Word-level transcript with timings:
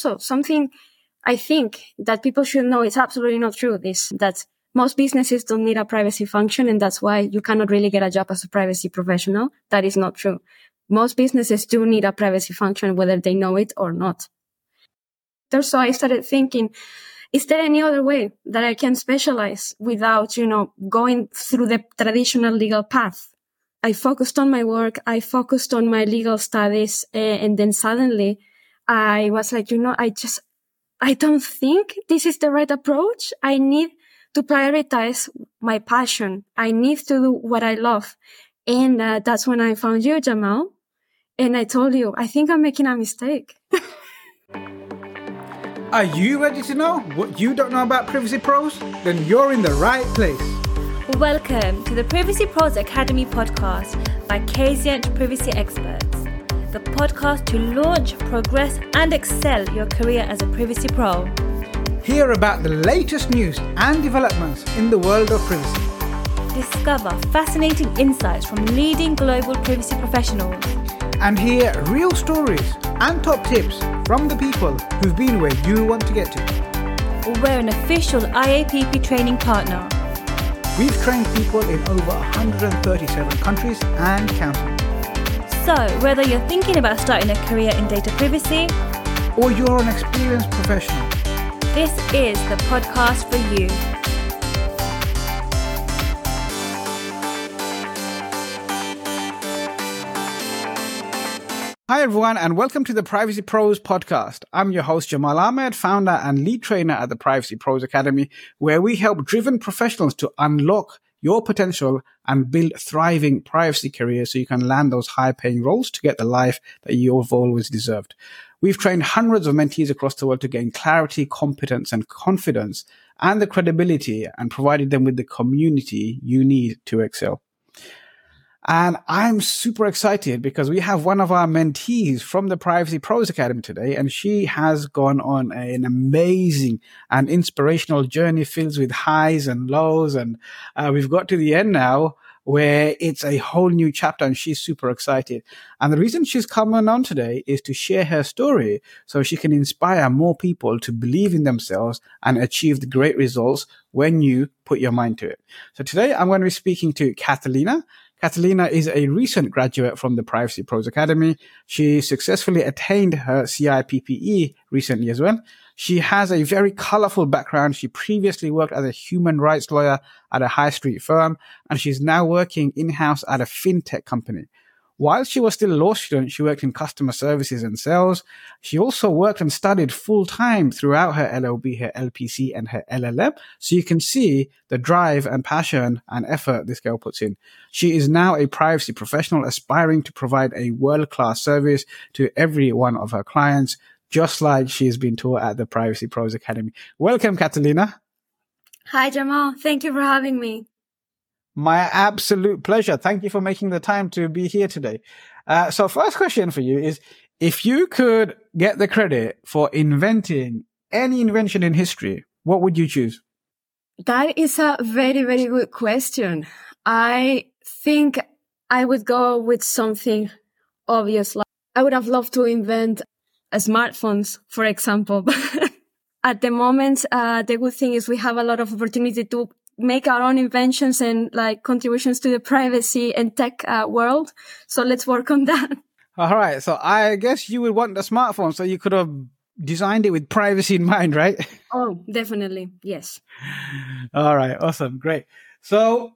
So 0.00 0.16
something 0.18 0.70
I 1.24 1.36
think 1.36 1.82
that 1.98 2.22
people 2.22 2.44
should 2.44 2.64
know 2.64 2.82
is 2.82 2.96
absolutely 2.96 3.38
not 3.38 3.54
true. 3.54 3.76
This, 3.76 4.10
that 4.18 4.46
most 4.74 4.96
businesses 4.96 5.44
don't 5.44 5.64
need 5.64 5.76
a 5.76 5.84
privacy 5.84 6.24
function. 6.24 6.68
And 6.68 6.80
that's 6.80 7.02
why 7.02 7.18
you 7.20 7.42
cannot 7.42 7.70
really 7.70 7.90
get 7.90 8.02
a 8.02 8.10
job 8.10 8.30
as 8.30 8.42
a 8.42 8.48
privacy 8.48 8.88
professional. 8.88 9.50
That 9.70 9.84
is 9.84 9.96
not 9.96 10.14
true. 10.14 10.40
Most 10.88 11.16
businesses 11.16 11.66
do 11.66 11.84
need 11.84 12.04
a 12.04 12.12
privacy 12.12 12.54
function, 12.54 12.96
whether 12.96 13.18
they 13.20 13.34
know 13.34 13.56
it 13.56 13.72
or 13.76 13.92
not. 13.92 14.28
So 15.60 15.78
I 15.78 15.90
started 15.90 16.24
thinking, 16.24 16.70
is 17.32 17.46
there 17.46 17.60
any 17.60 17.82
other 17.82 18.02
way 18.02 18.30
that 18.46 18.64
I 18.64 18.74
can 18.74 18.94
specialize 18.94 19.74
without, 19.78 20.36
you 20.36 20.46
know, 20.46 20.72
going 20.88 21.28
through 21.34 21.66
the 21.66 21.84
traditional 21.98 22.54
legal 22.54 22.82
path? 22.82 23.28
I 23.82 23.92
focused 23.92 24.38
on 24.38 24.50
my 24.50 24.64
work. 24.64 24.98
I 25.06 25.20
focused 25.20 25.74
on 25.74 25.88
my 25.88 26.04
legal 26.04 26.38
studies. 26.38 27.04
Uh, 27.14 27.18
and 27.18 27.58
then 27.58 27.72
suddenly 27.72 28.38
I 28.90 29.30
was 29.30 29.52
like, 29.52 29.70
you 29.70 29.78
know, 29.78 29.94
I 29.96 30.10
just, 30.10 30.40
I 31.00 31.14
don't 31.14 31.38
think 31.38 31.94
this 32.08 32.26
is 32.26 32.38
the 32.38 32.50
right 32.50 32.68
approach. 32.68 33.32
I 33.40 33.56
need 33.56 33.90
to 34.34 34.42
prioritize 34.42 35.28
my 35.60 35.78
passion. 35.78 36.44
I 36.56 36.72
need 36.72 36.98
to 37.06 37.22
do 37.22 37.30
what 37.30 37.62
I 37.62 37.74
love. 37.74 38.16
And 38.66 39.00
uh, 39.00 39.20
that's 39.24 39.46
when 39.46 39.60
I 39.60 39.76
found 39.76 40.04
you, 40.04 40.20
Jamal. 40.20 40.72
And 41.38 41.56
I 41.56 41.62
told 41.62 41.94
you, 41.94 42.12
I 42.16 42.26
think 42.26 42.50
I'm 42.50 42.62
making 42.62 42.88
a 42.88 42.96
mistake. 42.96 43.54
Are 45.92 46.04
you 46.04 46.42
ready 46.42 46.62
to 46.62 46.74
know 46.74 46.98
what 47.14 47.38
you 47.38 47.54
don't 47.54 47.70
know 47.70 47.84
about 47.84 48.08
Privacy 48.08 48.38
Pros? 48.38 48.76
Then 49.04 49.24
you're 49.24 49.52
in 49.52 49.62
the 49.62 49.74
right 49.74 50.04
place. 50.16 50.40
Welcome 51.16 51.84
to 51.84 51.94
the 51.94 52.02
Privacy 52.02 52.46
Pros 52.46 52.76
Academy 52.76 53.24
podcast 53.24 53.94
by 54.26 54.40
Kazient 54.40 55.14
Privacy 55.14 55.52
Experts, 55.52 56.19
the 56.72 56.78
podcast 56.78 57.46
to 57.46 57.58
launch, 57.58 58.16
progress, 58.30 58.78
and 58.94 59.12
excel 59.12 59.68
your 59.74 59.86
career 59.86 60.22
as 60.28 60.40
a 60.40 60.46
privacy 60.46 60.86
pro. 60.88 61.24
Hear 62.04 62.30
about 62.30 62.62
the 62.62 62.68
latest 62.68 63.30
news 63.30 63.58
and 63.76 64.02
developments 64.02 64.64
in 64.76 64.88
the 64.88 64.98
world 64.98 65.32
of 65.32 65.40
privacy. 65.42 66.54
Discover 66.54 67.10
fascinating 67.32 67.96
insights 67.98 68.46
from 68.46 68.64
leading 68.66 69.16
global 69.16 69.54
privacy 69.56 69.96
professionals. 69.96 70.64
And 71.20 71.38
hear 71.38 71.72
real 71.88 72.12
stories 72.12 72.74
and 72.84 73.22
top 73.22 73.44
tips 73.48 73.78
from 74.06 74.28
the 74.28 74.36
people 74.36 74.78
who've 75.00 75.16
been 75.16 75.40
where 75.40 75.54
you 75.66 75.84
want 75.84 76.06
to 76.06 76.12
get 76.12 76.30
to. 76.32 77.40
We're 77.42 77.58
an 77.58 77.68
official 77.68 78.20
IAPP 78.20 79.02
training 79.02 79.38
partner. 79.38 79.88
We've 80.78 80.96
trained 81.02 81.26
people 81.34 81.68
in 81.68 81.80
over 81.88 82.14
137 82.14 83.38
countries 83.38 83.82
and 83.82 84.28
counting. 84.30 84.79
So, 85.66 85.76
whether 85.98 86.22
you're 86.22 86.40
thinking 86.48 86.78
about 86.78 86.98
starting 86.98 87.28
a 87.28 87.34
career 87.46 87.70
in 87.76 87.86
data 87.86 88.10
privacy 88.12 88.66
or 89.36 89.52
you're 89.52 89.78
an 89.78 89.88
experienced 89.88 90.50
professional, 90.52 91.06
this 91.74 91.90
is 92.14 92.38
the 92.48 92.56
podcast 92.70 93.28
for 93.30 93.36
you. 93.54 93.68
Hi, 101.90 102.02
everyone, 102.02 102.38
and 102.38 102.56
welcome 102.56 102.84
to 102.84 102.94
the 102.94 103.02
Privacy 103.02 103.42
Pros 103.42 103.78
podcast. 103.78 104.44
I'm 104.54 104.72
your 104.72 104.84
host, 104.84 105.10
Jamal 105.10 105.38
Ahmed, 105.38 105.76
founder 105.76 106.12
and 106.12 106.42
lead 106.42 106.62
trainer 106.62 106.94
at 106.94 107.10
the 107.10 107.16
Privacy 107.16 107.56
Pros 107.56 107.82
Academy, 107.82 108.30
where 108.56 108.80
we 108.80 108.96
help 108.96 109.26
driven 109.26 109.58
professionals 109.58 110.14
to 110.14 110.32
unlock 110.38 111.00
your 111.20 111.42
potential 111.42 112.00
and 112.26 112.50
build 112.50 112.72
thriving 112.78 113.42
privacy 113.42 113.90
careers 113.90 114.32
so 114.32 114.38
you 114.38 114.46
can 114.46 114.66
land 114.66 114.92
those 114.92 115.08
high 115.08 115.32
paying 115.32 115.62
roles 115.62 115.90
to 115.90 116.00
get 116.00 116.18
the 116.18 116.24
life 116.24 116.60
that 116.84 116.96
you've 116.96 117.32
always 117.32 117.68
deserved. 117.68 118.14
We've 118.60 118.78
trained 118.78 119.02
hundreds 119.02 119.46
of 119.46 119.54
mentees 119.54 119.90
across 119.90 120.14
the 120.14 120.26
world 120.26 120.42
to 120.42 120.48
gain 120.48 120.70
clarity, 120.70 121.26
competence, 121.26 121.92
and 121.92 122.08
confidence 122.08 122.84
and 123.20 123.40
the 123.40 123.46
credibility 123.46 124.26
and 124.38 124.50
provided 124.50 124.90
them 124.90 125.04
with 125.04 125.16
the 125.16 125.24
community 125.24 126.20
you 126.22 126.44
need 126.44 126.78
to 126.86 127.00
excel. 127.00 127.42
And 128.66 128.98
I'm 129.08 129.40
super 129.40 129.86
excited 129.86 130.42
because 130.42 130.68
we 130.68 130.80
have 130.80 131.04
one 131.04 131.20
of 131.20 131.32
our 131.32 131.46
mentees 131.46 132.20
from 132.20 132.48
the 132.48 132.58
Privacy 132.58 132.98
Pros 132.98 133.30
Academy 133.30 133.62
today, 133.62 133.96
and 133.96 134.12
she 134.12 134.44
has 134.44 134.86
gone 134.86 135.20
on 135.20 135.50
an 135.50 135.84
amazing 135.84 136.80
and 137.10 137.30
inspirational 137.30 138.04
journey 138.04 138.44
filled 138.44 138.78
with 138.78 138.90
highs 138.90 139.46
and 139.46 139.70
lows. 139.70 140.14
And 140.14 140.36
uh, 140.76 140.90
we've 140.92 141.08
got 141.08 141.26
to 141.28 141.38
the 141.38 141.54
end 141.54 141.72
now 141.72 142.16
where 142.44 142.96
it's 143.00 143.22
a 143.22 143.36
whole 143.36 143.68
new 143.68 143.92
chapter 143.92 144.24
and 144.24 144.36
she's 144.36 144.60
super 144.60 144.90
excited. 144.90 145.42
And 145.80 145.92
the 145.92 145.98
reason 145.98 146.24
she's 146.24 146.46
coming 146.46 146.88
on 146.88 147.02
today 147.04 147.44
is 147.46 147.60
to 147.62 147.74
share 147.74 148.04
her 148.06 148.22
story 148.22 148.82
so 149.06 149.22
she 149.22 149.36
can 149.36 149.52
inspire 149.52 150.08
more 150.10 150.36
people 150.36 150.80
to 150.80 150.92
believe 150.92 151.34
in 151.34 151.44
themselves 151.44 152.00
and 152.22 152.38
achieve 152.38 152.80
the 152.80 152.86
great 152.86 153.16
results 153.16 153.66
when 153.92 154.22
you 154.22 154.48
put 154.64 154.80
your 154.80 154.92
mind 154.92 155.18
to 155.18 155.28
it. 155.28 155.40
So 155.74 155.84
today 155.84 156.14
I'm 156.14 156.28
going 156.28 156.40
to 156.40 156.46
be 156.46 156.50
speaking 156.50 156.92
to 156.94 157.14
Katalina. 157.14 157.84
Katalina 158.22 158.70
is 158.70 158.86
a 158.88 159.08
recent 159.08 159.50
graduate 159.50 159.98
from 159.98 160.16
the 160.16 160.22
Privacy 160.22 160.62
Pros 160.62 160.86
Academy. 160.86 161.36
She 161.66 162.02
successfully 162.02 162.62
attained 162.62 163.14
her 163.14 163.44
CIPPE 163.44 164.54
recently 164.70 165.08
as 165.08 165.20
well. 165.20 165.40
She 165.74 166.00
has 166.00 166.30
a 166.30 166.42
very 166.42 166.70
colorful 166.70 167.24
background. 167.24 167.76
She 167.76 167.88
previously 167.88 168.50
worked 168.50 168.74
as 168.74 168.84
a 168.84 168.90
human 168.90 169.40
rights 169.40 169.70
lawyer 169.70 170.00
at 170.30 170.42
a 170.42 170.48
high 170.48 170.68
street 170.68 171.00
firm, 171.00 171.38
and 171.70 171.80
she's 171.80 172.02
now 172.02 172.26
working 172.26 172.74
in-house 172.76 173.24
at 173.26 173.40
a 173.40 173.44
fintech 173.44 174.04
company. 174.04 174.48
While 175.00 175.24
she 175.24 175.40
was 175.40 175.54
still 175.54 175.72
a 175.72 175.80
law 175.82 175.94
student, 175.94 176.30
she 176.30 176.42
worked 176.42 176.62
in 176.62 176.74
customer 176.74 177.12
services 177.12 177.62
and 177.62 177.78
sales. 177.78 178.22
She 178.60 178.78
also 178.78 179.08
worked 179.08 179.40
and 179.40 179.50
studied 179.50 179.94
full 179.94 180.26
time 180.26 180.70
throughout 180.70 181.12
her 181.12 181.26
LLB, 181.26 181.80
her 181.80 181.90
LPC, 181.96 182.52
and 182.54 182.68
her 182.68 182.84
LLM. 182.92 183.32
So 183.60 183.76
you 183.76 183.82
can 183.82 183.98
see 183.98 184.50
the 184.68 184.76
drive 184.76 185.24
and 185.24 185.42
passion 185.42 186.02
and 186.10 186.26
effort 186.26 186.66
this 186.66 186.80
girl 186.80 186.98
puts 186.98 187.22
in. 187.22 187.38
She 187.70 187.96
is 187.96 188.10
now 188.10 188.36
a 188.36 188.46
privacy 188.46 188.92
professional 188.92 189.46
aspiring 189.46 190.02
to 190.02 190.12
provide 190.12 190.52
a 190.54 190.72
world 190.72 191.08
class 191.08 191.42
service 191.42 191.86
to 192.12 192.28
every 192.36 192.70
one 192.70 192.98
of 192.98 193.12
her 193.12 193.24
clients, 193.24 193.78
just 194.10 194.42
like 194.42 194.68
she 194.68 194.84
has 194.84 194.98
been 194.98 195.16
taught 195.16 195.40
at 195.40 195.56
the 195.56 195.64
Privacy 195.64 196.08
Pros 196.08 196.34
Academy. 196.34 196.74
Welcome, 196.98 197.38
Katalina. 197.38 197.94
Hi, 198.88 199.08
Jamal. 199.08 199.54
Thank 199.58 199.82
you 199.82 199.94
for 199.94 200.02
having 200.02 200.38
me. 200.38 200.66
My 201.54 201.78
absolute 201.92 202.62
pleasure. 202.62 202.96
Thank 202.96 203.22
you 203.22 203.30
for 203.30 203.40
making 203.40 203.70
the 203.70 203.80
time 203.80 204.10
to 204.10 204.28
be 204.28 204.48
here 204.48 204.68
today. 204.68 205.00
Uh, 205.46 205.70
so 205.70 205.88
first 205.88 206.16
question 206.16 206.50
for 206.50 206.60
you 206.60 206.78
is, 206.78 207.00
if 207.40 207.64
you 207.64 207.86
could 207.86 208.36
get 208.56 208.78
the 208.78 208.86
credit 208.86 209.38
for 209.44 209.70
inventing 209.72 210.64
any 210.92 211.20
invention 211.20 211.62
in 211.62 211.74
history, 211.74 212.24
what 212.44 212.60
would 212.60 212.76
you 212.76 212.86
choose? 212.86 213.22
That 214.06 214.38
is 214.38 214.58
a 214.58 214.76
very, 214.80 215.22
very 215.24 215.46
good 215.46 215.70
question. 215.70 216.46
I 216.86 217.46
think 217.64 218.20
I 218.70 218.84
would 218.84 219.04
go 219.04 219.38
with 219.38 219.62
something 219.62 220.30
obvious. 220.86 221.36
Like 221.36 221.46
I 221.74 221.82
would 221.82 221.92
have 221.92 222.06
loved 222.06 222.32
to 222.34 222.44
invent 222.44 223.02
smartphones, 223.54 224.38
for 224.48 224.64
example. 224.64 225.22
But 226.22 226.34
at 226.34 226.40
the 226.42 226.50
moment, 226.50 227.04
uh, 227.10 227.42
the 227.42 227.56
good 227.56 227.72
thing 227.74 227.94
is 227.94 228.08
we 228.08 228.18
have 228.18 228.36
a 228.36 228.44
lot 228.44 228.60
of 228.60 228.72
opportunity 228.72 229.24
to 229.24 229.48
make 229.82 230.06
our 230.08 230.22
own 230.22 230.38
inventions 230.38 231.00
and 231.00 231.30
like 231.34 231.62
contributions 231.62 232.20
to 232.20 232.30
the 232.30 232.40
privacy 232.40 233.14
and 233.14 233.36
tech 233.36 233.64
uh, 233.66 233.86
world. 233.88 234.32
So 234.66 234.82
let's 234.82 235.06
work 235.06 235.30
on 235.30 235.44
that. 235.44 235.70
All 236.16 236.36
right. 236.36 236.62
So 236.62 236.78
I 236.82 237.16
guess 237.16 237.48
you 237.48 237.62
would 237.62 237.74
want 237.74 237.94
the 237.94 238.02
smartphone 238.02 238.54
so 238.54 238.62
you 238.62 238.78
could 238.78 238.92
have 238.92 239.10
designed 239.62 240.06
it 240.06 240.10
with 240.10 240.28
privacy 240.28 240.76
in 240.76 240.84
mind, 240.84 241.14
right? 241.14 241.36
Oh, 241.72 242.04
definitely. 242.12 242.68
Yes. 242.82 243.20
All 244.12 244.36
right. 244.36 244.56
Awesome. 244.60 244.98
Great. 244.98 245.26
So 245.62 246.14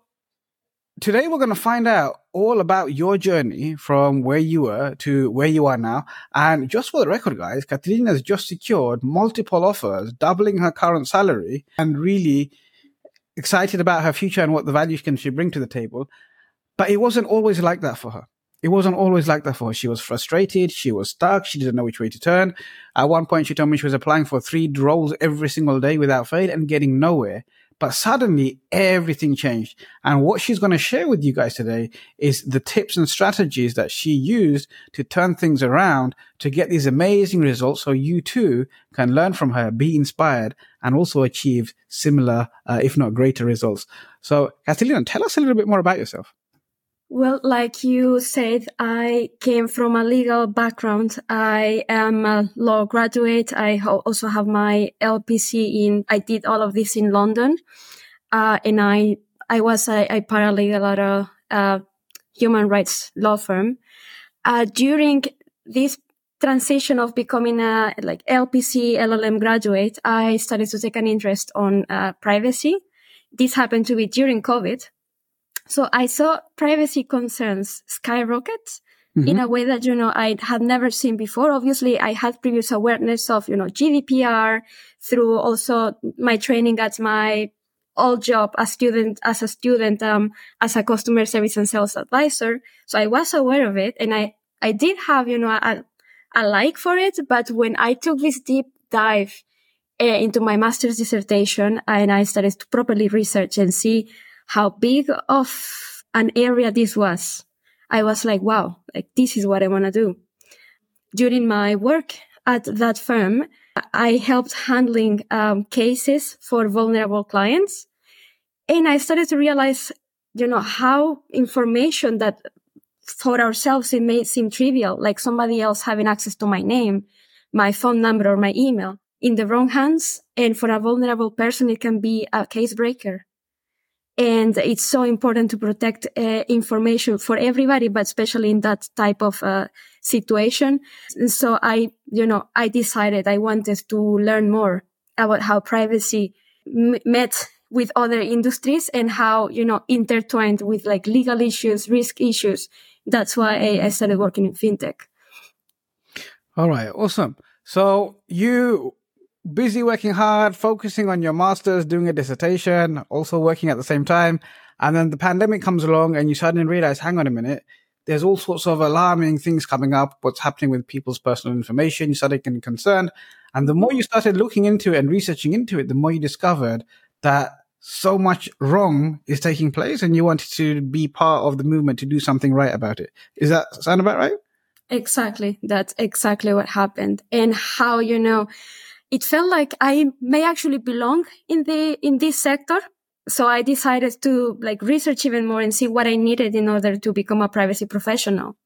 today 1.01 1.29
we're 1.29 1.39
going 1.39 1.49
to 1.51 1.55
find 1.55 1.87
out 1.87 2.23
all 2.33 2.59
about 2.59 2.95
your 2.95 3.17
journey 3.19 3.77
from 3.77 4.23
where 4.23 4.39
you 4.39 4.63
were 4.63 4.97
to 4.97 5.31
where 5.31 5.47
you 5.47 5.67
are 5.67 5.77
now. 5.77 6.07
And 6.35 6.69
just 6.69 6.91
for 6.91 7.01
the 7.01 7.09
record, 7.09 7.39
guys, 7.39 7.65
Katalina 7.65 8.09
has 8.09 8.21
just 8.21 8.49
secured 8.49 9.05
multiple 9.05 9.65
offers, 9.65 10.13
doubling 10.13 10.59
her 10.59 10.73
current 10.73 11.07
salary 11.07 11.65
and 11.79 11.99
really 11.99 12.51
excited 13.37 13.81
about 13.81 14.03
her 14.03 14.13
future 14.13 14.43
and 14.43 14.53
what 14.53 14.67
the 14.67 14.73
values 14.73 15.03
can 15.03 15.17
she 15.17 15.31
bring 15.31 15.51
to 15.53 15.61
the 15.61 15.67
table. 15.67 16.09
But 16.77 16.91
it 16.91 16.99
wasn't 16.99 17.27
always 17.27 17.61
like 17.61 17.81
that 17.83 17.99
for 17.99 18.11
her. 18.11 18.27
It 18.63 18.69
wasn't 18.69 18.97
always 18.97 19.29
like 19.29 19.45
that 19.45 19.57
for 19.57 19.69
her. 19.69 19.75
She 19.75 19.89
was 19.89 20.01
frustrated. 20.01 20.73
She 20.73 20.91
was 20.91 21.11
stuck. 21.11 21.45
She 21.45 21.59
didn't 21.59 21.75
know 21.77 21.85
which 21.85 22.01
way 22.01 22.09
to 22.09 22.19
turn. 22.19 22.55
At 22.97 23.11
one 23.11 23.27
point, 23.27 23.47
she 23.47 23.55
told 23.55 23.69
me 23.69 23.77
she 23.77 23.85
was 23.87 23.93
applying 23.93 24.25
for 24.25 24.41
three 24.41 24.73
roles 24.75 25.15
every 25.21 25.51
single 25.51 25.81
day 25.81 25.99
without 25.99 26.29
fail 26.29 26.49
and 26.51 26.67
getting 26.67 26.99
nowhere. 26.99 27.45
But 27.79 27.91
suddenly 27.91 28.61
everything 28.71 29.35
changed. 29.35 29.79
And 30.03 30.23
what 30.23 30.41
she's 30.41 30.59
going 30.59 30.71
to 30.71 30.79
share 30.79 31.09
with 31.09 31.23
you 31.23 31.33
guys 31.33 31.55
today 31.55 31.91
is 32.19 32.43
the 32.43 32.61
tips 32.61 32.97
and 32.97 33.09
strategies 33.09 33.75
that 33.75 33.91
she 33.91 34.11
used 34.11 34.71
to 34.93 35.05
turn 35.05 35.35
things 35.35 35.63
around 35.63 36.15
to 36.39 36.51
get 36.51 36.71
these 36.71 36.87
amazing 36.87 37.41
results. 37.41 37.83
So 37.83 37.91
you 37.91 38.21
too 38.21 38.67
can 38.95 39.15
learn 39.15 39.33
from 39.33 39.51
her, 39.51 39.71
be 39.71 39.97
inspired 39.97 40.55
and 40.83 40.95
also 40.95 41.23
achieve 41.23 41.75
similar, 41.89 42.49
uh, 42.67 42.81
if 42.83 42.97
not 42.97 43.15
greater 43.15 43.45
results. 43.45 43.87
So 44.21 44.53
Katalina, 44.67 45.05
tell 45.05 45.25
us 45.25 45.37
a 45.37 45.41
little 45.41 45.57
bit 45.57 45.69
more 45.69 45.81
about 45.81 45.99
yourself. 45.99 46.33
Well, 47.15 47.39
like 47.45 47.85
you 47.85 48.19
said, 48.19 48.67
I 48.77 49.31
came 49.39 49.69
from 49.69 49.95
a 49.95 50.03
legal 50.03 50.49
background. 50.49 51.17
I 51.29 51.85
am 51.89 52.27
a 52.27 52.51
law 52.57 52.87
graduate. 52.87 53.53
I 53.53 53.81
also 53.85 54.27
have 54.27 54.49
my 54.49 54.91
LPC 55.01 55.85
in, 55.87 56.05
I 56.09 56.19
did 56.19 56.45
all 56.45 56.61
of 56.61 56.75
this 56.75 56.97
in 56.97 57.13
London. 57.13 57.59
Uh, 58.33 58.59
and 58.65 58.81
I, 58.81 59.19
I 59.49 59.61
was 59.61 59.87
a, 59.87 60.09
a 60.11 60.23
paralegal 60.23 60.83
at 60.91 60.99
a, 60.99 61.31
a, 61.51 61.83
human 62.37 62.69
rights 62.69 63.13
law 63.15 63.37
firm. 63.37 63.79
Uh, 64.45 64.65
during 64.65 65.23
this 65.65 65.97
transition 66.41 66.99
of 66.99 67.15
becoming 67.15 67.61
a 67.61 67.95
like 68.03 68.27
LPC 68.27 68.97
LLM 68.97 69.39
graduate, 69.39 70.01
I 70.05 70.37
started 70.39 70.69
to 70.71 70.81
take 70.81 70.97
an 70.97 71.07
interest 71.07 71.53
on 71.55 71.85
uh, 71.89 72.15
privacy. 72.15 72.75
This 73.31 73.55
happened 73.55 73.87
to 73.87 73.95
be 73.95 74.09
during 74.09 74.43
COVID. 74.43 74.89
So 75.67 75.89
I 75.93 76.07
saw 76.07 76.41
privacy 76.57 77.05
concerns 77.05 77.83
skyrocket 77.87 78.81
mm-hmm. 79.17 79.29
in 79.29 79.39
a 79.39 79.49
way 79.49 79.65
that, 79.65 79.85
you 79.85 79.95
know, 79.95 80.13
I 80.15 80.37
had 80.41 80.63
never 80.63 80.91
seen 80.91 81.17
before. 81.17 81.53
Obviously, 81.53 81.99
I 81.99 82.13
had 82.13 82.43
previous 82.43 82.71
awareness 82.71 83.31
of, 83.31 83.49
you 83.49 83.57
know, 83.57 83.67
GDPR 83.67 84.61
through 85.03 85.39
also 85.39 85.95
my 86.19 86.37
training 86.37 86.79
at 86.81 87.01
my 87.01 87.51
old 87.97 88.23
job 88.23 88.55
as 88.59 88.73
student, 88.73 89.21
as 89.23 89.43
a 89.43 89.49
student, 89.49 90.03
um, 90.03 90.33
as 90.61 90.77
a 90.77 90.83
customer 90.83 91.25
service 91.25 91.57
and 91.57 91.69
sales 91.69 91.97
advisor. 91.97 92.61
So 92.87 92.99
I 92.99 93.07
was 93.07 93.33
aware 93.33 93.69
of 93.69 93.77
it 93.77 93.97
and 94.01 94.15
I, 94.15 94.35
I 94.61 94.73
did 94.73 94.99
have, 95.07 95.29
you 95.29 95.39
know, 95.39 95.51
a, 95.51 95.85
a 96.35 96.47
like 96.47 96.77
for 96.77 96.97
it. 96.97 97.19
But 97.29 97.51
when 97.51 97.77
I 97.79 97.95
took 97.95 98.19
this 98.19 98.41
deep 98.41 98.67
dive 98.91 99.43
uh, 100.01 100.05
into 100.05 100.41
my 100.41 100.57
master's 100.57 100.97
dissertation 100.97 101.81
and 101.87 102.13
I 102.13 102.25
started 102.25 102.59
to 102.59 102.67
properly 102.67 103.09
research 103.09 103.59
and 103.59 103.73
see 103.73 104.11
how 104.47 104.71
big 104.71 105.11
of 105.29 106.03
an 106.15 106.31
area 106.37 106.71
this 106.71 106.97
was, 106.97 107.45
I 107.91 108.03
was 108.03 108.25
like, 108.25 108.43
wow, 108.43 108.79
like 108.95 109.09
this 109.17 109.37
is 109.37 109.47
what 109.47 109.63
I 109.63 109.69
want 109.69 109.85
to 109.85 109.91
do. 109.91 110.17
During 111.15 111.47
my 111.47 111.77
work 111.77 112.15
at 112.47 112.65
that 112.65 112.99
firm, 112.99 113.45
I 113.93 114.17
helped 114.17 114.53
handling 114.53 115.23
um, 115.31 115.65
cases 115.65 116.37
for 116.41 116.69
vulnerable 116.69 117.25
clients. 117.25 117.87
And 118.69 118.89
I 118.89 118.97
started 118.99 119.29
to 119.29 119.37
realize, 119.37 119.93
you 120.35 120.47
know, 120.47 120.61
how 120.61 121.23
information 121.33 122.19
that 122.19 122.41
for 123.07 123.41
ourselves, 123.41 123.93
it 123.93 124.03
may 124.03 124.25
seem 124.25 124.51
trivial, 124.51 124.97
like 125.01 125.19
somebody 125.21 125.61
else 125.61 125.83
having 125.83 126.09
access 126.09 126.35
to 126.37 126.47
my 126.47 126.63
name, 126.63 127.05
my 127.53 127.73
phone 127.73 128.01
number 128.01 128.29
or 128.29 128.37
my 128.37 128.53
email 128.57 128.99
in 129.21 129.35
the 129.35 129.47
wrong 129.47 129.69
hands. 129.69 130.23
And 130.37 130.57
for 130.57 130.71
a 130.71 130.81
vulnerable 130.81 131.31
person, 131.31 131.69
it 131.71 131.81
can 131.81 132.01
be 132.01 132.27
a 132.33 132.47
case 132.47 132.75
breaker. 132.75 133.27
And 134.17 134.57
it's 134.59 134.85
so 134.85 135.03
important 135.03 135.51
to 135.51 135.59
protect 135.59 136.07
uh, 136.17 136.45
information 136.49 137.19
for 137.19 137.37
everybody, 137.37 137.89
but 137.89 138.03
especially 138.03 138.51
in 138.51 138.61
that 138.61 138.89
type 138.95 139.23
of 139.23 139.43
uh, 139.43 139.69
situation. 140.03 140.81
And 141.17 141.31
so 141.31 141.59
I, 141.61 141.91
you 142.07 142.27
know, 142.27 142.49
I 142.55 142.69
decided 142.69 143.27
I 143.27 143.39
wanted 143.39 143.83
to 143.89 144.19
learn 144.19 144.51
more 144.51 144.85
about 145.19 145.43
how 145.43 145.59
privacy 145.59 146.35
m- 146.67 146.99
met 147.05 147.49
with 147.71 147.91
other 147.97 148.21
industries 148.21 148.89
and 148.91 149.11
how, 149.11 149.49
you 149.49 149.65
know, 149.65 149.83
intertwined 149.89 150.61
with 150.63 150.87
like 150.87 151.09
legal 151.09 151.41
issues, 151.41 151.89
risk 151.89 152.21
issues. 152.21 152.69
That's 153.07 153.37
why 153.37 153.57
I, 153.57 153.87
I 153.87 153.89
started 153.89 154.19
working 154.19 154.45
in 154.45 154.53
fintech. 154.53 154.95
All 156.57 156.69
right. 156.69 156.91
Awesome. 156.95 157.37
So 157.65 158.19
you 158.29 158.95
busy 159.53 159.83
working 159.83 160.13
hard, 160.13 160.57
focusing 160.57 161.09
on 161.09 161.23
your 161.23 161.33
master's, 161.33 161.85
doing 161.85 162.09
a 162.09 162.13
dissertation, 162.13 163.05
also 163.09 163.39
working 163.39 163.69
at 163.69 163.77
the 163.77 163.85
same 163.85 164.05
time. 164.05 164.41
And 164.81 164.97
then 164.97 165.11
the 165.11 165.17
pandemic 165.17 165.63
comes 165.63 165.85
along 165.85 166.17
and 166.17 166.29
you 166.29 166.35
suddenly 166.35 166.67
realize, 166.67 166.99
hang 166.99 167.19
on 167.19 167.27
a 167.27 167.31
minute, 167.31 167.65
there's 168.07 168.25
all 168.25 168.37
sorts 168.37 168.67
of 168.67 168.81
alarming 168.81 169.39
things 169.39 169.67
coming 169.67 169.95
up, 169.95 170.19
what's 170.23 170.41
happening 170.41 170.71
with 170.71 170.87
people's 170.87 171.19
personal 171.19 171.57
information. 171.57 172.09
You 172.09 172.15
started 172.15 172.43
getting 172.43 172.61
concerned. 172.61 173.11
And 173.55 173.69
the 173.69 173.75
more 173.75 173.93
you 173.93 174.03
started 174.03 174.37
looking 174.37 174.65
into 174.65 174.93
it 174.93 174.99
and 174.99 175.09
researching 175.09 175.53
into 175.53 175.79
it, 175.79 175.89
the 175.89 175.95
more 175.95 176.11
you 176.11 176.21
discovered 176.21 176.85
that 177.23 177.53
so 177.81 178.19
much 178.19 178.49
wrong 178.61 179.21
is 179.27 179.41
taking 179.41 179.71
place 179.71 180.03
and 180.03 180.17
you 180.17 180.25
wanted 180.25 180.51
to 180.53 180.81
be 180.81 181.07
part 181.07 181.45
of 181.45 181.59
the 181.59 181.65
movement 181.65 181.99
to 182.01 182.07
do 182.07 182.19
something 182.19 182.53
right 182.53 182.75
about 182.75 182.99
it. 182.99 183.11
Is 183.37 183.51
that 183.51 183.67
sound 183.75 184.01
about 184.01 184.19
right? 184.19 184.33
Exactly. 184.91 185.59
That's 185.63 185.95
exactly 185.99 186.53
what 186.53 186.69
happened. 186.69 187.23
And 187.31 187.55
how, 187.55 187.99
you 188.01 188.19
know, 188.19 188.49
it 189.11 189.25
felt 189.25 189.51
like 189.51 189.75
I 189.81 190.07
may 190.21 190.45
actually 190.45 190.79
belong 190.79 191.25
in 191.49 191.65
the, 191.65 191.99
in 192.03 192.19
this 192.19 192.43
sector. 192.43 192.79
So 193.29 193.47
I 193.47 193.63
decided 193.63 194.21
to 194.23 194.59
like 194.61 194.83
research 194.83 195.25
even 195.25 195.47
more 195.47 195.61
and 195.61 195.75
see 195.75 195.89
what 195.89 196.07
I 196.07 196.17
needed 196.17 196.55
in 196.55 196.69
order 196.69 196.97
to 196.97 197.13
become 197.13 197.41
a 197.41 197.49
privacy 197.49 197.87
professional. 197.87 198.57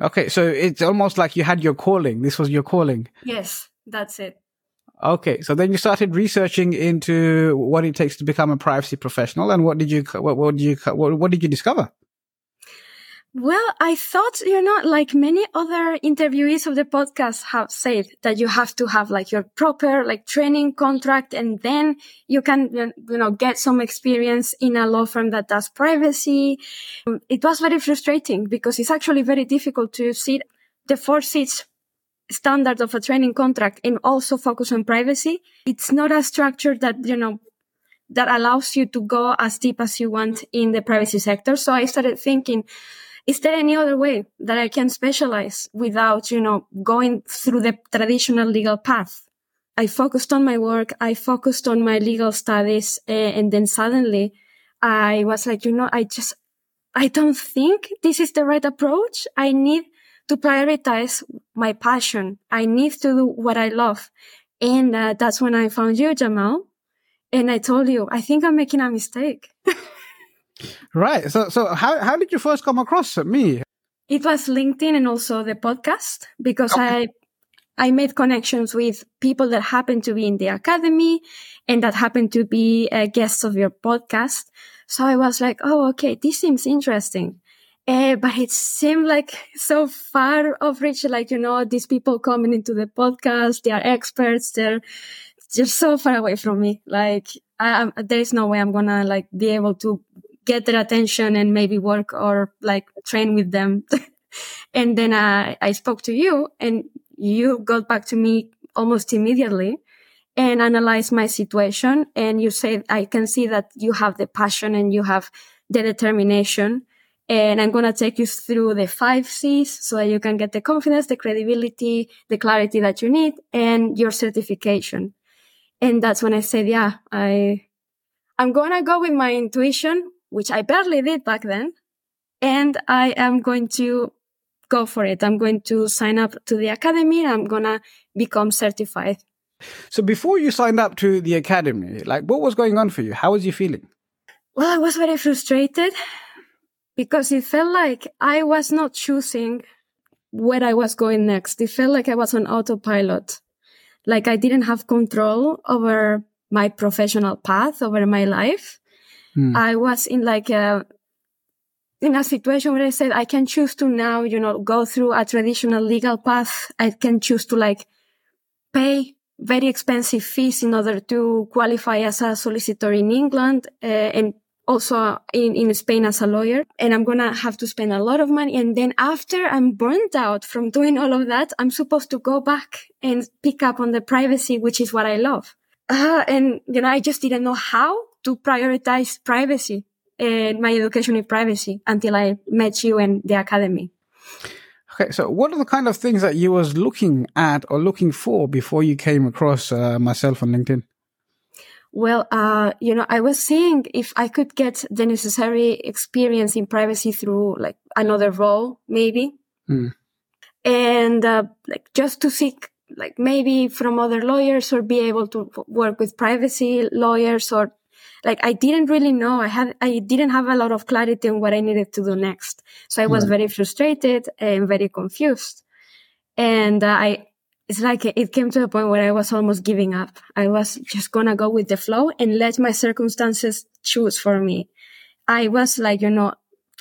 Okay. 0.00 0.28
So 0.28 0.46
it's 0.46 0.82
almost 0.82 1.18
like 1.18 1.36
you 1.36 1.44
had 1.44 1.62
your 1.62 1.74
calling. 1.74 2.22
This 2.22 2.38
was 2.38 2.48
your 2.48 2.62
calling. 2.62 3.08
Yes, 3.24 3.68
that's 3.86 4.20
it. 4.20 4.40
Okay, 5.02 5.40
so 5.40 5.54
then 5.54 5.72
you 5.72 5.78
started 5.78 6.14
researching 6.14 6.74
into 6.74 7.56
what 7.56 7.84
it 7.84 7.94
takes 7.96 8.16
to 8.16 8.24
become 8.24 8.50
a 8.50 8.56
privacy 8.56 8.96
professional, 8.96 9.50
and 9.50 9.64
what 9.64 9.78
did 9.78 9.90
you 9.90 10.02
what, 10.12 10.36
what 10.36 10.56
did 10.56 10.62
you 10.62 10.76
what, 10.92 11.18
what 11.18 11.30
did 11.30 11.42
you 11.42 11.48
discover? 11.48 11.90
Well, 13.32 13.64
I 13.80 13.94
thought, 13.94 14.40
you 14.40 14.60
know, 14.60 14.80
like 14.82 15.14
many 15.14 15.46
other 15.54 15.96
interviewees 16.02 16.66
of 16.66 16.74
the 16.74 16.84
podcast 16.84 17.44
have 17.52 17.70
said 17.70 18.08
that 18.22 18.38
you 18.38 18.48
have 18.48 18.74
to 18.74 18.86
have 18.88 19.08
like 19.08 19.30
your 19.30 19.44
proper 19.44 20.04
like 20.04 20.26
training 20.26 20.74
contract 20.74 21.32
and 21.32 21.60
then 21.60 21.96
you 22.26 22.42
can, 22.42 22.70
you 22.74 23.18
know, 23.18 23.30
get 23.30 23.56
some 23.56 23.80
experience 23.80 24.52
in 24.60 24.76
a 24.76 24.84
law 24.84 25.06
firm 25.06 25.30
that 25.30 25.46
does 25.46 25.68
privacy. 25.68 26.58
Um, 27.06 27.20
it 27.28 27.44
was 27.44 27.60
very 27.60 27.78
frustrating 27.78 28.46
because 28.46 28.80
it's 28.80 28.90
actually 28.90 29.22
very 29.22 29.44
difficult 29.44 29.92
to 29.92 30.12
see 30.12 30.40
the 30.86 30.96
four 30.96 31.20
seats 31.20 31.66
standard 32.32 32.80
of 32.80 32.96
a 32.96 33.00
training 33.00 33.34
contract 33.34 33.80
and 33.84 33.98
also 34.02 34.38
focus 34.38 34.72
on 34.72 34.82
privacy. 34.82 35.38
It's 35.66 35.92
not 35.92 36.10
a 36.10 36.24
structure 36.24 36.76
that, 36.78 36.96
you 37.04 37.16
know, 37.16 37.38
that 38.08 38.26
allows 38.26 38.74
you 38.74 38.86
to 38.86 39.02
go 39.02 39.36
as 39.38 39.60
deep 39.60 39.80
as 39.80 40.00
you 40.00 40.10
want 40.10 40.42
in 40.52 40.72
the 40.72 40.82
privacy 40.82 41.20
sector. 41.20 41.54
So 41.54 41.72
I 41.72 41.84
started 41.84 42.18
thinking, 42.18 42.64
is 43.30 43.38
there 43.38 43.54
any 43.54 43.76
other 43.76 43.96
way 43.96 44.24
that 44.40 44.58
I 44.58 44.66
can 44.66 44.88
specialize 44.88 45.68
without, 45.72 46.32
you 46.32 46.40
know, 46.40 46.66
going 46.82 47.22
through 47.28 47.60
the 47.60 47.78
traditional 47.92 48.48
legal 48.48 48.76
path? 48.76 49.22
I 49.76 49.86
focused 49.86 50.32
on 50.32 50.44
my 50.44 50.58
work. 50.58 50.92
I 51.00 51.14
focused 51.14 51.68
on 51.68 51.84
my 51.84 51.98
legal 51.98 52.32
studies. 52.32 52.98
Uh, 53.08 53.12
and 53.12 53.52
then 53.52 53.68
suddenly 53.68 54.32
I 54.82 55.22
was 55.22 55.46
like, 55.46 55.64
you 55.64 55.70
know, 55.70 55.88
I 55.92 56.02
just, 56.02 56.34
I 56.92 57.06
don't 57.06 57.36
think 57.36 57.90
this 58.02 58.18
is 58.18 58.32
the 58.32 58.44
right 58.44 58.64
approach. 58.64 59.28
I 59.36 59.52
need 59.52 59.84
to 60.26 60.36
prioritize 60.36 61.22
my 61.54 61.72
passion. 61.72 62.40
I 62.50 62.66
need 62.66 62.94
to 63.02 63.14
do 63.14 63.26
what 63.26 63.56
I 63.56 63.68
love. 63.68 64.10
And 64.60 64.94
uh, 64.96 65.14
that's 65.16 65.40
when 65.40 65.54
I 65.54 65.68
found 65.68 66.00
you, 66.00 66.16
Jamal. 66.16 66.66
And 67.32 67.48
I 67.48 67.58
told 67.58 67.88
you, 67.88 68.08
I 68.10 68.22
think 68.22 68.42
I'm 68.42 68.56
making 68.56 68.80
a 68.80 68.90
mistake. 68.90 69.50
Right. 70.94 71.30
So, 71.30 71.48
so 71.48 71.74
how, 71.74 71.98
how 72.00 72.16
did 72.16 72.32
you 72.32 72.38
first 72.38 72.64
come 72.64 72.78
across 72.78 73.16
me? 73.18 73.62
It 74.08 74.24
was 74.24 74.48
LinkedIn 74.48 74.96
and 74.96 75.06
also 75.06 75.42
the 75.44 75.54
podcast 75.54 76.26
because 76.42 76.72
okay. 76.72 77.08
I, 77.78 77.86
I 77.86 77.90
made 77.92 78.16
connections 78.16 78.74
with 78.74 79.04
people 79.20 79.48
that 79.50 79.62
happened 79.62 80.04
to 80.04 80.14
be 80.14 80.26
in 80.26 80.36
the 80.36 80.48
academy 80.48 81.20
and 81.68 81.82
that 81.82 81.94
happened 81.94 82.32
to 82.32 82.44
be 82.44 82.88
uh, 82.90 83.06
guests 83.06 83.44
of 83.44 83.54
your 83.54 83.70
podcast. 83.70 84.46
So 84.86 85.06
I 85.06 85.16
was 85.16 85.40
like, 85.40 85.60
oh, 85.62 85.88
okay, 85.90 86.16
this 86.20 86.40
seems 86.40 86.66
interesting. 86.66 87.40
Uh, 87.86 88.16
but 88.16 88.36
it 88.36 88.50
seemed 88.50 89.06
like 89.06 89.32
so 89.54 89.86
far 89.86 90.54
of 90.54 90.82
reach, 90.82 91.04
like, 91.04 91.30
you 91.30 91.38
know, 91.38 91.64
these 91.64 91.86
people 91.86 92.18
coming 92.18 92.52
into 92.52 92.74
the 92.74 92.86
podcast, 92.86 93.62
they 93.62 93.70
are 93.70 93.80
experts, 93.82 94.50
they're 94.52 94.80
just 95.52 95.76
so 95.76 95.96
far 95.96 96.16
away 96.16 96.36
from 96.36 96.60
me. 96.60 96.80
Like, 96.86 97.28
I, 97.58 97.90
there 97.96 98.20
is 98.20 98.32
no 98.32 98.46
way 98.46 98.60
I'm 98.60 98.72
gonna 98.72 99.04
like 99.04 99.26
be 99.36 99.48
able 99.50 99.74
to 99.76 100.00
get 100.44 100.66
their 100.66 100.80
attention 100.80 101.36
and 101.36 101.52
maybe 101.52 101.78
work 101.78 102.12
or 102.12 102.52
like 102.62 102.86
train 103.04 103.34
with 103.34 103.50
them. 103.50 103.84
and 104.74 104.96
then 104.96 105.12
I, 105.12 105.56
I 105.60 105.72
spoke 105.72 106.02
to 106.02 106.12
you 106.12 106.48
and 106.58 106.84
you 107.16 107.58
got 107.58 107.88
back 107.88 108.06
to 108.06 108.16
me 108.16 108.50
almost 108.74 109.12
immediately 109.12 109.76
and 110.36 110.62
analyzed 110.62 111.12
my 111.12 111.26
situation. 111.26 112.06
And 112.16 112.40
you 112.40 112.50
said, 112.50 112.84
I 112.88 113.04
can 113.04 113.26
see 113.26 113.46
that 113.48 113.70
you 113.76 113.92
have 113.92 114.16
the 114.16 114.26
passion 114.26 114.74
and 114.74 114.92
you 114.92 115.02
have 115.02 115.30
the 115.68 115.82
determination. 115.82 116.86
And 117.28 117.60
I'm 117.60 117.70
going 117.70 117.84
to 117.84 117.92
take 117.92 118.18
you 118.18 118.26
through 118.26 118.74
the 118.74 118.88
five 118.88 119.26
C's 119.26 119.86
so 119.86 119.96
that 119.96 120.08
you 120.08 120.18
can 120.18 120.36
get 120.36 120.52
the 120.52 120.60
confidence, 120.60 121.06
the 121.06 121.16
credibility, 121.16 122.08
the 122.28 122.38
clarity 122.38 122.80
that 122.80 123.02
you 123.02 123.08
need 123.08 123.34
and 123.52 123.96
your 123.96 124.10
certification. 124.10 125.14
And 125.80 126.02
that's 126.02 126.22
when 126.22 126.34
I 126.34 126.40
said, 126.40 126.66
yeah, 126.66 126.94
I, 127.12 127.66
I'm 128.38 128.52
going 128.52 128.72
to 128.72 128.82
go 128.82 129.00
with 129.00 129.12
my 129.12 129.34
intuition 129.34 130.10
which 130.30 130.50
I 130.50 130.62
barely 130.62 131.02
did 131.02 131.24
back 131.24 131.42
then. 131.42 131.74
And 132.42 132.78
I 132.88 133.10
am 133.16 133.40
going 133.40 133.68
to 133.68 134.12
go 134.68 134.86
for 134.86 135.04
it. 135.04 135.22
I'm 135.22 135.36
going 135.36 135.60
to 135.62 135.88
sign 135.88 136.18
up 136.18 136.34
to 136.46 136.56
the 136.56 136.68
academy. 136.68 137.26
I'm 137.26 137.44
going 137.44 137.64
to 137.64 137.80
become 138.16 138.50
certified. 138.50 139.18
So 139.90 140.02
before 140.02 140.38
you 140.38 140.50
signed 140.50 140.80
up 140.80 140.96
to 140.96 141.20
the 141.20 141.34
academy, 141.34 142.00
like 142.00 142.24
what 142.24 142.40
was 142.40 142.54
going 142.54 142.78
on 142.78 142.88
for 142.88 143.02
you? 143.02 143.12
How 143.12 143.32
was 143.32 143.44
you 143.44 143.52
feeling? 143.52 143.86
Well, 144.54 144.72
I 144.72 144.78
was 144.78 144.96
very 144.96 145.18
frustrated 145.18 145.92
because 146.96 147.30
it 147.30 147.44
felt 147.44 147.72
like 147.72 148.06
I 148.20 148.42
was 148.42 148.72
not 148.72 148.94
choosing 148.94 149.62
where 150.30 150.64
I 150.64 150.74
was 150.74 150.94
going 150.94 151.26
next. 151.26 151.60
It 151.60 151.70
felt 151.70 151.92
like 151.92 152.08
I 152.08 152.14
was 152.14 152.34
on 152.34 152.46
autopilot. 152.46 153.40
Like 154.06 154.28
I 154.28 154.36
didn't 154.36 154.62
have 154.62 154.86
control 154.86 155.60
over 155.68 156.24
my 156.50 156.68
professional 156.68 157.36
path, 157.36 157.82
over 157.82 158.04
my 158.06 158.24
life. 158.24 158.79
Hmm. 159.34 159.56
I 159.56 159.76
was 159.76 160.06
in 160.06 160.22
like 160.22 160.50
a, 160.50 160.84
in 162.00 162.16
a 162.16 162.24
situation 162.24 162.72
where 162.72 162.84
I 162.84 162.90
said, 162.90 163.12
I 163.12 163.24
can 163.24 163.46
choose 163.46 163.74
to 163.76 163.88
now, 163.88 164.22
you 164.22 164.40
know, 164.40 164.58
go 164.58 164.84
through 164.84 165.12
a 165.12 165.24
traditional 165.24 165.82
legal 165.82 166.18
path. 166.18 166.72
I 166.78 166.90
can 166.90 167.20
choose 167.20 167.46
to 167.46 167.56
like 167.56 167.86
pay 168.72 169.14
very 169.38 169.68
expensive 169.68 170.22
fees 170.22 170.62
in 170.62 170.74
order 170.74 171.00
to 171.00 171.48
qualify 171.52 171.98
as 171.98 172.22
a 172.22 172.36
solicitor 172.36 172.92
in 172.92 173.10
England 173.10 173.68
uh, 173.82 173.86
and 173.86 174.34
also 174.68 175.18
in, 175.32 175.56
in 175.56 175.72
Spain 175.74 176.04
as 176.04 176.20
a 176.20 176.26
lawyer. 176.26 176.64
And 176.78 176.94
I'm 176.94 177.04
going 177.04 177.18
to 177.18 177.32
have 177.32 177.56
to 177.58 177.66
spend 177.66 177.92
a 177.92 178.02
lot 178.02 178.20
of 178.20 178.30
money. 178.30 178.56
And 178.56 178.76
then 178.76 178.94
after 178.98 179.46
I'm 179.46 179.72
burnt 179.72 180.14
out 180.14 180.44
from 180.44 180.70
doing 180.70 180.98
all 180.98 181.12
of 181.12 181.26
that, 181.26 181.52
I'm 181.58 181.70
supposed 181.70 182.10
to 182.10 182.18
go 182.18 182.40
back 182.40 182.78
and 183.02 183.28
pick 183.42 183.62
up 183.62 183.80
on 183.80 183.92
the 183.92 184.00
privacy, 184.00 184.58
which 184.58 184.80
is 184.80 184.92
what 184.92 185.06
I 185.06 185.16
love. 185.16 185.56
Uh, 185.88 186.24
and, 186.28 186.60
you 186.68 186.80
know, 186.80 186.88
I 186.88 187.00
just 187.00 187.20
didn't 187.20 187.42
know 187.42 187.54
how 187.54 188.09
to 188.24 188.36
prioritize 188.36 189.18
privacy 189.22 189.84
and 190.18 190.60
my 190.60 190.74
education 190.74 191.16
in 191.16 191.24
privacy 191.24 191.80
until 191.86 192.14
I 192.14 192.36
met 192.46 192.84
you 192.84 192.98
and 192.98 193.22
the 193.24 193.34
academy. 193.34 193.92
Okay, 194.94 195.10
so 195.12 195.30
what 195.30 195.52
are 195.52 195.58
the 195.58 195.64
kind 195.64 195.88
of 195.88 195.96
things 195.96 196.20
that 196.22 196.36
you 196.36 196.52
was 196.52 196.76
looking 196.76 197.26
at 197.34 197.64
or 197.70 197.78
looking 197.78 198.12
for 198.12 198.46
before 198.46 198.82
you 198.82 198.96
came 198.96 199.26
across 199.26 199.72
uh, 199.72 199.98
myself 199.98 200.42
on 200.42 200.50
LinkedIn? 200.50 200.82
Well, 201.92 202.28
uh, 202.30 202.72
you 202.80 202.94
know, 202.94 203.06
I 203.08 203.20
was 203.20 203.42
seeing 203.42 203.84
if 203.94 204.12
I 204.16 204.28
could 204.28 204.54
get 204.54 204.84
the 204.90 205.06
necessary 205.06 205.72
experience 205.72 206.54
in 206.54 206.66
privacy 206.66 207.12
through 207.12 207.56
like 207.58 207.76
another 207.96 208.30
role, 208.30 208.80
maybe. 208.86 209.34
Mm. 209.68 209.94
And, 210.64 211.24
uh, 211.24 211.44
like 211.66 211.90
just 211.94 212.20
to 212.20 212.30
seek 212.30 212.70
like 212.96 213.18
maybe 213.18 213.68
from 213.68 213.98
other 213.98 214.20
lawyers 214.20 214.72
or 214.72 214.82
be 214.82 215.00
able 215.00 215.26
to 215.28 215.50
work 215.66 215.98
with 215.98 216.16
privacy 216.16 216.88
lawyers 216.92 217.52
or 217.52 217.72
like 218.24 218.40
I 218.42 218.52
didn't 218.52 218.86
really 218.86 219.12
know. 219.12 219.40
I 219.40 219.46
had, 219.48 219.76
I 219.80 219.98
didn't 219.98 220.30
have 220.30 220.46
a 220.46 220.56
lot 220.56 220.72
of 220.72 220.86
clarity 220.86 221.28
on 221.28 221.40
what 221.40 221.54
I 221.54 221.60
needed 221.60 221.92
to 221.94 222.04
do 222.04 222.16
next. 222.16 222.62
So 222.88 223.02
I 223.02 223.06
was 223.06 223.24
very 223.24 223.48
frustrated 223.48 224.28
and 224.38 224.68
very 224.68 224.88
confused. 224.88 225.62
And 226.36 226.82
uh, 226.84 226.88
I, 226.88 227.26
it's 227.68 227.80
like 227.80 228.04
it 228.04 228.32
came 228.32 228.50
to 228.50 228.64
a 228.64 228.68
point 228.68 228.88
where 228.88 229.02
I 229.02 229.12
was 229.12 229.32
almost 229.32 229.62
giving 229.62 229.94
up. 229.94 230.18
I 230.36 230.48
was 230.48 230.74
just 230.84 231.12
gonna 231.12 231.36
go 231.36 231.48
with 231.48 231.68
the 231.68 231.76
flow 231.76 232.10
and 232.18 232.38
let 232.38 232.58
my 232.58 232.72
circumstances 232.72 233.66
choose 233.82 234.18
for 234.18 234.40
me. 234.40 234.68
I 235.28 235.48
was 235.48 235.78
like, 235.78 236.02
you 236.02 236.10
know, 236.10 236.34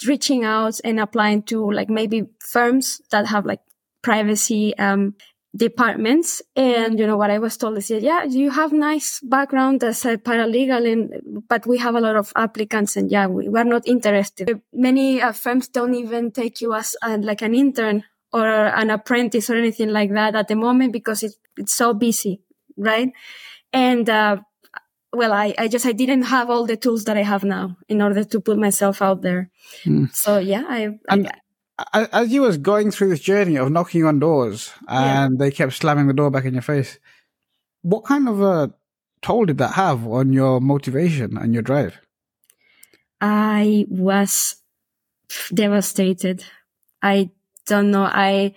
reaching 0.08 0.44
out 0.44 0.80
and 0.84 1.00
applying 1.00 1.44
to 1.44 1.72
like 1.72 1.90
maybe 1.90 2.24
firms 2.40 3.02
that 3.12 3.28
have 3.28 3.46
like 3.46 3.60
privacy, 4.02 4.76
um, 4.78 5.14
departments. 5.56 6.42
And, 6.56 7.00
you 7.00 7.08
know, 7.08 7.18
what 7.18 7.32
I 7.32 7.40
was 7.40 7.58
told 7.58 7.78
is, 7.78 7.90
yeah, 7.90 8.24
you 8.24 8.52
have 8.52 8.72
nice 8.72 9.20
background 9.22 9.84
as 9.84 10.06
a 10.06 10.18
paralegal 10.18 10.92
and, 10.92 11.44
but 11.48 11.66
we 11.66 11.78
have 11.80 11.96
a 11.96 12.00
lot 12.00 12.16
of 12.16 12.32
applicants 12.36 12.96
and 12.96 13.12
yeah, 13.12 13.28
we, 13.28 13.50
we're 13.50 13.64
not 13.64 13.88
interested. 13.88 14.62
Many 14.72 15.22
uh, 15.22 15.32
firms 15.32 15.68
don't 15.68 15.96
even 15.96 16.32
take 16.32 16.62
you 16.62 16.74
as 16.74 16.96
uh, 17.02 17.18
like 17.20 17.42
an 17.42 17.56
intern 17.56 18.04
or 18.32 18.48
an 18.48 18.90
apprentice 18.92 19.50
or 19.50 19.56
anything 19.56 19.90
like 19.90 20.12
that 20.14 20.36
at 20.36 20.48
the 20.48 20.56
moment 20.56 20.94
because 20.94 21.24
it, 21.24 21.34
it's 21.58 21.74
so 21.74 21.94
busy. 21.94 22.42
Right. 22.78 23.12
And, 23.74 24.10
uh, 24.10 24.38
well, 25.12 25.34
I, 25.34 25.56
I 25.58 25.68
just, 25.68 25.88
I 25.88 25.92
didn't 25.92 26.24
have 26.24 26.52
all 26.52 26.68
the 26.68 26.78
tools 26.78 27.06
that 27.06 27.18
I 27.18 27.24
have 27.24 27.44
now 27.44 27.78
in 27.88 28.02
order 28.04 28.24
to 28.24 28.40
put 28.40 28.60
myself 28.60 29.02
out 29.02 29.24
there. 29.24 29.50
Mm. 29.84 30.14
So 30.14 30.38
yeah, 30.38 30.64
I, 30.68 31.00
I 31.10 31.32
as 31.94 32.32
you 32.32 32.42
was 32.42 32.58
going 32.58 32.92
through 32.92 33.10
this 33.10 33.20
journey 33.20 33.58
of 33.58 33.72
knocking 33.72 34.06
on 34.06 34.20
doors 34.20 34.72
and 34.88 35.34
yeah. 35.34 35.46
they 35.46 35.52
kept 35.52 35.74
slamming 35.74 36.08
the 36.08 36.14
door 36.14 36.32
back 36.32 36.46
in 36.46 36.54
your 36.54 36.62
face, 36.62 37.00
what 37.82 38.06
kind 38.06 38.28
of 38.28 38.42
a 38.42 38.74
toll 39.22 39.46
did 39.46 39.58
that 39.58 39.74
have 39.74 40.06
on 40.08 40.34
your 40.34 40.60
motivation 40.60 41.38
and 41.38 41.54
your 41.54 41.64
drive? 41.64 42.00
I 43.22 43.86
was 43.90 44.56
devastated. 45.54 46.44
I 47.02 47.32
don't 47.66 47.92
know. 47.92 48.04
I, 48.04 48.56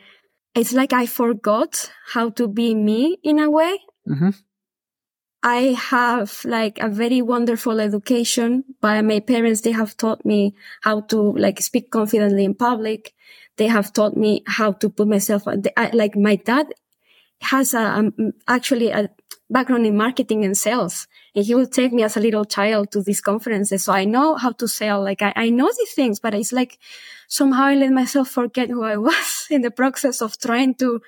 it's 0.55 0.73
like 0.73 0.93
I 0.93 1.07
forgot 1.07 1.91
how 2.13 2.31
to 2.31 2.49
be 2.49 2.75
me 2.75 3.19
in 3.23 3.39
a 3.39 3.51
way. 3.51 3.79
Mm-hmm. 4.09 4.31
I 5.43 5.77
have 5.77 6.45
like 6.45 6.79
a 6.79 6.89
very 6.89 7.21
wonderful 7.21 7.81
education 7.81 8.65
by 8.81 9.03
my 9.03 9.21
parents. 9.21 9.63
They 9.63 9.73
have 9.73 9.97
taught 9.97 10.25
me 10.25 10.55
how 10.83 11.01
to 11.13 11.21
like 11.33 11.61
speak 11.61 11.91
confidently 11.91 12.45
in 12.45 12.55
public. 12.55 13.13
They 13.57 13.67
have 13.67 13.93
taught 13.93 14.17
me 14.17 14.45
how 14.47 14.73
to 14.73 14.89
put 14.89 15.09
myself 15.09 15.45
like 15.47 16.17
my 16.17 16.37
dad 16.37 16.73
has 17.43 17.75
a, 17.75 17.81
um, 17.81 18.33
actually 18.47 18.91
a 18.91 19.11
background 19.51 19.85
in 19.85 19.97
marketing 19.97 20.45
and 20.45 20.57
sales 20.57 21.09
and 21.35 21.45
he 21.45 21.55
would 21.55 21.73
take 21.73 21.93
me 21.93 22.03
as 22.03 22.17
a 22.17 22.21
little 22.21 22.45
child 22.45 22.91
to 22.93 23.03
these 23.03 23.21
conferences. 23.21 23.85
So 23.85 23.93
I 23.93 24.05
know 24.05 24.37
how 24.37 24.53
to 24.53 24.69
sell. 24.69 25.03
Like 25.03 25.23
I, 25.23 25.33
I 25.35 25.51
know 25.51 25.71
these 25.77 25.93
things, 25.93 26.21
but 26.21 26.35
it's 26.35 26.53
like 26.53 26.79
somehow 27.29 27.65
I 27.65 27.75
let 27.75 27.91
myself 27.91 28.29
forget 28.29 28.71
who 28.71 28.85
I 28.85 28.97
was 29.09 29.47
in 29.51 29.63
the 29.63 29.71
process 29.71 30.23
of 30.23 30.39
trying 30.39 30.75
to 30.77 31.01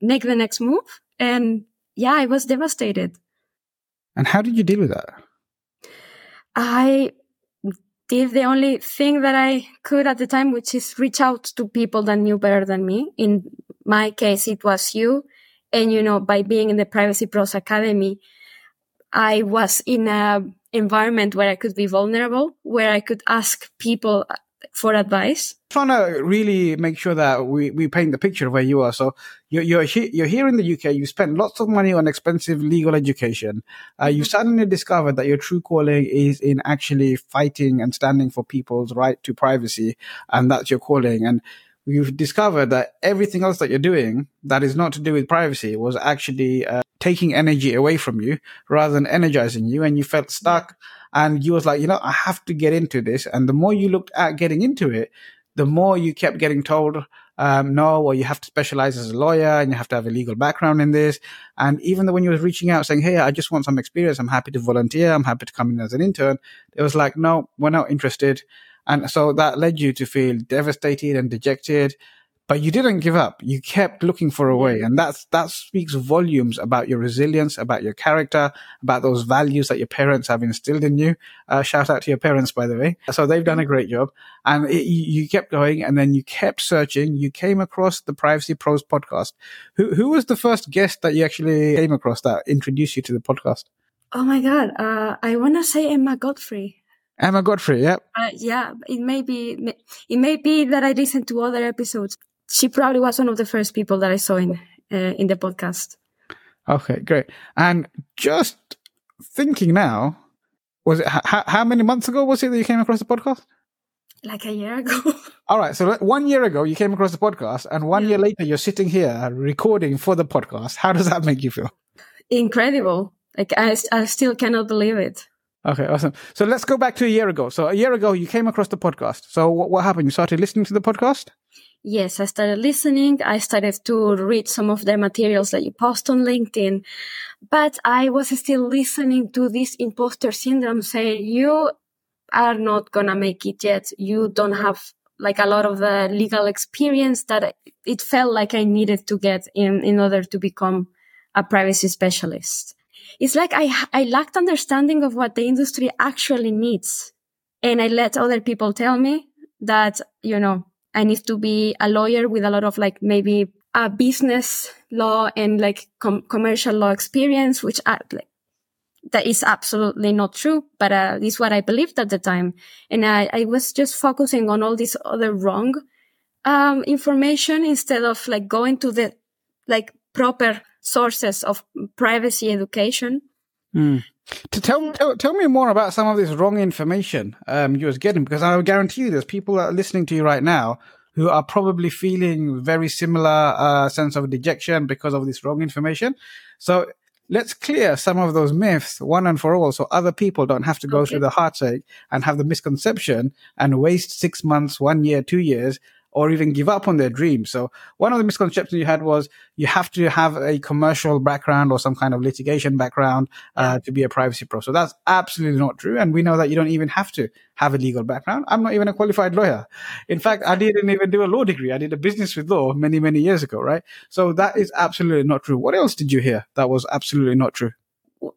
make 0.00 0.22
the 0.22 0.36
next 0.36 0.60
move. 0.60 1.00
And 1.18 1.64
yeah, 1.96 2.14
I 2.14 2.26
was 2.26 2.44
devastated. 2.44 3.16
And 4.16 4.26
how 4.26 4.42
did 4.42 4.56
you 4.56 4.64
deal 4.64 4.80
with 4.80 4.90
that? 4.90 5.14
I 6.56 7.12
did 8.08 8.32
the 8.32 8.42
only 8.42 8.78
thing 8.78 9.22
that 9.22 9.34
I 9.34 9.68
could 9.84 10.06
at 10.06 10.18
the 10.18 10.26
time, 10.26 10.52
which 10.52 10.74
is 10.74 10.98
reach 10.98 11.20
out 11.20 11.44
to 11.56 11.68
people 11.68 12.02
that 12.02 12.18
knew 12.18 12.38
better 12.38 12.64
than 12.64 12.84
me. 12.84 13.12
In 13.16 13.44
my 13.84 14.10
case, 14.10 14.48
it 14.48 14.64
was 14.64 14.94
you. 14.94 15.24
And, 15.72 15.92
you 15.92 16.02
know, 16.02 16.18
by 16.18 16.42
being 16.42 16.70
in 16.70 16.76
the 16.76 16.86
Privacy 16.86 17.26
Pros 17.26 17.54
Academy, 17.54 18.18
I 19.12 19.42
was 19.42 19.80
in 19.86 20.08
a 20.08 20.42
environment 20.72 21.34
where 21.34 21.48
I 21.48 21.56
could 21.56 21.74
be 21.74 21.86
vulnerable, 21.86 22.56
where 22.62 22.90
I 22.90 23.00
could 23.00 23.22
ask 23.28 23.70
people 23.78 24.24
for 24.72 24.94
advice? 24.94 25.54
Trying 25.68 25.88
to 25.88 26.22
really 26.22 26.76
make 26.76 26.98
sure 26.98 27.14
that 27.14 27.46
we, 27.46 27.70
we 27.70 27.88
paint 27.88 28.12
the 28.12 28.18
picture 28.18 28.46
of 28.46 28.52
where 28.52 28.62
you 28.62 28.80
are. 28.82 28.92
So 28.92 29.14
you're, 29.48 29.62
you're, 29.62 29.82
he- 29.82 30.10
you're 30.16 30.26
here 30.26 30.48
in 30.48 30.56
the 30.56 30.72
UK. 30.74 30.94
You 30.94 31.06
spend 31.06 31.38
lots 31.38 31.60
of 31.60 31.68
money 31.68 31.92
on 31.92 32.08
expensive 32.08 32.60
legal 32.60 32.94
education. 32.94 33.62
Uh, 34.00 34.06
you 34.06 34.22
mm-hmm. 34.22 34.28
suddenly 34.28 34.66
discovered 34.66 35.16
that 35.16 35.26
your 35.26 35.36
true 35.36 35.60
calling 35.60 36.06
is 36.06 36.40
in 36.40 36.62
actually 36.64 37.16
fighting 37.16 37.80
and 37.80 37.94
standing 37.94 38.30
for 38.30 38.44
people's 38.44 38.94
right 38.94 39.22
to 39.22 39.34
privacy. 39.34 39.96
And 40.28 40.50
that's 40.50 40.70
your 40.70 40.80
calling. 40.80 41.26
And 41.26 41.42
you've 41.86 42.16
discovered 42.16 42.66
that 42.70 42.94
everything 43.02 43.42
else 43.42 43.58
that 43.58 43.70
you're 43.70 43.78
doing 43.78 44.28
that 44.44 44.62
is 44.62 44.76
not 44.76 44.92
to 44.94 45.00
do 45.00 45.12
with 45.12 45.28
privacy 45.28 45.76
was 45.76 45.96
actually 45.96 46.66
uh, 46.66 46.82
taking 46.98 47.34
energy 47.34 47.74
away 47.74 47.96
from 47.96 48.20
you 48.20 48.38
rather 48.68 48.94
than 48.94 49.06
energizing 49.06 49.64
you. 49.64 49.82
And 49.82 49.96
you 49.96 50.04
felt 50.04 50.30
stuck. 50.30 50.76
And 51.12 51.44
you 51.44 51.54
was 51.54 51.66
like, 51.66 51.80
you 51.80 51.86
know, 51.86 51.98
I 52.02 52.12
have 52.12 52.44
to 52.44 52.54
get 52.54 52.72
into 52.72 53.00
this. 53.00 53.26
And 53.26 53.48
the 53.48 53.52
more 53.52 53.72
you 53.72 53.88
looked 53.88 54.12
at 54.14 54.36
getting 54.36 54.62
into 54.62 54.90
it, 54.90 55.10
the 55.56 55.66
more 55.66 55.98
you 55.98 56.14
kept 56.14 56.38
getting 56.38 56.62
told, 56.62 57.04
um, 57.36 57.74
no, 57.74 58.00
well, 58.00 58.14
you 58.14 58.24
have 58.24 58.40
to 58.40 58.46
specialize 58.46 58.96
as 58.96 59.10
a 59.10 59.18
lawyer 59.18 59.60
and 59.60 59.72
you 59.72 59.76
have 59.76 59.88
to 59.88 59.96
have 59.96 60.06
a 60.06 60.10
legal 60.10 60.34
background 60.34 60.80
in 60.82 60.90
this. 60.90 61.18
And 61.56 61.80
even 61.80 62.06
though 62.06 62.12
when 62.12 62.22
you 62.22 62.30
was 62.30 62.42
reaching 62.42 62.70
out 62.70 62.86
saying, 62.86 63.00
Hey, 63.00 63.16
I 63.16 63.30
just 63.30 63.50
want 63.50 63.64
some 63.64 63.78
experience. 63.78 64.18
I'm 64.18 64.28
happy 64.28 64.50
to 64.52 64.60
volunteer. 64.60 65.10
I'm 65.10 65.24
happy 65.24 65.46
to 65.46 65.52
come 65.52 65.70
in 65.70 65.80
as 65.80 65.94
an 65.94 66.02
intern. 66.02 66.36
It 66.76 66.82
was 66.82 66.94
like, 66.94 67.16
no, 67.16 67.48
we're 67.58 67.70
not 67.70 67.90
interested. 67.90 68.42
And 68.90 69.10
so 69.10 69.32
that 69.34 69.58
led 69.58 69.80
you 69.80 69.92
to 69.94 70.04
feel 70.04 70.36
devastated 70.36 71.16
and 71.16 71.30
dejected 71.30 71.94
but 72.50 72.62
you 72.62 72.72
didn't 72.72 72.98
give 72.98 73.14
up. 73.14 73.40
You 73.44 73.60
kept 73.62 74.02
looking 74.02 74.28
for 74.28 74.48
a 74.48 74.56
way. 74.56 74.80
And 74.80 74.98
that's, 74.98 75.24
that 75.26 75.50
speaks 75.50 75.94
volumes 75.94 76.58
about 76.58 76.88
your 76.88 76.98
resilience, 76.98 77.56
about 77.56 77.84
your 77.84 77.94
character, 77.94 78.50
about 78.82 79.02
those 79.02 79.22
values 79.22 79.68
that 79.68 79.78
your 79.78 79.86
parents 79.86 80.26
have 80.26 80.42
instilled 80.42 80.82
in 80.82 80.98
you. 80.98 81.14
Uh, 81.48 81.62
shout 81.62 81.88
out 81.88 82.02
to 82.02 82.10
your 82.10 82.18
parents, 82.18 82.50
by 82.50 82.66
the 82.66 82.76
way. 82.76 82.96
So 83.12 83.24
they've 83.24 83.44
done 83.44 83.60
a 83.60 83.64
great 83.64 83.88
job. 83.88 84.10
And 84.44 84.68
it, 84.68 84.82
you 84.82 85.28
kept 85.28 85.52
going 85.52 85.84
and 85.84 85.96
then 85.96 86.12
you 86.12 86.24
kept 86.24 86.60
searching. 86.60 87.16
You 87.16 87.30
came 87.30 87.60
across 87.60 88.00
the 88.00 88.14
Privacy 88.14 88.54
Pros 88.54 88.82
podcast. 88.82 89.34
Who, 89.74 89.94
who 89.94 90.08
was 90.08 90.24
the 90.24 90.34
first 90.34 90.70
guest 90.70 91.02
that 91.02 91.14
you 91.14 91.24
actually 91.24 91.76
came 91.76 91.92
across 91.92 92.20
that 92.22 92.42
introduced 92.48 92.96
you 92.96 93.02
to 93.02 93.12
the 93.12 93.20
podcast? 93.20 93.66
Oh 94.12 94.24
my 94.24 94.40
God. 94.40 94.72
Uh, 94.76 95.18
I 95.22 95.36
want 95.36 95.54
to 95.54 95.62
say 95.62 95.88
Emma 95.88 96.16
Godfrey. 96.16 96.82
Emma 97.20 97.42
Godfrey, 97.42 97.82
yeah. 97.82 97.96
Uh, 98.16 98.30
yeah, 98.32 98.72
it 98.88 99.00
may 99.00 99.22
be, 99.22 99.74
it 100.08 100.16
may 100.16 100.36
be 100.36 100.64
that 100.64 100.82
I 100.82 100.92
listened 100.92 101.28
to 101.28 101.42
other 101.42 101.62
episodes 101.62 102.16
she 102.50 102.68
probably 102.68 103.00
was 103.00 103.18
one 103.18 103.28
of 103.28 103.36
the 103.36 103.46
first 103.46 103.74
people 103.74 103.98
that 104.00 104.10
I 104.10 104.16
saw 104.16 104.36
in 104.36 104.60
uh, 104.92 105.14
in 105.16 105.28
the 105.28 105.36
podcast. 105.36 105.96
Okay, 106.68 107.00
great. 107.00 107.26
And 107.56 107.88
just 108.16 108.58
thinking 109.22 109.74
now, 109.74 110.18
was 110.84 111.00
it 111.00 111.06
h- 111.06 111.44
how 111.46 111.64
many 111.64 111.82
months 111.82 112.08
ago 112.08 112.24
was 112.24 112.42
it 112.42 112.50
that 112.50 112.58
you 112.58 112.64
came 112.64 112.80
across 112.80 112.98
the 112.98 113.04
podcast? 113.04 113.42
Like 114.24 114.44
a 114.44 114.52
year 114.52 114.78
ago. 114.78 115.14
All 115.48 115.58
right, 115.58 115.74
so 115.74 115.96
one 115.98 116.26
year 116.26 116.44
ago 116.44 116.64
you 116.64 116.76
came 116.76 116.92
across 116.92 117.12
the 117.12 117.18
podcast, 117.18 117.66
and 117.70 117.86
one 117.86 118.02
yeah. 118.02 118.10
year 118.10 118.18
later 118.18 118.44
you're 118.44 118.58
sitting 118.58 118.88
here 118.88 119.30
recording 119.32 119.96
for 119.96 120.14
the 120.14 120.24
podcast. 120.24 120.76
How 120.76 120.92
does 120.92 121.08
that 121.08 121.24
make 121.24 121.42
you 121.42 121.50
feel? 121.50 121.70
Incredible! 122.28 123.14
Like 123.38 123.52
I, 123.56 123.76
I 123.92 124.04
still 124.04 124.34
cannot 124.34 124.68
believe 124.68 124.96
it. 124.96 125.26
Okay, 125.66 125.86
awesome. 125.86 126.14
So 126.34 126.46
let's 126.46 126.64
go 126.64 126.78
back 126.78 126.96
to 126.96 127.04
a 127.04 127.08
year 127.08 127.28
ago. 127.28 127.50
So 127.50 127.68
a 127.68 127.74
year 127.74 127.92
ago, 127.92 128.12
you 128.12 128.26
came 128.26 128.46
across 128.48 128.68
the 128.68 128.78
podcast. 128.78 129.24
So 129.28 129.50
what, 129.50 129.70
what 129.70 129.84
happened? 129.84 130.06
You 130.06 130.10
started 130.10 130.40
listening 130.40 130.64
to 130.66 130.74
the 130.74 130.80
podcast? 130.80 131.28
Yes, 131.82 132.20
I 132.20 132.26
started 132.26 132.58
listening. 132.58 133.22
I 133.22 133.38
started 133.38 133.78
to 133.84 134.16
read 134.16 134.48
some 134.48 134.70
of 134.70 134.84
the 134.84 134.96
materials 134.96 135.50
that 135.50 135.62
you 135.62 135.72
post 135.72 136.10
on 136.10 136.20
LinkedIn, 136.20 136.82
but 137.50 137.78
I 137.84 138.10
was 138.10 138.38
still 138.38 138.68
listening 138.68 139.32
to 139.32 139.48
this 139.48 139.76
imposter 139.78 140.30
syndrome 140.32 140.82
saying 140.82 141.24
you 141.24 141.70
are 142.32 142.54
not 142.54 142.90
going 142.92 143.06
to 143.06 143.14
make 143.14 143.46
it 143.46 143.64
yet. 143.64 143.90
You 143.98 144.28
don't 144.28 144.52
have 144.52 144.92
like 145.18 145.38
a 145.38 145.46
lot 145.46 145.66
of 145.66 145.78
the 145.78 146.08
legal 146.10 146.46
experience 146.46 147.24
that 147.24 147.54
it 147.86 148.02
felt 148.02 148.32
like 148.32 148.54
I 148.54 148.64
needed 148.64 149.06
to 149.08 149.18
get 149.18 149.46
in, 149.54 149.82
in 149.82 150.00
order 150.00 150.22
to 150.22 150.38
become 150.38 150.88
a 151.34 151.42
privacy 151.42 151.88
specialist. 151.88 152.74
It's 153.18 153.34
like 153.34 153.52
I, 153.54 153.86
I 153.92 154.04
lacked 154.04 154.36
understanding 154.36 155.02
of 155.02 155.14
what 155.14 155.34
the 155.34 155.46
industry 155.46 155.90
actually 155.98 156.52
needs. 156.52 157.12
And 157.62 157.82
I 157.82 157.88
let 157.88 158.16
other 158.16 158.40
people 158.40 158.72
tell 158.72 158.98
me 158.98 159.28
that, 159.60 160.00
you 160.22 160.38
know, 160.38 160.66
I 160.94 161.04
need 161.04 161.26
to 161.26 161.38
be 161.38 161.74
a 161.80 161.88
lawyer 161.88 162.28
with 162.28 162.44
a 162.44 162.50
lot 162.50 162.64
of 162.64 162.78
like 162.78 163.02
maybe 163.02 163.52
a 163.74 163.88
business 163.88 164.72
law 164.90 165.30
and 165.36 165.60
like 165.60 165.88
com- 165.98 166.22
commercial 166.22 166.74
law 166.74 166.90
experience, 166.90 167.62
which 167.62 167.80
I, 167.86 167.98
like, 168.12 168.28
that 169.12 169.26
is 169.26 169.42
absolutely 169.42 170.12
not 170.12 170.34
true, 170.34 170.64
but 170.78 170.92
uh, 170.92 171.18
is 171.22 171.38
what 171.38 171.52
I 171.52 171.60
believed 171.60 171.98
at 171.98 172.10
the 172.10 172.18
time. 172.18 172.54
And 172.90 173.04
I, 173.04 173.28
I 173.32 173.44
was 173.44 173.72
just 173.72 173.96
focusing 173.96 174.50
on 174.50 174.62
all 174.62 174.76
this 174.76 174.96
other 175.04 175.32
wrong 175.32 175.74
um, 176.44 176.82
information 176.84 177.64
instead 177.64 178.02
of 178.02 178.26
like 178.28 178.48
going 178.48 178.78
to 178.78 178.92
the 178.92 179.14
like 179.68 179.92
proper 180.12 180.62
sources 180.90 181.42
of 181.44 181.64
privacy 181.96 182.50
education. 182.50 183.22
Mm. 183.74 184.02
To 184.50 184.60
tell, 184.60 184.92
tell, 184.92 185.16
tell 185.16 185.34
me 185.34 185.46
more 185.46 185.70
about 185.70 185.92
some 185.92 186.06
of 186.06 186.16
this 186.16 186.30
wrong 186.30 186.58
information 186.58 187.36
um, 187.46 187.76
you 187.76 187.86
was 187.86 187.98
getting, 187.98 188.24
because 188.24 188.42
I 188.42 188.60
guarantee 188.62 189.02
you 189.02 189.10
there's 189.10 189.24
people 189.24 189.56
that 189.56 189.70
are 189.70 189.72
listening 189.72 190.06
to 190.06 190.14
you 190.14 190.22
right 190.22 190.42
now 190.42 190.78
who 191.14 191.28
are 191.28 191.42
probably 191.42 191.90
feeling 191.90 192.62
very 192.62 192.88
similar 192.88 193.54
uh, 193.56 193.88
sense 193.88 194.16
of 194.16 194.30
dejection 194.30 194.86
because 194.86 195.14
of 195.14 195.26
this 195.26 195.44
wrong 195.44 195.62
information. 195.62 196.14
So 196.58 196.86
let's 197.28 197.54
clear 197.54 197.96
some 197.96 198.18
of 198.18 198.34
those 198.34 198.52
myths 198.52 199.00
one 199.00 199.26
and 199.26 199.40
for 199.40 199.54
all 199.54 199.72
so 199.72 199.86
other 199.90 200.12
people 200.12 200.46
don't 200.46 200.64
have 200.64 200.78
to 200.80 200.86
go 200.86 201.00
okay. 201.00 201.10
through 201.10 201.20
the 201.20 201.30
heartache 201.30 201.82
and 202.10 202.24
have 202.24 202.38
the 202.38 202.44
misconception 202.44 203.32
and 203.56 203.80
waste 203.80 204.18
six 204.18 204.44
months, 204.44 204.80
one 204.80 205.04
year, 205.04 205.22
two 205.22 205.38
years 205.38 205.78
or 206.12 206.30
even 206.30 206.52
give 206.52 206.68
up 206.68 206.88
on 206.88 206.96
their 206.96 207.10
dreams. 207.10 207.50
So 207.50 207.70
one 207.98 208.12
of 208.12 208.18
the 208.18 208.24
misconceptions 208.24 208.78
you 208.78 208.84
had 208.86 209.02
was 209.02 209.28
you 209.56 209.66
have 209.66 209.90
to 209.92 210.08
have 210.10 210.36
a 210.36 210.58
commercial 210.58 211.20
background 211.20 211.72
or 211.72 211.78
some 211.78 211.94
kind 211.94 212.14
of 212.14 212.20
litigation 212.20 212.76
background 212.76 213.28
uh, 213.56 213.78
to 213.80 213.92
be 213.92 214.02
a 214.02 214.08
privacy 214.08 214.44
pro. 214.44 214.60
So 214.60 214.72
that's 214.72 214.94
absolutely 215.06 215.58
not 215.58 215.78
true. 215.78 215.98
And 215.98 216.12
we 216.12 216.22
know 216.22 216.36
that 216.36 216.50
you 216.50 216.56
don't 216.56 216.68
even 216.68 216.88
have 216.88 217.12
to 217.12 217.28
have 217.54 217.74
a 217.74 217.78
legal 217.78 218.02
background. 218.02 218.44
I'm 218.48 218.62
not 218.62 218.74
even 218.74 218.88
a 218.88 218.94
qualified 218.94 219.34
lawyer. 219.34 219.66
In 220.08 220.18
fact, 220.18 220.42
I 220.46 220.56
didn't 220.56 220.90
even 220.90 221.10
do 221.10 221.22
a 221.22 221.26
law 221.26 221.44
degree. 221.44 221.72
I 221.72 221.78
did 221.78 221.92
a 221.92 221.96
business 221.96 222.36
with 222.36 222.50
law 222.50 222.72
many, 222.72 223.00
many 223.00 223.20
years 223.20 223.42
ago, 223.42 223.60
right? 223.60 223.82
So 224.08 224.32
that 224.32 224.56
is 224.56 224.72
absolutely 224.74 225.24
not 225.28 225.42
true. 225.42 225.58
What 225.58 225.74
else 225.74 225.94
did 225.94 226.10
you 226.10 226.20
hear 226.20 226.46
that 226.54 226.70
was 226.70 226.86
absolutely 226.90 227.34
not 227.36 227.54
true? 227.54 227.72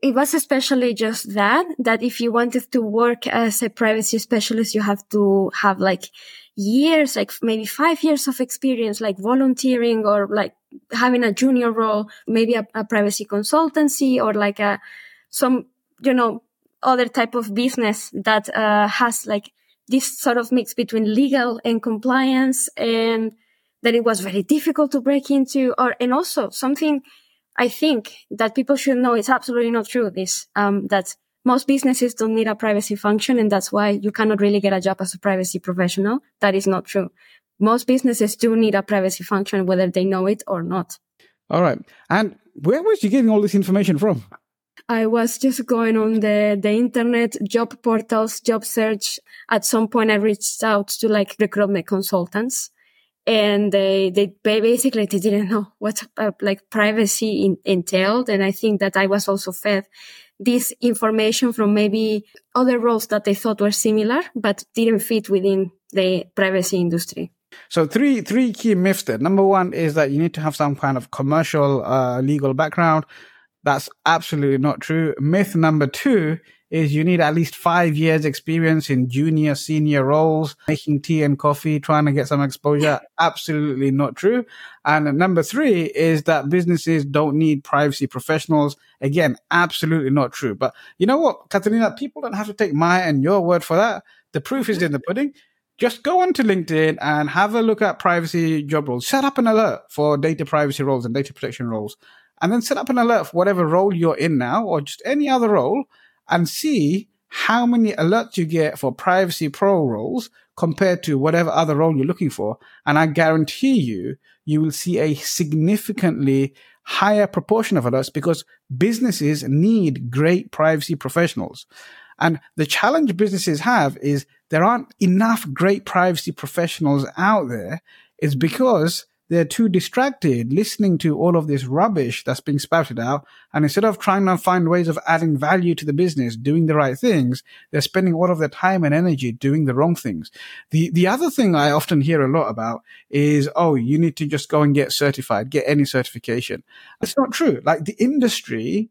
It 0.02 0.16
was 0.16 0.34
especially 0.34 0.94
just 0.94 1.34
that, 1.34 1.66
that 1.78 2.02
if 2.02 2.22
you 2.22 2.32
wanted 2.32 2.72
to 2.72 2.82
work 2.82 3.28
as 3.28 3.62
a 3.62 3.70
privacy 3.70 4.18
specialist, 4.18 4.74
you 4.74 4.82
have 4.82 5.08
to 5.10 5.52
have 5.62 5.80
like 5.80 6.06
years, 6.56 7.16
like 7.16 7.32
maybe 7.42 7.66
five 7.66 8.02
years 8.04 8.28
of 8.28 8.40
experience, 8.40 9.02
like 9.02 9.18
volunteering 9.18 10.06
or 10.06 10.28
like 10.28 10.56
having 10.92 11.24
a 11.24 11.34
junior 11.34 11.72
role, 11.72 12.10
maybe 12.28 12.54
a, 12.54 12.66
a 12.74 12.86
privacy 12.86 13.26
consultancy 13.26 14.24
or 14.24 14.34
like 14.34 14.60
a, 14.60 14.80
some, 15.30 15.66
you 16.02 16.14
know, 16.14 16.44
other 16.82 17.08
type 17.08 17.36
of 17.36 17.54
business 17.54 18.10
that, 18.14 18.54
uh, 18.56 18.88
has 18.88 19.28
like 19.28 19.52
this 19.90 20.18
sort 20.18 20.38
of 20.38 20.52
mix 20.52 20.74
between 20.74 21.14
legal 21.14 21.60
and 21.66 21.84
compliance 21.84 22.70
and 22.78 23.34
that 23.82 23.96
it 23.96 24.06
was 24.06 24.22
very 24.22 24.44
difficult 24.44 24.92
to 24.94 25.02
break 25.02 25.30
into 25.30 25.74
or, 25.78 25.94
and 26.00 26.14
also 26.14 26.50
something 26.50 27.02
I 27.58 27.68
think 27.68 28.16
that 28.32 28.56
people 28.56 28.76
should 28.76 28.98
know 28.98 29.14
it's 29.14 29.30
absolutely 29.30 29.72
not 29.72 29.88
true. 29.88 30.10
This, 30.10 30.48
um, 30.56 30.88
that 30.88 31.16
most 31.46 31.68
businesses 31.68 32.14
don't 32.14 32.36
need 32.36 32.48
a 32.48 32.56
privacy 32.56 32.96
function. 32.96 33.38
And 33.38 33.52
that's 33.52 33.72
why 33.72 33.90
you 33.90 34.12
cannot 34.12 34.42
really 34.42 34.60
get 34.60 34.74
a 34.74 34.82
job 34.82 34.98
as 35.02 35.14
a 35.14 35.20
privacy 35.20 35.60
professional. 35.60 36.20
That 36.42 36.56
is 36.56 36.68
not 36.68 36.86
true. 36.86 37.12
Most 37.60 37.86
businesses 37.86 38.36
do 38.36 38.56
need 38.56 38.76
a 38.76 38.84
privacy 38.84 39.24
function, 39.24 39.66
whether 39.66 39.90
they 39.90 40.06
know 40.06 40.26
it 40.26 40.44
or 40.48 40.64
not. 40.64 40.98
All 41.50 41.62
right. 41.62 41.80
And 42.10 42.38
where 42.56 42.82
was 42.82 43.04
you 43.04 43.10
getting 43.10 43.30
all 43.30 43.42
this 43.42 43.56
information 43.56 43.98
from? 43.98 44.24
I 44.90 45.06
was 45.06 45.38
just 45.38 45.66
going 45.66 45.98
on 45.98 46.20
the, 46.20 46.58
the 46.62 46.72
internet, 46.72 47.36
job 47.48 47.82
portals, 47.84 48.40
job 48.40 48.66
search. 48.66 49.20
At 49.50 49.66
some 49.66 49.88
point, 49.88 50.12
I 50.12 50.16
reached 50.16 50.64
out 50.64 50.90
to 50.90 51.08
like 51.08 51.36
recruitment 51.40 51.88
consultants 51.88 52.70
and 53.26 53.72
they, 53.72 54.10
they 54.10 54.36
basically 54.44 55.06
they 55.06 55.20
didn't 55.20 55.50
know 55.50 55.68
what 55.80 56.04
uh, 56.18 56.32
like 56.42 56.70
privacy 56.70 57.46
in, 57.46 57.58
entailed. 57.64 58.30
And 58.30 58.44
I 58.44 58.52
think 58.52 58.80
that 58.82 58.98
I 58.98 59.08
was 59.08 59.28
also 59.28 59.52
fed 59.52 59.86
this 60.40 60.74
information 60.82 61.54
from 61.54 61.74
maybe 61.74 62.26
other 62.56 62.80
roles 62.80 63.08
that 63.08 63.24
they 63.24 63.34
thought 63.34 63.62
were 63.62 63.72
similar, 63.72 64.22
but 64.36 64.64
didn't 64.76 65.00
fit 65.00 65.30
within 65.30 65.72
the 65.92 66.26
privacy 66.36 66.78
industry. 66.78 67.32
So 67.70 67.86
three 67.86 68.22
three 68.22 68.52
key 68.52 68.76
myths 68.76 69.04
there. 69.04 69.20
Number 69.20 69.44
one 69.44 69.74
is 69.74 69.94
that 69.94 70.12
you 70.12 70.20
need 70.20 70.34
to 70.34 70.42
have 70.42 70.56
some 70.56 70.76
kind 70.76 70.98
of 70.98 71.12
commercial 71.12 71.86
uh, 71.86 72.20
legal 72.22 72.54
background. 72.54 73.06
That's 73.64 73.90
absolutely 74.06 74.58
not 74.58 74.82
true. 74.82 75.14
Myth 75.20 75.56
number 75.56 75.88
two 75.88 76.40
is 76.74 76.92
you 76.92 77.04
need 77.04 77.22
at 77.22 77.36
least 77.36 77.56
five 77.56 77.96
years 77.96 78.26
experience 78.26 78.90
in 78.90 79.08
junior, 79.08 79.54
senior 79.54 80.04
roles, 80.04 80.56
making 80.68 81.04
tea 81.04 81.22
and 81.22 81.38
coffee, 81.38 81.80
trying 81.80 82.04
to 82.06 82.12
get 82.12 82.28
some 82.28 82.42
exposure. 82.42 83.00
Absolutely 83.20 83.92
not 83.92 84.16
true. 84.16 84.44
And 84.84 85.16
number 85.16 85.44
three 85.44 85.84
is 85.84 86.24
that 86.24 86.50
businesses 86.50 87.06
don't 87.06 87.38
need 87.38 87.64
privacy 87.64 88.08
professionals. 88.08 88.76
Again, 89.02 89.38
absolutely 89.52 90.10
not 90.10 90.34
true. 90.34 90.56
But 90.56 90.74
you 90.98 91.06
know 91.06 91.20
what, 91.20 91.48
Katalina, 91.50 91.96
people 91.96 92.24
don't 92.24 92.34
have 92.34 92.48
to 92.48 92.54
take 92.54 92.74
my 92.74 93.02
and 93.02 93.22
your 93.22 93.42
word 93.42 93.64
for 93.64 93.78
that. 93.78 94.04
The 94.32 94.42
proof 94.42 94.68
is 94.68 94.82
in 94.82 94.94
the 94.94 95.00
pudding 95.00 95.36
just 95.78 96.04
go 96.04 96.22
onto 96.22 96.44
LinkedIn 96.44 96.98
and 97.02 97.30
have 97.32 97.56
a 97.56 97.62
look 97.62 97.82
at 97.82 98.00
privacy 98.00 98.64
job 98.64 98.88
roles. 98.88 99.08
Set 99.08 99.24
up 99.24 99.38
an 99.38 99.48
alert 99.48 99.82
for 99.90 100.18
data 100.18 100.46
privacy 100.46 100.84
roles 100.84 101.06
and 101.06 101.14
data 101.14 101.34
protection 101.34 101.68
roles. 101.68 101.98
And 102.42 102.52
then 102.52 102.62
set 102.62 102.78
up 102.78 102.90
an 102.90 102.98
alert 102.98 103.28
for 103.28 103.38
whatever 103.38 103.66
role 103.66 103.94
you're 103.94 104.18
in 104.18 104.38
now 104.38 104.66
or 104.66 104.82
just 104.82 105.02
any 105.06 105.30
other 105.30 105.50
role 105.50 105.86
and 106.30 106.48
see 106.48 107.10
how 107.28 107.66
many 107.66 107.94
alerts 107.94 108.38
you 108.38 108.46
get 108.46 108.78
for 108.78 108.92
privacy 108.92 109.50
pro 109.50 109.84
roles 109.86 110.30
compared 110.56 111.02
to 111.04 111.18
whatever 111.18 111.50
other 111.50 111.76
role 111.76 111.96
you're 111.96 112.06
looking 112.06 112.30
for. 112.30 112.58
And 112.86 113.00
I 113.00 113.08
guarantee 113.08 113.80
you, 113.80 114.18
you 114.46 114.62
will 114.62 114.72
see 114.72 115.00
a 115.00 115.16
significantly 115.16 116.54
higher 116.84 117.28
proportion 117.28 117.78
of 117.78 117.86
alerts 117.86 118.14
because 118.14 118.46
businesses 118.76 119.44
need 119.44 120.12
great 120.12 120.52
privacy 120.52 120.96
professionals. 120.96 121.66
And 122.20 122.40
the 122.56 122.66
challenge 122.66 123.18
businesses 123.18 123.62
have 123.62 123.98
is 123.98 124.26
there 124.50 124.64
aren't 124.64 124.94
enough 125.00 125.52
great 125.52 125.86
privacy 125.86 126.32
professionals 126.32 127.08
out 127.18 127.50
there. 127.50 127.82
It's 128.20 128.36
because 128.36 129.06
they're 129.34 129.46
too 129.46 129.68
distracted 129.68 130.54
listening 130.54 130.98
to 131.00 131.18
all 131.18 131.36
of 131.36 131.48
this 131.48 131.66
rubbish 131.66 132.24
that's 132.24 132.40
being 132.40 132.60
spouted 132.60 133.00
out. 133.00 133.26
And 133.54 133.66
instead 133.66 133.86
of 133.86 134.00
trying 134.00 134.26
to 134.26 134.38
find 134.38 134.70
ways 134.70 134.88
of 134.88 135.00
adding 135.08 135.38
value 135.38 135.76
to 135.76 135.86
the 135.86 135.94
business, 135.94 136.36
doing 136.36 136.68
the 136.68 136.76
right 136.76 136.98
things, 136.98 137.44
they're 137.72 137.82
spending 137.82 138.14
all 138.14 138.32
of 138.32 138.40
their 138.40 138.50
time 138.50 138.84
and 138.84 138.94
energy 138.94 139.32
doing 139.32 139.66
the 139.66 139.74
wrong 139.74 139.96
things. 139.96 140.32
The, 140.70 140.90
the 140.92 141.08
other 141.08 141.30
thing 141.30 141.56
I 141.56 141.72
often 141.72 142.02
hear 142.02 142.22
a 142.22 142.32
lot 142.32 142.50
about 142.50 142.82
is, 143.10 143.50
oh, 143.56 143.76
you 143.76 143.98
need 143.98 144.16
to 144.18 144.28
just 144.28 144.50
go 144.50 144.62
and 144.62 144.76
get 144.76 144.92
certified, 144.92 145.50
get 145.50 145.66
any 145.68 145.86
certification. 145.86 146.64
It's 147.02 147.18
not 147.18 147.32
true. 147.32 147.62
Like 147.64 147.86
the 147.86 147.96
industry 148.00 148.90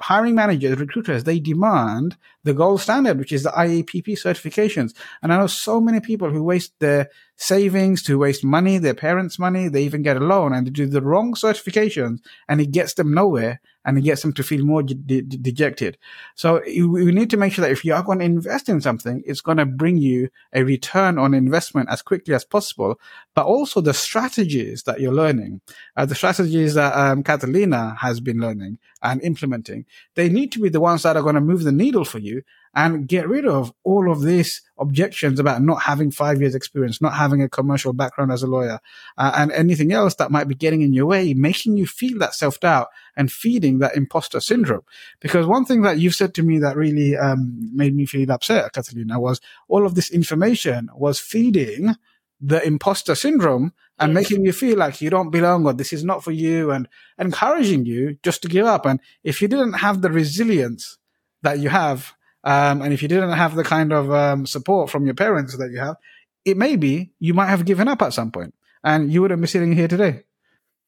hiring 0.00 0.34
managers, 0.34 0.78
recruiters, 0.78 1.24
they 1.24 1.38
demand 1.38 2.16
the 2.42 2.54
gold 2.54 2.80
standard, 2.80 3.18
which 3.18 3.32
is 3.32 3.44
the 3.44 3.50
IAPP 3.50 4.08
certifications. 4.08 4.94
And 5.22 5.32
I 5.32 5.38
know 5.38 5.46
so 5.46 5.80
many 5.80 6.00
people 6.00 6.30
who 6.30 6.42
waste 6.42 6.74
their 6.80 7.10
savings, 7.36 8.02
to 8.04 8.18
waste 8.18 8.44
money, 8.44 8.78
their 8.78 8.94
parents' 8.94 9.38
money, 9.38 9.68
they 9.68 9.84
even 9.84 10.02
get 10.02 10.16
a 10.16 10.20
loan 10.20 10.52
and 10.52 10.66
they 10.66 10.70
do 10.70 10.86
the 10.86 11.02
wrong 11.02 11.34
certifications 11.34 12.18
and 12.48 12.60
it 12.60 12.70
gets 12.70 12.94
them 12.94 13.14
nowhere 13.14 13.60
and 13.84 13.98
it 13.98 14.02
gets 14.02 14.22
them 14.22 14.32
to 14.32 14.42
feel 14.42 14.64
more 14.64 14.82
de- 14.82 14.94
de- 14.94 15.22
dejected. 15.22 15.98
So 16.34 16.62
we 16.66 17.12
need 17.12 17.30
to 17.30 17.36
make 17.36 17.52
sure 17.52 17.62
that 17.62 17.72
if 17.72 17.84
you 17.84 17.94
are 17.94 18.02
going 18.02 18.20
to 18.20 18.24
invest 18.24 18.68
in 18.68 18.80
something, 18.80 19.22
it's 19.26 19.40
going 19.40 19.58
to 19.58 19.66
bring 19.66 19.98
you 19.98 20.30
a 20.52 20.62
return 20.62 21.18
on 21.18 21.34
investment 21.34 21.88
as 21.90 22.02
quickly 22.02 22.34
as 22.34 22.44
possible, 22.44 22.98
but 23.34 23.46
also 23.46 23.80
the 23.80 23.94
strategies 23.94 24.84
that 24.84 25.00
you're 25.00 25.12
learning, 25.12 25.60
uh, 25.96 26.06
the 26.06 26.14
strategies 26.14 26.74
that 26.74 26.94
um, 26.94 27.22
Katalina 27.22 27.96
has 27.98 28.20
been 28.20 28.38
learning 28.38 28.78
and 29.02 29.22
implementing, 29.22 29.84
they 30.14 30.28
need 30.28 30.52
to 30.52 30.60
be 30.60 30.68
the 30.68 30.80
ones 30.80 31.02
that 31.02 31.16
are 31.16 31.22
going 31.22 31.34
to 31.34 31.40
move 31.40 31.64
the 31.64 31.72
needle 31.72 32.04
for 32.04 32.18
you 32.18 32.42
and 32.76 33.06
get 33.06 33.28
rid 33.28 33.46
of 33.46 33.72
all 33.84 34.10
of 34.10 34.22
these 34.22 34.62
objections 34.78 35.38
about 35.38 35.62
not 35.62 35.82
having 35.82 36.10
five 36.10 36.40
years 36.40 36.54
experience, 36.54 37.00
not 37.00 37.14
having 37.14 37.40
a 37.40 37.48
commercial 37.48 37.92
background 37.92 38.32
as 38.32 38.42
a 38.42 38.46
lawyer, 38.46 38.80
uh, 39.16 39.32
and 39.36 39.52
anything 39.52 39.92
else 39.92 40.14
that 40.16 40.30
might 40.30 40.48
be 40.48 40.54
getting 40.54 40.82
in 40.82 40.92
your 40.92 41.06
way, 41.06 41.34
making 41.34 41.76
you 41.76 41.86
feel 41.86 42.18
that 42.18 42.34
self 42.34 42.58
doubt 42.60 42.88
and 43.16 43.30
feeding 43.30 43.78
that 43.78 43.96
imposter 43.96 44.40
syndrome. 44.40 44.82
Because 45.20 45.46
one 45.46 45.64
thing 45.64 45.82
that 45.82 45.98
you've 45.98 46.14
said 46.14 46.34
to 46.34 46.42
me 46.42 46.58
that 46.58 46.76
really 46.76 47.16
um, 47.16 47.70
made 47.72 47.94
me 47.94 48.06
feel 48.06 48.30
upset, 48.32 48.72
Katalina, 48.72 49.20
was 49.20 49.40
all 49.68 49.86
of 49.86 49.94
this 49.94 50.10
information 50.10 50.88
was 50.96 51.20
feeding 51.20 51.94
the 52.40 52.64
imposter 52.66 53.14
syndrome 53.14 53.72
and 53.98 54.12
yes. 54.12 54.22
making 54.22 54.44
you 54.44 54.52
feel 54.52 54.76
like 54.76 55.00
you 55.00 55.08
don't 55.08 55.30
belong 55.30 55.64
or 55.66 55.72
this 55.72 55.92
is 55.92 56.04
not 56.04 56.24
for 56.24 56.32
you 56.32 56.70
and 56.70 56.88
encouraging 57.18 57.86
you 57.86 58.18
just 58.22 58.42
to 58.42 58.48
give 58.48 58.66
up. 58.66 58.84
And 58.84 59.00
if 59.22 59.40
you 59.40 59.48
didn't 59.48 59.74
have 59.74 60.02
the 60.02 60.10
resilience 60.10 60.98
that 61.42 61.58
you 61.60 61.68
have, 61.68 62.12
um, 62.44 62.82
and 62.82 62.92
if 62.92 63.02
you 63.02 63.08
didn't 63.08 63.32
have 63.32 63.56
the 63.56 63.64
kind 63.64 63.92
of 63.92 64.12
um, 64.12 64.46
support 64.46 64.90
from 64.90 65.06
your 65.06 65.14
parents 65.14 65.56
that 65.56 65.70
you 65.70 65.78
have, 65.78 65.96
it 66.44 66.56
may 66.56 66.76
be 66.76 67.10
you 67.18 67.34
might 67.34 67.48
have 67.48 67.64
given 67.64 67.88
up 67.88 68.02
at 68.02 68.12
some 68.12 68.30
point 68.30 68.54
and 68.84 69.10
you 69.10 69.22
wouldn't 69.22 69.40
be 69.40 69.48
sitting 69.48 69.72
here 69.72 69.88
today. 69.88 70.24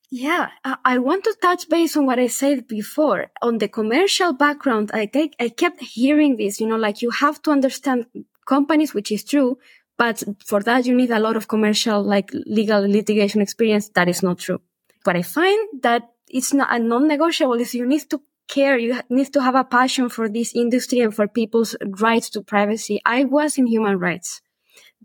Yeah, 0.09 0.51
I 0.85 0.99
want 0.99 1.25
to 1.25 1.35
touch 1.43 1.69
base 1.69 1.97
on 1.97 2.07
what 2.07 2.21
I 2.21 2.29
said 2.29 2.69
before. 2.69 3.27
On 3.43 3.59
the 3.59 3.67
commercial 3.67 4.33
background, 4.33 4.93
I, 4.95 5.07
take, 5.07 5.35
I 5.41 5.49
kept 5.49 5.83
hearing 5.83 6.37
this, 6.37 6.61
you 6.61 6.69
know, 6.69 6.77
like 6.77 7.03
you 7.03 7.11
have 7.11 7.43
to 7.43 7.51
understand 7.51 8.07
companies, 8.47 8.95
which 8.95 9.11
is 9.11 9.25
true, 9.25 9.59
but 9.99 10.23
for 10.45 10.63
that, 10.63 10.87
you 10.87 10.95
need 10.95 11.11
a 11.11 11.19
lot 11.19 11.37
of 11.37 11.49
commercial, 11.49 12.03
like 12.03 12.31
legal 12.33 12.83
litigation 12.83 13.41
experience. 13.41 13.89
That 13.91 14.09
is 14.09 14.23
not 14.23 14.39
true. 14.39 14.61
What 15.03 15.17
I 15.17 15.23
find 15.23 15.83
that 15.83 16.03
it's 16.29 16.53
not 16.53 16.69
a 16.71 16.79
non-negotiable 16.79 17.55
is 17.55 17.75
you 17.75 17.87
need 17.87 18.09
to 18.11 18.21
care. 18.49 18.79
You 18.79 19.01
need 19.09 19.33
to 19.33 19.43
have 19.43 19.55
a 19.55 19.65
passion 19.65 20.09
for 20.09 20.29
this 20.29 20.55
industry 20.55 21.01
and 21.01 21.15
for 21.15 21.29
people's 21.29 21.77
rights 22.01 22.31
to 22.31 22.43
privacy. 22.43 23.01
I 23.05 23.25
was 23.25 23.59
in 23.59 23.67
human 23.67 23.99
rights, 23.99 24.41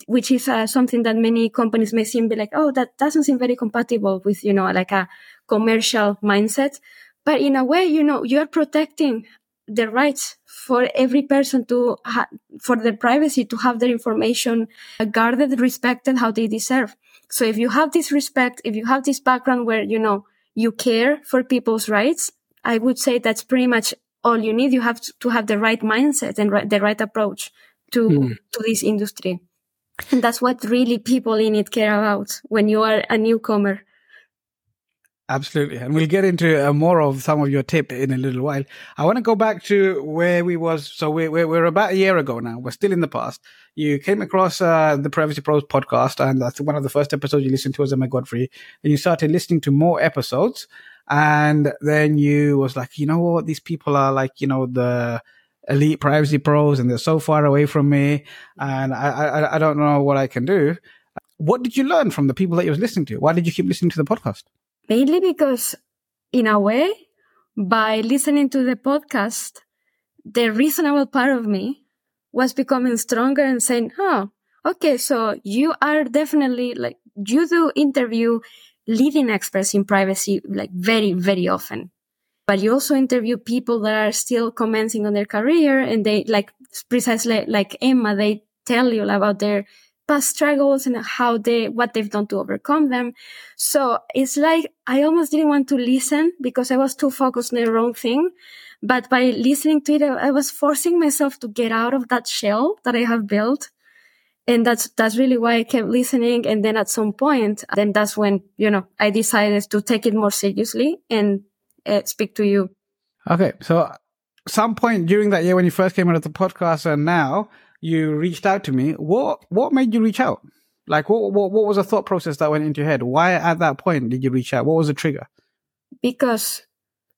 which 0.07 0.31
is 0.31 0.47
uh, 0.47 0.67
something 0.67 1.03
that 1.03 1.15
many 1.15 1.49
companies 1.49 1.93
may 1.93 2.03
seem 2.03 2.27
be 2.27 2.35
like, 2.35 2.51
oh, 2.53 2.71
that 2.71 2.97
doesn't 2.97 3.23
seem 3.23 3.39
very 3.39 3.55
compatible 3.55 4.21
with, 4.23 4.43
you 4.43 4.53
know, 4.53 4.71
like 4.71 4.91
a 4.91 5.07
commercial 5.47 6.17
mindset. 6.23 6.79
But 7.25 7.41
in 7.41 7.55
a 7.55 7.63
way, 7.63 7.85
you 7.85 8.03
know, 8.03 8.23
you're 8.23 8.47
protecting 8.47 9.25
the 9.67 9.89
rights 9.89 10.37
for 10.45 10.89
every 10.95 11.21
person 11.21 11.65
to 11.65 11.97
ha- 12.05 12.27
for 12.61 12.75
their 12.75 12.95
privacy 12.95 13.45
to 13.45 13.57
have 13.57 13.79
their 13.79 13.89
information 13.89 14.67
guarded 15.11 15.59
respected 15.59 16.17
how 16.17 16.31
they 16.31 16.47
deserve 16.47 16.95
so 17.29 17.45
if 17.45 17.57
you 17.57 17.69
have 17.69 17.91
this 17.91 18.11
respect 18.11 18.61
if 18.65 18.75
you 18.75 18.85
have 18.85 19.03
this 19.03 19.19
background 19.19 19.65
where 19.65 19.83
you 19.83 19.99
know 19.99 20.25
you 20.55 20.71
care 20.71 21.21
for 21.23 21.43
people's 21.43 21.87
rights 21.87 22.31
i 22.63 22.77
would 22.77 22.97
say 22.97 23.19
that's 23.19 23.43
pretty 23.43 23.67
much 23.67 23.93
all 24.23 24.37
you 24.37 24.53
need 24.53 24.71
you 24.71 24.81
have 24.81 25.01
to 25.19 25.29
have 25.29 25.47
the 25.47 25.57
right 25.57 25.81
mindset 25.81 26.37
and 26.37 26.51
right, 26.51 26.69
the 26.69 26.79
right 26.79 27.01
approach 27.01 27.51
to 27.91 28.09
mm. 28.09 28.35
to 28.51 28.63
this 28.65 28.83
industry 28.83 29.39
and 30.11 30.23
that's 30.23 30.41
what 30.41 30.63
really 30.63 30.97
people 30.97 31.35
in 31.35 31.55
it 31.55 31.71
care 31.71 31.97
about 31.97 32.41
when 32.49 32.67
you 32.67 32.81
are 32.81 33.03
a 33.09 33.17
newcomer 33.17 33.81
Absolutely. 35.31 35.77
And 35.77 35.93
we'll 35.93 36.07
get 36.07 36.25
into 36.25 36.67
uh, 36.67 36.73
more 36.73 37.01
of 37.01 37.23
some 37.23 37.41
of 37.41 37.49
your 37.49 37.63
tip 37.63 37.93
in 37.93 38.11
a 38.11 38.17
little 38.17 38.41
while. 38.41 38.65
I 38.97 39.05
want 39.05 39.15
to 39.15 39.21
go 39.21 39.33
back 39.33 39.63
to 39.63 40.03
where 40.03 40.43
we 40.43 40.57
was. 40.57 40.91
So 40.91 41.09
we're, 41.09 41.31
we're, 41.31 41.47
we're 41.47 41.63
about 41.63 41.91
a 41.91 41.95
year 41.95 42.17
ago 42.17 42.39
now. 42.39 42.59
We're 42.59 42.71
still 42.71 42.91
in 42.91 42.99
the 42.99 43.07
past. 43.07 43.39
You 43.73 43.97
came 43.97 44.21
across 44.21 44.59
uh, 44.59 44.97
the 44.97 45.09
Privacy 45.09 45.39
Pros 45.39 45.63
podcast 45.63 46.19
and 46.19 46.41
that's 46.41 46.59
one 46.59 46.75
of 46.75 46.83
the 46.83 46.89
first 46.89 47.13
episodes 47.13 47.45
you 47.45 47.49
listened 47.49 47.75
to 47.75 47.81
was 47.81 47.93
Emma 47.93 48.09
Godfrey. 48.09 48.51
And 48.83 48.91
you 48.91 48.97
started 48.97 49.31
listening 49.31 49.61
to 49.61 49.71
more 49.71 50.01
episodes. 50.01 50.67
And 51.11 51.73
then 51.81 52.17
you 52.17 52.57
was 52.57 52.77
like, 52.77 52.97
you 52.97 53.05
know 53.05 53.19
what? 53.19 53.45
These 53.45 53.59
people 53.59 53.97
are 53.97 54.13
like, 54.13 54.39
you 54.39 54.47
know, 54.47 54.65
the 54.65 55.21
elite 55.67 55.99
privacy 55.99 56.37
pros 56.37 56.79
and 56.79 56.89
they're 56.89 56.97
so 56.97 57.19
far 57.19 57.45
away 57.45 57.65
from 57.65 57.89
me. 57.89 58.25
And 58.57 58.93
I, 58.93 59.09
I, 59.09 59.55
I 59.55 59.57
don't 59.59 59.77
know 59.77 60.01
what 60.01 60.15
I 60.15 60.27
can 60.27 60.45
do. 60.45 60.77
What 61.37 61.63
did 61.63 61.75
you 61.75 61.83
learn 61.83 62.11
from 62.11 62.27
the 62.27 62.33
people 62.33 62.55
that 62.57 62.63
you 62.63 62.71
was 62.71 62.79
listening 62.79 63.05
to? 63.07 63.17
Why 63.17 63.33
did 63.33 63.45
you 63.45 63.51
keep 63.51 63.65
listening 63.65 63.91
to 63.91 63.97
the 63.97 64.05
podcast? 64.05 64.43
Mainly 64.87 65.19
because, 65.19 65.75
in 66.31 66.47
a 66.47 66.57
way, 66.57 66.89
by 67.57 67.99
listening 67.99 68.49
to 68.51 68.63
the 68.63 68.77
podcast, 68.77 69.59
the 70.23 70.49
reasonable 70.49 71.07
part 71.07 71.35
of 71.37 71.45
me 71.45 71.83
was 72.31 72.53
becoming 72.53 72.95
stronger 72.95 73.43
and 73.43 73.61
saying, 73.61 73.91
oh, 73.99 74.29
okay, 74.65 74.95
so 74.97 75.39
you 75.43 75.73
are 75.81 76.05
definitely 76.05 76.73
like, 76.73 76.97
you 77.27 77.47
do 77.49 77.71
interview 77.75 78.39
leading 78.87 79.29
experts 79.29 79.73
in 79.73 79.85
privacy 79.85 80.41
like 80.47 80.71
very, 80.71 81.13
very 81.13 81.47
often. 81.47 81.91
But 82.47 82.59
you 82.59 82.73
also 82.73 82.95
interview 82.95 83.37
people 83.37 83.79
that 83.81 84.07
are 84.07 84.11
still 84.11 84.51
commencing 84.51 85.05
on 85.05 85.13
their 85.13 85.25
career 85.25 85.79
and 85.79 86.05
they 86.05 86.25
like 86.25 86.51
precisely 86.89 87.45
like 87.47 87.77
Emma, 87.81 88.15
they 88.15 88.43
tell 88.65 88.91
you 88.91 89.03
about 89.03 89.39
their 89.39 89.65
past 90.07 90.29
struggles 90.29 90.85
and 90.87 90.97
how 90.97 91.37
they, 91.37 91.69
what 91.69 91.93
they've 91.93 92.09
done 92.09 92.27
to 92.27 92.39
overcome 92.39 92.89
them. 92.89 93.13
So 93.55 93.99
it's 94.13 94.35
like 94.35 94.73
I 94.85 95.03
almost 95.03 95.31
didn't 95.31 95.49
want 95.49 95.69
to 95.69 95.75
listen 95.77 96.33
because 96.41 96.71
I 96.71 96.77
was 96.77 96.95
too 96.95 97.11
focused 97.11 97.53
on 97.53 97.63
the 97.63 97.71
wrong 97.71 97.93
thing. 97.93 98.31
But 98.83 99.09
by 99.09 99.25
listening 99.29 99.81
to 99.83 99.93
it, 99.93 100.01
I 100.01 100.31
was 100.31 100.49
forcing 100.49 100.99
myself 100.99 101.39
to 101.39 101.47
get 101.47 101.71
out 101.71 101.93
of 101.93 102.09
that 102.09 102.27
shell 102.27 102.77
that 102.83 102.95
I 102.95 103.03
have 103.03 103.27
built. 103.27 103.69
And 104.47 104.65
that's, 104.65 104.89
that's 104.89 105.17
really 105.17 105.37
why 105.37 105.55
I 105.55 105.63
kept 105.63 105.87
listening. 105.87 106.47
And 106.47 106.65
then 106.65 106.75
at 106.75 106.89
some 106.89 107.13
point, 107.13 107.63
then 107.75 107.93
that's 107.93 108.17
when, 108.17 108.41
you 108.57 108.71
know, 108.71 108.87
I 108.99 109.09
decided 109.11 109.69
to 109.69 109.81
take 109.81 110.05
it 110.05 110.13
more 110.13 110.31
seriously 110.31 110.97
and 111.09 111.41
uh, 111.85 112.01
speak 112.05 112.35
to 112.35 112.43
you. 112.43 112.69
Okay. 113.29 113.53
So 113.61 113.91
some 114.47 114.75
point 114.75 115.05
during 115.05 115.29
that 115.29 115.43
year 115.43 115.55
when 115.55 115.65
you 115.65 115.71
first 115.71 115.95
came 115.95 116.09
out 116.09 116.15
of 116.15 116.23
the 116.23 116.29
podcast 116.29 116.85
and 116.85 117.05
now, 117.05 117.49
you 117.81 118.15
reached 118.15 118.45
out 118.45 118.63
to 118.65 118.71
me. 118.71 118.93
What 118.93 119.43
what 119.49 119.73
made 119.73 119.93
you 119.93 120.01
reach 120.01 120.19
out? 120.19 120.41
Like 120.87 121.09
what 121.09 121.33
what 121.33 121.51
what 121.51 121.65
was 121.65 121.77
the 121.77 121.83
thought 121.83 122.05
process 122.05 122.37
that 122.37 122.51
went 122.51 122.63
into 122.63 122.81
your 122.81 122.89
head? 122.89 123.03
Why 123.03 123.33
at 123.33 123.59
that 123.59 123.77
point 123.79 124.09
did 124.09 124.23
you 124.23 124.29
reach 124.29 124.53
out? 124.53 124.65
What 124.65 124.77
was 124.77 124.87
the 124.87 124.93
trigger? 124.93 125.27
Because 126.01 126.63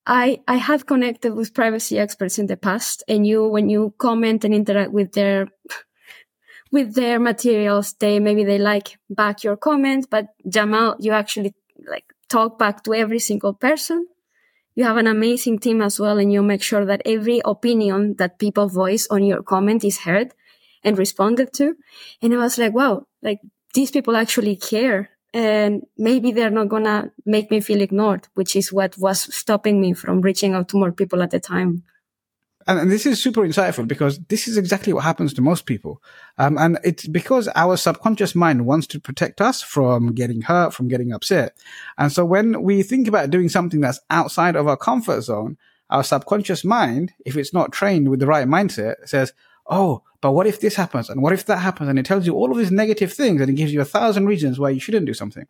I 0.06 0.42
I 0.48 0.56
have 0.56 0.86
connected 0.86 1.34
with 1.34 1.54
privacy 1.54 2.00
experts 2.00 2.40
in 2.40 2.48
the 2.48 2.58
past, 2.58 3.04
and 3.08 3.28
you 3.28 3.48
when 3.48 3.70
you 3.70 3.94
comment 3.98 4.46
and 4.46 4.54
interact 4.54 4.92
with 4.92 5.12
their 5.14 5.48
with 6.74 6.96
their 6.96 7.20
materials, 7.20 7.94
they 8.00 8.20
maybe 8.20 8.44
they 8.44 8.58
like 8.58 8.98
back 9.08 9.44
your 9.44 9.56
comment, 9.56 10.08
but 10.10 10.30
Jamal, 10.50 10.96
you 11.00 11.12
actually 11.12 11.54
like 11.88 12.06
talk 12.30 12.58
back 12.58 12.84
to 12.84 12.96
every 12.96 13.20
single 13.20 13.54
person. 13.54 14.08
You 14.74 14.84
have 14.86 14.98
an 14.98 15.06
amazing 15.06 15.60
team 15.60 15.84
as 15.84 16.00
well, 16.00 16.18
and 16.18 16.34
you 16.34 16.42
make 16.42 16.64
sure 16.64 16.84
that 16.84 17.04
every 17.06 17.44
opinion 17.46 18.16
that 18.18 18.40
people 18.40 18.68
voice 18.68 19.08
on 19.12 19.24
your 19.24 19.44
comment 19.44 19.84
is 19.84 20.00
heard 20.00 20.34
and 20.84 20.98
responded 20.98 21.54
to. 21.54 21.76
And 22.24 22.34
I 22.34 22.38
was 22.38 22.58
like, 22.58 22.74
wow, 22.74 23.06
like 23.22 23.40
these 23.76 23.92
people 23.92 24.16
actually 24.16 24.56
care. 24.56 25.12
And 25.32 25.84
maybe 25.96 26.32
they're 26.32 26.50
not 26.50 26.70
to 26.70 27.12
make 27.24 27.52
me 27.52 27.62
feel 27.62 27.82
ignored, 27.82 28.28
which 28.34 28.56
is 28.56 28.74
what 28.74 28.98
was 28.98 29.22
stopping 29.34 29.80
me 29.80 29.94
from 29.94 30.22
reaching 30.22 30.54
out 30.56 30.70
to 30.70 30.78
more 30.78 30.92
people 30.92 31.22
at 31.22 31.30
the 31.30 31.40
time. 31.40 31.84
And, 32.68 32.92
this 32.92 33.06
is 33.06 33.22
super 33.22 33.42
insightful 33.42 33.88
because 33.88 34.20
this 34.30 34.48
is 34.48 34.58
exactly 34.58 34.94
what 34.94 35.04
happens 35.04 35.34
to 35.34 35.42
most 35.42 35.66
people. 35.66 36.02
Um, 36.38 36.58
and 36.58 36.80
it's 36.84 37.08
because 37.08 37.50
our 37.56 37.78
subconscious 37.78 38.36
mind 38.36 38.66
wants 38.66 38.88
to 38.88 39.00
protect 39.00 39.42
us 39.42 39.62
from 39.62 40.14
getting 40.14 40.42
hurt, 40.42 40.74
from 40.74 40.88
getting 40.88 41.12
upset. 41.12 41.58
And 41.98 42.12
so 42.12 42.26
when 42.26 42.64
we 42.64 42.84
think 42.84 43.08
about 43.08 43.30
doing 43.30 43.50
something 43.50 43.82
that's 43.82 44.00
outside 44.10 44.56
of 44.56 44.68
our 44.68 44.78
comfort 44.78 45.22
zone, 45.22 45.58
our 45.90 46.04
subconscious 46.04 46.64
mind, 46.64 47.14
if 47.26 47.38
it's 47.38 47.54
not 47.54 47.72
trained 47.72 48.10
with 48.10 48.20
the 48.20 48.28
right 48.28 48.48
mindset, 48.48 48.96
says, 49.08 49.34
Oh, 49.68 50.04
but 50.22 50.32
what 50.32 50.48
if 50.48 50.60
this 50.60 50.76
happens? 50.76 51.10
And 51.10 51.22
what 51.22 51.34
if 51.34 51.46
that 51.46 51.58
happens? 51.58 51.90
And 51.90 51.98
it 51.98 52.06
tells 52.06 52.26
you 52.26 52.34
all 52.34 52.52
of 52.52 52.58
these 52.58 52.72
negative 52.72 53.14
things 53.14 53.42
and 53.42 53.50
it 53.50 53.56
gives 53.56 53.74
you 53.74 53.82
a 53.82 53.86
thousand 53.86 54.26
reasons 54.26 54.60
why 54.60 54.70
you 54.70 54.80
shouldn't 54.80 55.06
do 55.06 55.14
something. 55.14 55.48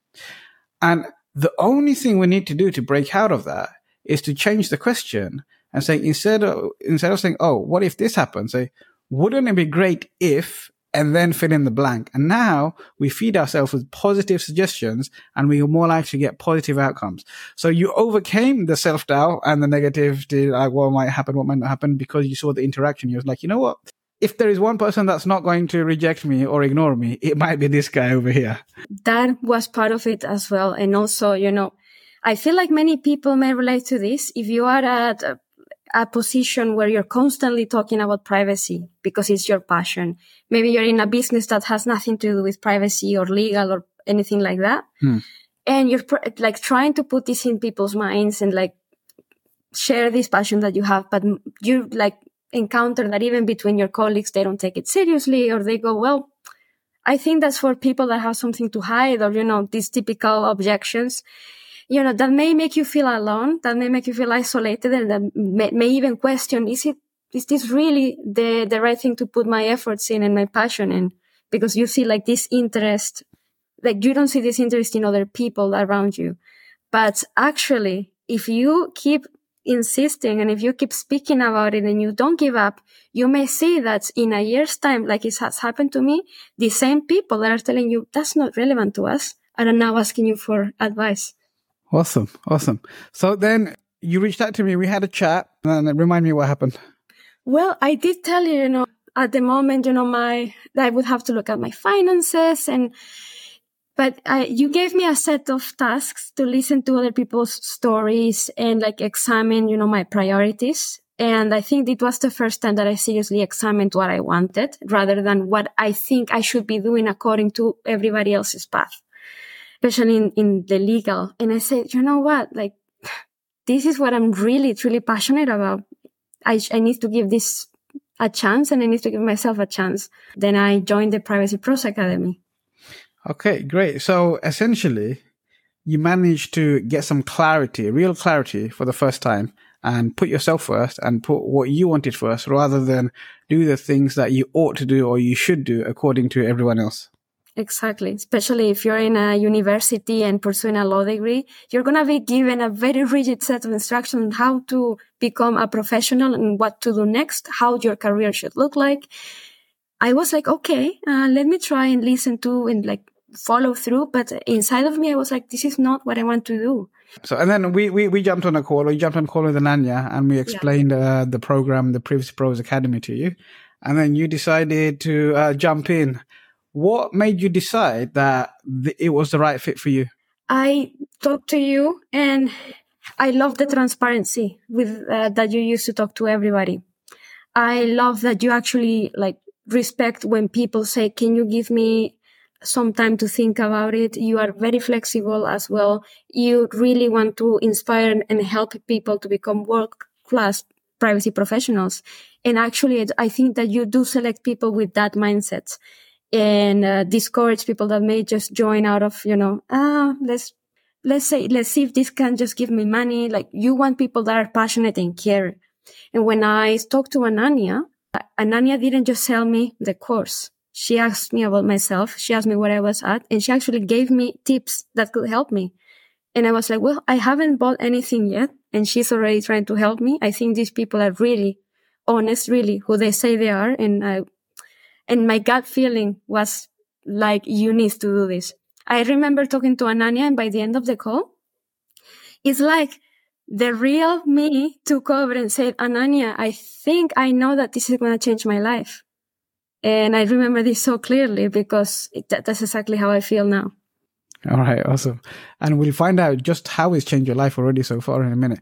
And 0.81 1.05
the 1.35 1.51
only 1.57 1.95
thing 1.95 2.19
we 2.19 2.27
need 2.27 2.45
to 2.47 2.55
do 2.55 2.69
to 2.71 2.81
break 2.81 3.15
out 3.15 3.31
of 3.31 3.43
that 3.45 3.69
is 4.05 4.21
to 4.23 4.33
change 4.33 4.69
the 4.69 4.77
question 4.77 5.43
and 5.73 5.83
say, 5.83 6.01
instead 6.03 6.43
of, 6.43 6.71
instead 6.81 7.11
of 7.11 7.19
saying, 7.19 7.37
Oh, 7.39 7.57
what 7.57 7.83
if 7.83 7.97
this 7.97 8.15
happens? 8.15 8.51
Say, 8.51 8.71
wouldn't 9.09 9.47
it 9.47 9.55
be 9.55 9.65
great 9.65 10.09
if, 10.19 10.71
and 10.93 11.15
then 11.15 11.33
fill 11.33 11.51
in 11.51 11.63
the 11.63 11.71
blank. 11.71 12.11
And 12.13 12.27
now 12.27 12.75
we 12.99 13.09
feed 13.09 13.35
ourselves 13.35 13.73
with 13.73 13.89
positive 13.89 14.41
suggestions 14.41 15.09
and 15.35 15.49
we 15.49 15.61
are 15.61 15.67
more 15.67 15.87
likely 15.87 16.09
to 16.09 16.17
get 16.19 16.37
positive 16.37 16.77
outcomes. 16.77 17.25
So 17.55 17.67
you 17.67 17.91
overcame 17.93 18.67
the 18.67 18.77
self 18.77 19.07
doubt 19.07 19.41
and 19.43 19.63
the 19.63 19.67
negativity, 19.67 20.51
like 20.51 20.71
what 20.71 20.91
might 20.91 21.09
happen, 21.09 21.35
what 21.35 21.47
might 21.47 21.57
not 21.57 21.69
happen 21.69 21.97
because 21.97 22.27
you 22.27 22.35
saw 22.35 22.53
the 22.53 22.63
interaction. 22.63 23.09
You 23.09 23.15
was 23.15 23.25
like, 23.25 23.41
you 23.41 23.49
know 23.49 23.59
what? 23.59 23.77
if 24.21 24.37
there 24.37 24.49
is 24.49 24.57
one 24.57 24.77
person 24.77 25.05
that's 25.05 25.25
not 25.25 25.43
going 25.43 25.67
to 25.67 25.83
reject 25.83 26.23
me 26.23 26.45
or 26.45 26.63
ignore 26.63 26.95
me, 26.95 27.19
it 27.21 27.37
might 27.37 27.59
be 27.59 27.67
this 27.67 27.89
guy 27.89 28.11
over 28.11 28.31
here. 28.31 28.57
That 29.03 29.43
was 29.43 29.67
part 29.67 29.91
of 29.91 30.07
it 30.07 30.23
as 30.23 30.49
well. 30.49 30.71
And 30.71 30.95
also, 30.95 31.33
you 31.33 31.51
know, 31.51 31.73
I 32.23 32.35
feel 32.35 32.55
like 32.55 32.71
many 32.71 32.95
people 32.95 33.35
may 33.35 33.53
relate 33.53 33.85
to 33.87 33.99
this. 33.99 34.31
If 34.33 34.47
you 34.47 34.63
are 34.63 34.81
at 34.81 35.23
a, 35.23 35.39
a 35.93 36.05
position 36.05 36.75
where 36.75 36.87
you're 36.87 37.03
constantly 37.03 37.65
talking 37.65 38.01
about 38.01 38.25
privacy 38.25 38.87
because 39.03 39.29
it's 39.29 39.47
your 39.47 39.59
passion, 39.59 40.17
maybe 40.49 40.69
you're 40.69 40.83
in 40.83 40.99
a 40.99 41.07
business 41.07 41.47
that 41.47 41.65
has 41.65 41.85
nothing 41.85 42.17
to 42.17 42.31
do 42.33 42.43
with 42.43 42.61
privacy 42.61 43.15
or 43.17 43.25
legal 43.25 43.71
or 43.71 43.85
anything 44.07 44.39
like 44.39 44.59
that. 44.59 44.85
Hmm. 44.99 45.19
And 45.65 45.89
you're 45.89 46.03
pr- 46.03 46.17
like 46.39 46.59
trying 46.59 46.93
to 46.95 47.03
put 47.03 47.25
this 47.25 47.45
in 47.45 47.59
people's 47.59 47.95
minds 47.95 48.41
and 48.41 48.53
like 48.53 48.73
share 49.73 50.09
this 50.09 50.27
passion 50.27 50.59
that 50.61 50.75
you 50.75 50.83
have, 50.83 51.09
but 51.09 51.23
you 51.61 51.87
like 51.91 52.17
encounter 52.51 53.07
that 53.07 53.23
even 53.23 53.45
between 53.45 53.77
your 53.77 53.87
colleagues, 53.87 54.31
they 54.31 54.43
don't 54.43 54.59
take 54.59 54.77
it 54.77 54.87
seriously 54.87 55.51
or 55.51 55.63
they 55.63 55.77
go, 55.77 55.95
well, 55.95 56.29
I 57.05 57.17
think 57.17 57.41
that's 57.41 57.57
for 57.57 57.75
people 57.75 58.07
that 58.07 58.19
have 58.19 58.37
something 58.37 58.69
to 58.71 58.81
hide 58.81 59.21
or, 59.21 59.31
you 59.31 59.43
know, 59.43 59.67
these 59.69 59.89
typical 59.89 60.45
objections, 60.45 61.21
you 61.87 62.03
know, 62.03 62.13
that 62.13 62.31
may 62.31 62.53
make 62.53 62.75
you 62.75 62.85
feel 62.85 63.07
alone, 63.07 63.59
that 63.63 63.77
may 63.77 63.89
make 63.89 64.07
you 64.07 64.13
feel 64.13 64.31
isolated 64.31 64.93
and 64.93 65.11
that 65.11 65.35
may, 65.35 65.71
may 65.71 65.87
even 65.87 66.17
question, 66.17 66.67
is 66.67 66.85
it, 66.85 66.95
is 67.33 67.45
this 67.45 67.69
really 67.69 68.17
the, 68.25 68.65
the 68.69 68.81
right 68.81 68.99
thing 68.99 69.15
to 69.17 69.25
put 69.25 69.45
my 69.47 69.65
efforts 69.65 70.09
in 70.09 70.23
and 70.23 70.35
my 70.35 70.45
passion 70.45 70.91
in? 70.91 71.11
Because 71.51 71.75
you 71.75 71.87
see 71.87 72.05
like 72.05 72.25
this 72.25 72.47
interest, 72.51 73.23
like 73.83 74.03
you 74.03 74.13
don't 74.13 74.27
see 74.27 74.41
this 74.41 74.59
interest 74.59 74.95
in 74.95 75.05
other 75.05 75.25
people 75.25 75.75
around 75.75 76.17
you. 76.17 76.37
But 76.91 77.23
actually, 77.35 78.11
if 78.27 78.47
you 78.47 78.91
keep 78.95 79.25
insisting 79.65 80.41
and 80.41 80.51
if 80.51 80.61
you 80.61 80.73
keep 80.73 80.91
speaking 80.91 81.41
about 81.41 81.73
it 81.73 81.83
and 81.83 82.01
you 82.01 82.11
don't 82.11 82.39
give 82.39 82.55
up, 82.55 82.81
you 83.13 83.27
may 83.27 83.45
see 83.45 83.79
that 83.79 84.09
in 84.15 84.33
a 84.33 84.41
year's 84.41 84.77
time, 84.77 85.05
like 85.05 85.25
it 85.25 85.37
has 85.39 85.59
happened 85.59 85.91
to 85.93 86.01
me, 86.01 86.23
the 86.57 86.69
same 86.69 87.05
people 87.05 87.39
that 87.39 87.51
are 87.51 87.57
telling 87.57 87.89
you 87.89 88.07
that's 88.13 88.35
not 88.35 88.57
relevant 88.57 88.95
to 88.95 89.07
us 89.07 89.35
are 89.57 89.71
now 89.71 89.97
asking 89.97 90.25
you 90.25 90.35
for 90.35 90.71
advice. 90.79 91.33
Awesome. 91.93 92.27
Awesome. 92.47 92.81
So 93.11 93.35
then 93.35 93.75
you 94.01 94.19
reached 94.19 94.41
out 94.41 94.55
to 94.55 94.63
me. 94.63 94.75
We 94.75 94.87
had 94.87 95.03
a 95.03 95.07
chat 95.07 95.47
and 95.63 95.97
remind 95.97 96.25
me 96.25 96.33
what 96.33 96.47
happened. 96.47 96.77
Well, 97.45 97.77
I 97.81 97.95
did 97.95 98.23
tell 98.23 98.43
you, 98.43 98.63
you 98.63 98.69
know, 98.69 98.85
at 99.15 99.31
the 99.31 99.41
moment, 99.41 99.85
you 99.85 99.93
know, 99.93 100.05
my, 100.05 100.53
I 100.75 100.89
would 100.89 101.05
have 101.05 101.23
to 101.25 101.33
look 101.33 101.49
at 101.49 101.59
my 101.59 101.71
finances 101.71 102.67
and 102.67 102.93
but 103.95 104.19
I, 104.25 104.45
you 104.45 104.69
gave 104.69 104.95
me 104.95 105.05
a 105.05 105.15
set 105.15 105.51
of 105.51 105.77
tasks 105.77 106.31
to 106.35 106.47
listen 106.47 106.81
to 106.83 106.97
other 106.97 107.11
people's 107.11 107.53
stories 107.53 108.49
and 108.57 108.81
like 108.81 109.01
examine, 109.01 109.69
you 109.69 109.77
know, 109.77 109.87
my 109.87 110.03
priorities. 110.03 110.99
And 111.19 111.53
I 111.53 111.61
think 111.61 111.87
it 111.87 112.01
was 112.01 112.17
the 112.17 112.31
first 112.31 112.63
time 112.63 112.75
that 112.75 112.87
I 112.87 112.95
seriously 112.95 113.41
examined 113.41 113.93
what 113.93 114.09
I 114.09 114.19
wanted 114.19 114.77
rather 114.89 115.21
than 115.21 115.47
what 115.47 115.71
I 115.77 115.91
think 115.91 116.33
I 116.33 116.41
should 116.41 116.65
be 116.65 116.79
doing 116.79 117.07
according 117.07 117.51
to 117.51 117.77
everybody 117.85 118.33
else's 118.33 118.65
path, 118.65 118.99
especially 119.83 120.15
in, 120.15 120.31
in 120.31 120.65
the 120.65 120.79
legal. 120.79 121.33
And 121.39 121.51
I 121.51 121.57
said, 121.57 121.93
you 121.93 122.01
know 122.01 122.19
what? 122.19 122.55
Like, 122.55 122.73
this 123.67 123.85
is 123.85 123.99
what 123.99 124.13
I'm 124.13 124.31
really, 124.31 124.73
truly 124.73 125.01
passionate 125.01 125.49
about. 125.49 125.83
I, 126.45 126.59
I 126.71 126.79
need 126.79 127.01
to 127.01 127.09
give 127.09 127.29
this 127.29 127.67
a 128.19 128.29
chance 128.29 128.71
and 128.71 128.81
I 128.81 128.85
need 128.85 129.03
to 129.03 129.11
give 129.11 129.21
myself 129.21 129.59
a 129.59 129.65
chance. 129.65 130.09
Then 130.35 130.55
I 130.55 130.79
joined 130.79 131.11
the 131.11 131.19
Privacy 131.19 131.57
Pros 131.57 131.83
Academy. 131.83 132.41
Okay, 133.29 133.61
great. 133.63 134.01
So 134.01 134.39
essentially, 134.43 135.21
you 135.85 135.99
managed 135.99 136.53
to 136.53 136.79
get 136.81 137.03
some 137.03 137.21
clarity, 137.21 137.91
real 137.91 138.15
clarity 138.15 138.69
for 138.69 138.85
the 138.85 138.93
first 138.93 139.21
time 139.21 139.53
and 139.83 140.15
put 140.15 140.29
yourself 140.29 140.63
first 140.63 140.97
and 140.99 141.23
put 141.23 141.43
what 141.43 141.69
you 141.69 141.89
wanted 141.89 142.15
first 142.15 142.47
rather 142.47 142.83
than 142.83 143.11
do 143.49 143.65
the 143.65 143.75
things 143.75 144.15
that 144.15 144.31
you 144.31 144.49
ought 144.53 144.77
to 144.77 144.85
do 144.85 145.07
or 145.07 145.19
you 145.19 145.35
should 145.35 145.65
do 145.65 145.83
according 145.83 146.29
to 146.29 146.45
everyone 146.45 146.79
else. 146.79 147.09
Exactly. 147.55 148.13
Especially 148.13 148.71
if 148.71 148.83
you're 148.83 148.97
in 148.97 149.15
a 149.15 149.35
university 149.35 150.23
and 150.23 150.41
pursuing 150.41 150.75
a 150.75 150.85
law 150.85 151.03
degree, 151.03 151.45
you're 151.69 151.83
going 151.83 151.97
to 151.97 152.05
be 152.05 152.19
given 152.19 152.61
a 152.61 152.69
very 152.69 153.03
rigid 153.03 153.43
set 153.43 153.63
of 153.63 153.71
instructions 153.71 154.23
on 154.23 154.31
how 154.31 154.61
to 154.67 154.97
become 155.19 155.57
a 155.57 155.67
professional 155.67 156.33
and 156.33 156.59
what 156.59 156.81
to 156.81 156.93
do 156.93 157.05
next, 157.05 157.47
how 157.59 157.77
your 157.77 157.95
career 157.95 158.33
should 158.33 158.55
look 158.55 158.75
like. 158.75 159.07
I 160.01 160.13
was 160.13 160.33
like, 160.33 160.47
okay, 160.47 160.99
uh, 161.07 161.27
let 161.29 161.45
me 161.45 161.59
try 161.59 161.87
and 161.87 162.03
listen 162.03 162.39
to 162.39 162.67
and 162.67 162.83
like 162.85 163.11
follow 163.37 163.75
through. 163.75 164.09
But 164.11 164.31
inside 164.47 164.85
of 164.85 164.97
me, 164.97 165.11
I 165.11 165.15
was 165.15 165.31
like, 165.31 165.49
this 165.49 165.63
is 165.63 165.77
not 165.77 166.05
what 166.07 166.17
I 166.17 166.23
want 166.23 166.45
to 166.45 166.57
do. 166.57 166.89
So, 167.21 167.37
and 167.37 167.51
then 167.51 167.71
we, 167.71 167.91
we, 167.91 168.07
we 168.07 168.23
jumped 168.23 168.47
on 168.47 168.55
a 168.55 168.63
call, 168.63 168.85
we 168.85 168.97
jumped 168.97 169.17
on 169.17 169.25
a 169.25 169.27
call 169.27 169.43
with 169.43 169.55
Ananya 169.55 170.11
and 170.11 170.27
we 170.27 170.39
explained 170.39 170.89
yeah. 170.89 171.21
uh, 171.21 171.25
the 171.25 171.39
program, 171.39 171.91
the 171.91 171.99
Privacy 171.99 172.33
Pros 172.35 172.59
Academy 172.59 172.99
to 173.01 173.13
you. 173.13 173.35
And 173.83 173.97
then 173.97 174.15
you 174.15 174.27
decided 174.27 174.99
to 175.01 175.35
uh, 175.35 175.53
jump 175.53 175.91
in. 175.91 176.19
What 176.73 177.13
made 177.13 177.41
you 177.41 177.49
decide 177.49 178.13
that 178.15 178.53
th- 178.83 178.95
it 178.99 179.09
was 179.09 179.31
the 179.31 179.39
right 179.39 179.61
fit 179.61 179.79
for 179.79 179.89
you? 179.89 180.07
I 180.49 180.91
talked 181.21 181.49
to 181.51 181.57
you 181.57 182.01
and 182.11 182.51
I 183.17 183.31
love 183.31 183.57
the 183.57 183.65
transparency 183.65 184.59
with 184.69 185.03
uh, 185.09 185.29
that 185.29 185.51
you 185.51 185.61
used 185.61 185.85
to 185.85 185.93
talk 185.93 186.15
to 186.15 186.27
everybody. 186.27 186.81
I 187.55 187.85
love 187.85 188.21
that 188.21 188.43
you 188.43 188.51
actually 188.51 189.11
like 189.15 189.37
respect 189.67 190.25
when 190.25 190.49
people 190.49 190.83
say, 190.85 191.09
can 191.09 191.35
you 191.35 191.45
give 191.45 191.69
me 191.69 192.15
some 192.63 192.93
time 192.93 193.17
to 193.17 193.27
think 193.27 193.59
about 193.59 193.93
it. 193.93 194.17
You 194.17 194.39
are 194.39 194.51
very 194.51 194.79
flexible 194.79 195.45
as 195.47 195.69
well. 195.69 196.03
You 196.29 196.67
really 196.73 197.09
want 197.09 197.37
to 197.37 197.59
inspire 197.61 198.21
and 198.29 198.41
help 198.41 198.73
people 198.87 199.19
to 199.19 199.29
become 199.29 199.63
world 199.63 199.93
class 200.25 200.63
privacy 200.99 201.31
professionals. 201.31 202.01
And 202.45 202.57
actually, 202.57 203.05
I 203.17 203.29
think 203.29 203.55
that 203.55 203.69
you 203.69 203.85
do 203.85 204.05
select 204.05 204.43
people 204.43 204.71
with 204.71 204.93
that 204.93 205.13
mindset 205.13 205.77
and 206.33 206.83
uh, 206.83 207.03
discourage 207.03 207.65
people 207.65 207.87
that 207.89 208.01
may 208.01 208.23
just 208.23 208.51
join 208.53 208.85
out 208.85 209.03
of, 209.03 209.21
you 209.23 209.37
know, 209.37 209.63
ah, 209.69 210.15
let's, 210.21 210.53
let's 211.03 211.27
say, 211.27 211.47
let's 211.47 211.69
see 211.69 211.83
if 211.83 211.93
this 211.93 212.09
can 212.09 212.35
just 212.35 212.55
give 212.55 212.71
me 212.71 212.85
money. 212.85 213.29
Like 213.29 213.47
you 213.53 213.75
want 213.75 213.97
people 213.97 214.23
that 214.23 214.35
are 214.35 214.47
passionate 214.47 214.97
and 214.97 215.15
care. 215.15 215.57
And 216.13 216.25
when 216.25 216.43
I 216.43 216.77
talked 216.77 217.11
to 217.13 217.19
Ananya, 217.19 217.83
Ananya 218.39 218.79
didn't 218.81 219.05
just 219.05 219.23
sell 219.23 219.45
me 219.45 219.75
the 219.79 219.93
course 219.93 220.49
she 220.73 220.97
asked 220.97 221.31
me 221.31 221.43
about 221.43 221.65
myself. 221.65 222.17
She 222.17 222.33
asked 222.33 222.47
me 222.47 222.55
where 222.55 222.75
I 222.75 222.81
was 222.81 223.03
at 223.03 223.23
and 223.29 223.41
she 223.41 223.51
actually 223.51 223.79
gave 223.81 224.09
me 224.09 224.33
tips 224.43 224.85
that 224.95 225.13
could 225.13 225.29
help 225.29 225.51
me. 225.51 225.71
And 226.35 226.47
I 226.47 226.51
was 226.51 226.69
like, 226.69 226.81
well, 226.81 227.03
I 227.07 227.15
haven't 227.15 227.57
bought 227.57 227.77
anything 227.79 228.25
yet. 228.25 228.49
And 228.73 228.87
she's 228.89 229.11
already 229.11 229.39
trying 229.39 229.65
to 229.65 229.75
help 229.75 229.99
me. 230.01 230.17
I 230.19 230.31
think 230.31 230.55
these 230.55 230.71
people 230.71 230.99
are 230.99 231.11
really 231.11 231.59
honest, 232.07 232.47
really 232.47 232.77
who 232.79 232.97
they 232.97 233.11
say 233.11 233.35
they 233.35 233.51
are. 233.51 233.69
And 233.77 234.03
I, 234.03 234.21
and 235.07 235.27
my 235.27 235.39
gut 235.39 235.67
feeling 235.67 236.21
was 236.27 236.67
like, 237.05 237.43
you 237.45 237.73
need 237.73 237.91
to 237.91 237.99
do 237.99 238.27
this. 238.27 238.53
I 238.87 239.03
remember 239.03 239.45
talking 239.45 239.77
to 239.77 239.85
Ananya 239.85 240.27
and 240.27 240.37
by 240.37 240.49
the 240.49 240.61
end 240.61 240.75
of 240.75 240.85
the 240.85 240.97
call, 240.97 241.35
it's 242.43 242.59
like 242.59 242.99
the 243.47 243.73
real 243.73 244.25
me 244.25 244.79
took 244.85 245.09
over 245.09 245.33
and 245.33 245.51
said, 245.51 245.77
Ananya, 245.77 246.35
I 246.37 246.51
think 246.51 247.11
I 247.15 247.31
know 247.31 247.55
that 247.55 247.73
this 247.73 247.89
is 247.89 247.97
going 247.97 248.17
to 248.17 248.23
change 248.23 248.45
my 248.45 248.59
life. 248.59 249.03
And 249.81 250.15
I 250.15 250.23
remember 250.23 250.63
this 250.63 250.81
so 250.81 250.97
clearly 250.97 251.49
because 251.49 252.09
it, 252.13 252.29
that's 252.29 252.61
exactly 252.61 252.97
how 252.97 253.11
I 253.11 253.19
feel 253.19 253.45
now. 253.45 253.73
All 254.49 254.57
right, 254.57 254.85
awesome. 254.85 255.21
And 255.59 255.77
we'll 255.77 255.93
find 255.93 256.19
out 256.19 256.43
just 256.43 256.67
how 256.67 256.93
it's 256.93 257.05
changed 257.05 257.27
your 257.27 257.35
life 257.35 257.57
already 257.57 257.83
so 257.83 258.01
far 258.01 258.23
in 258.23 258.31
a 258.31 258.37
minute. 258.37 258.59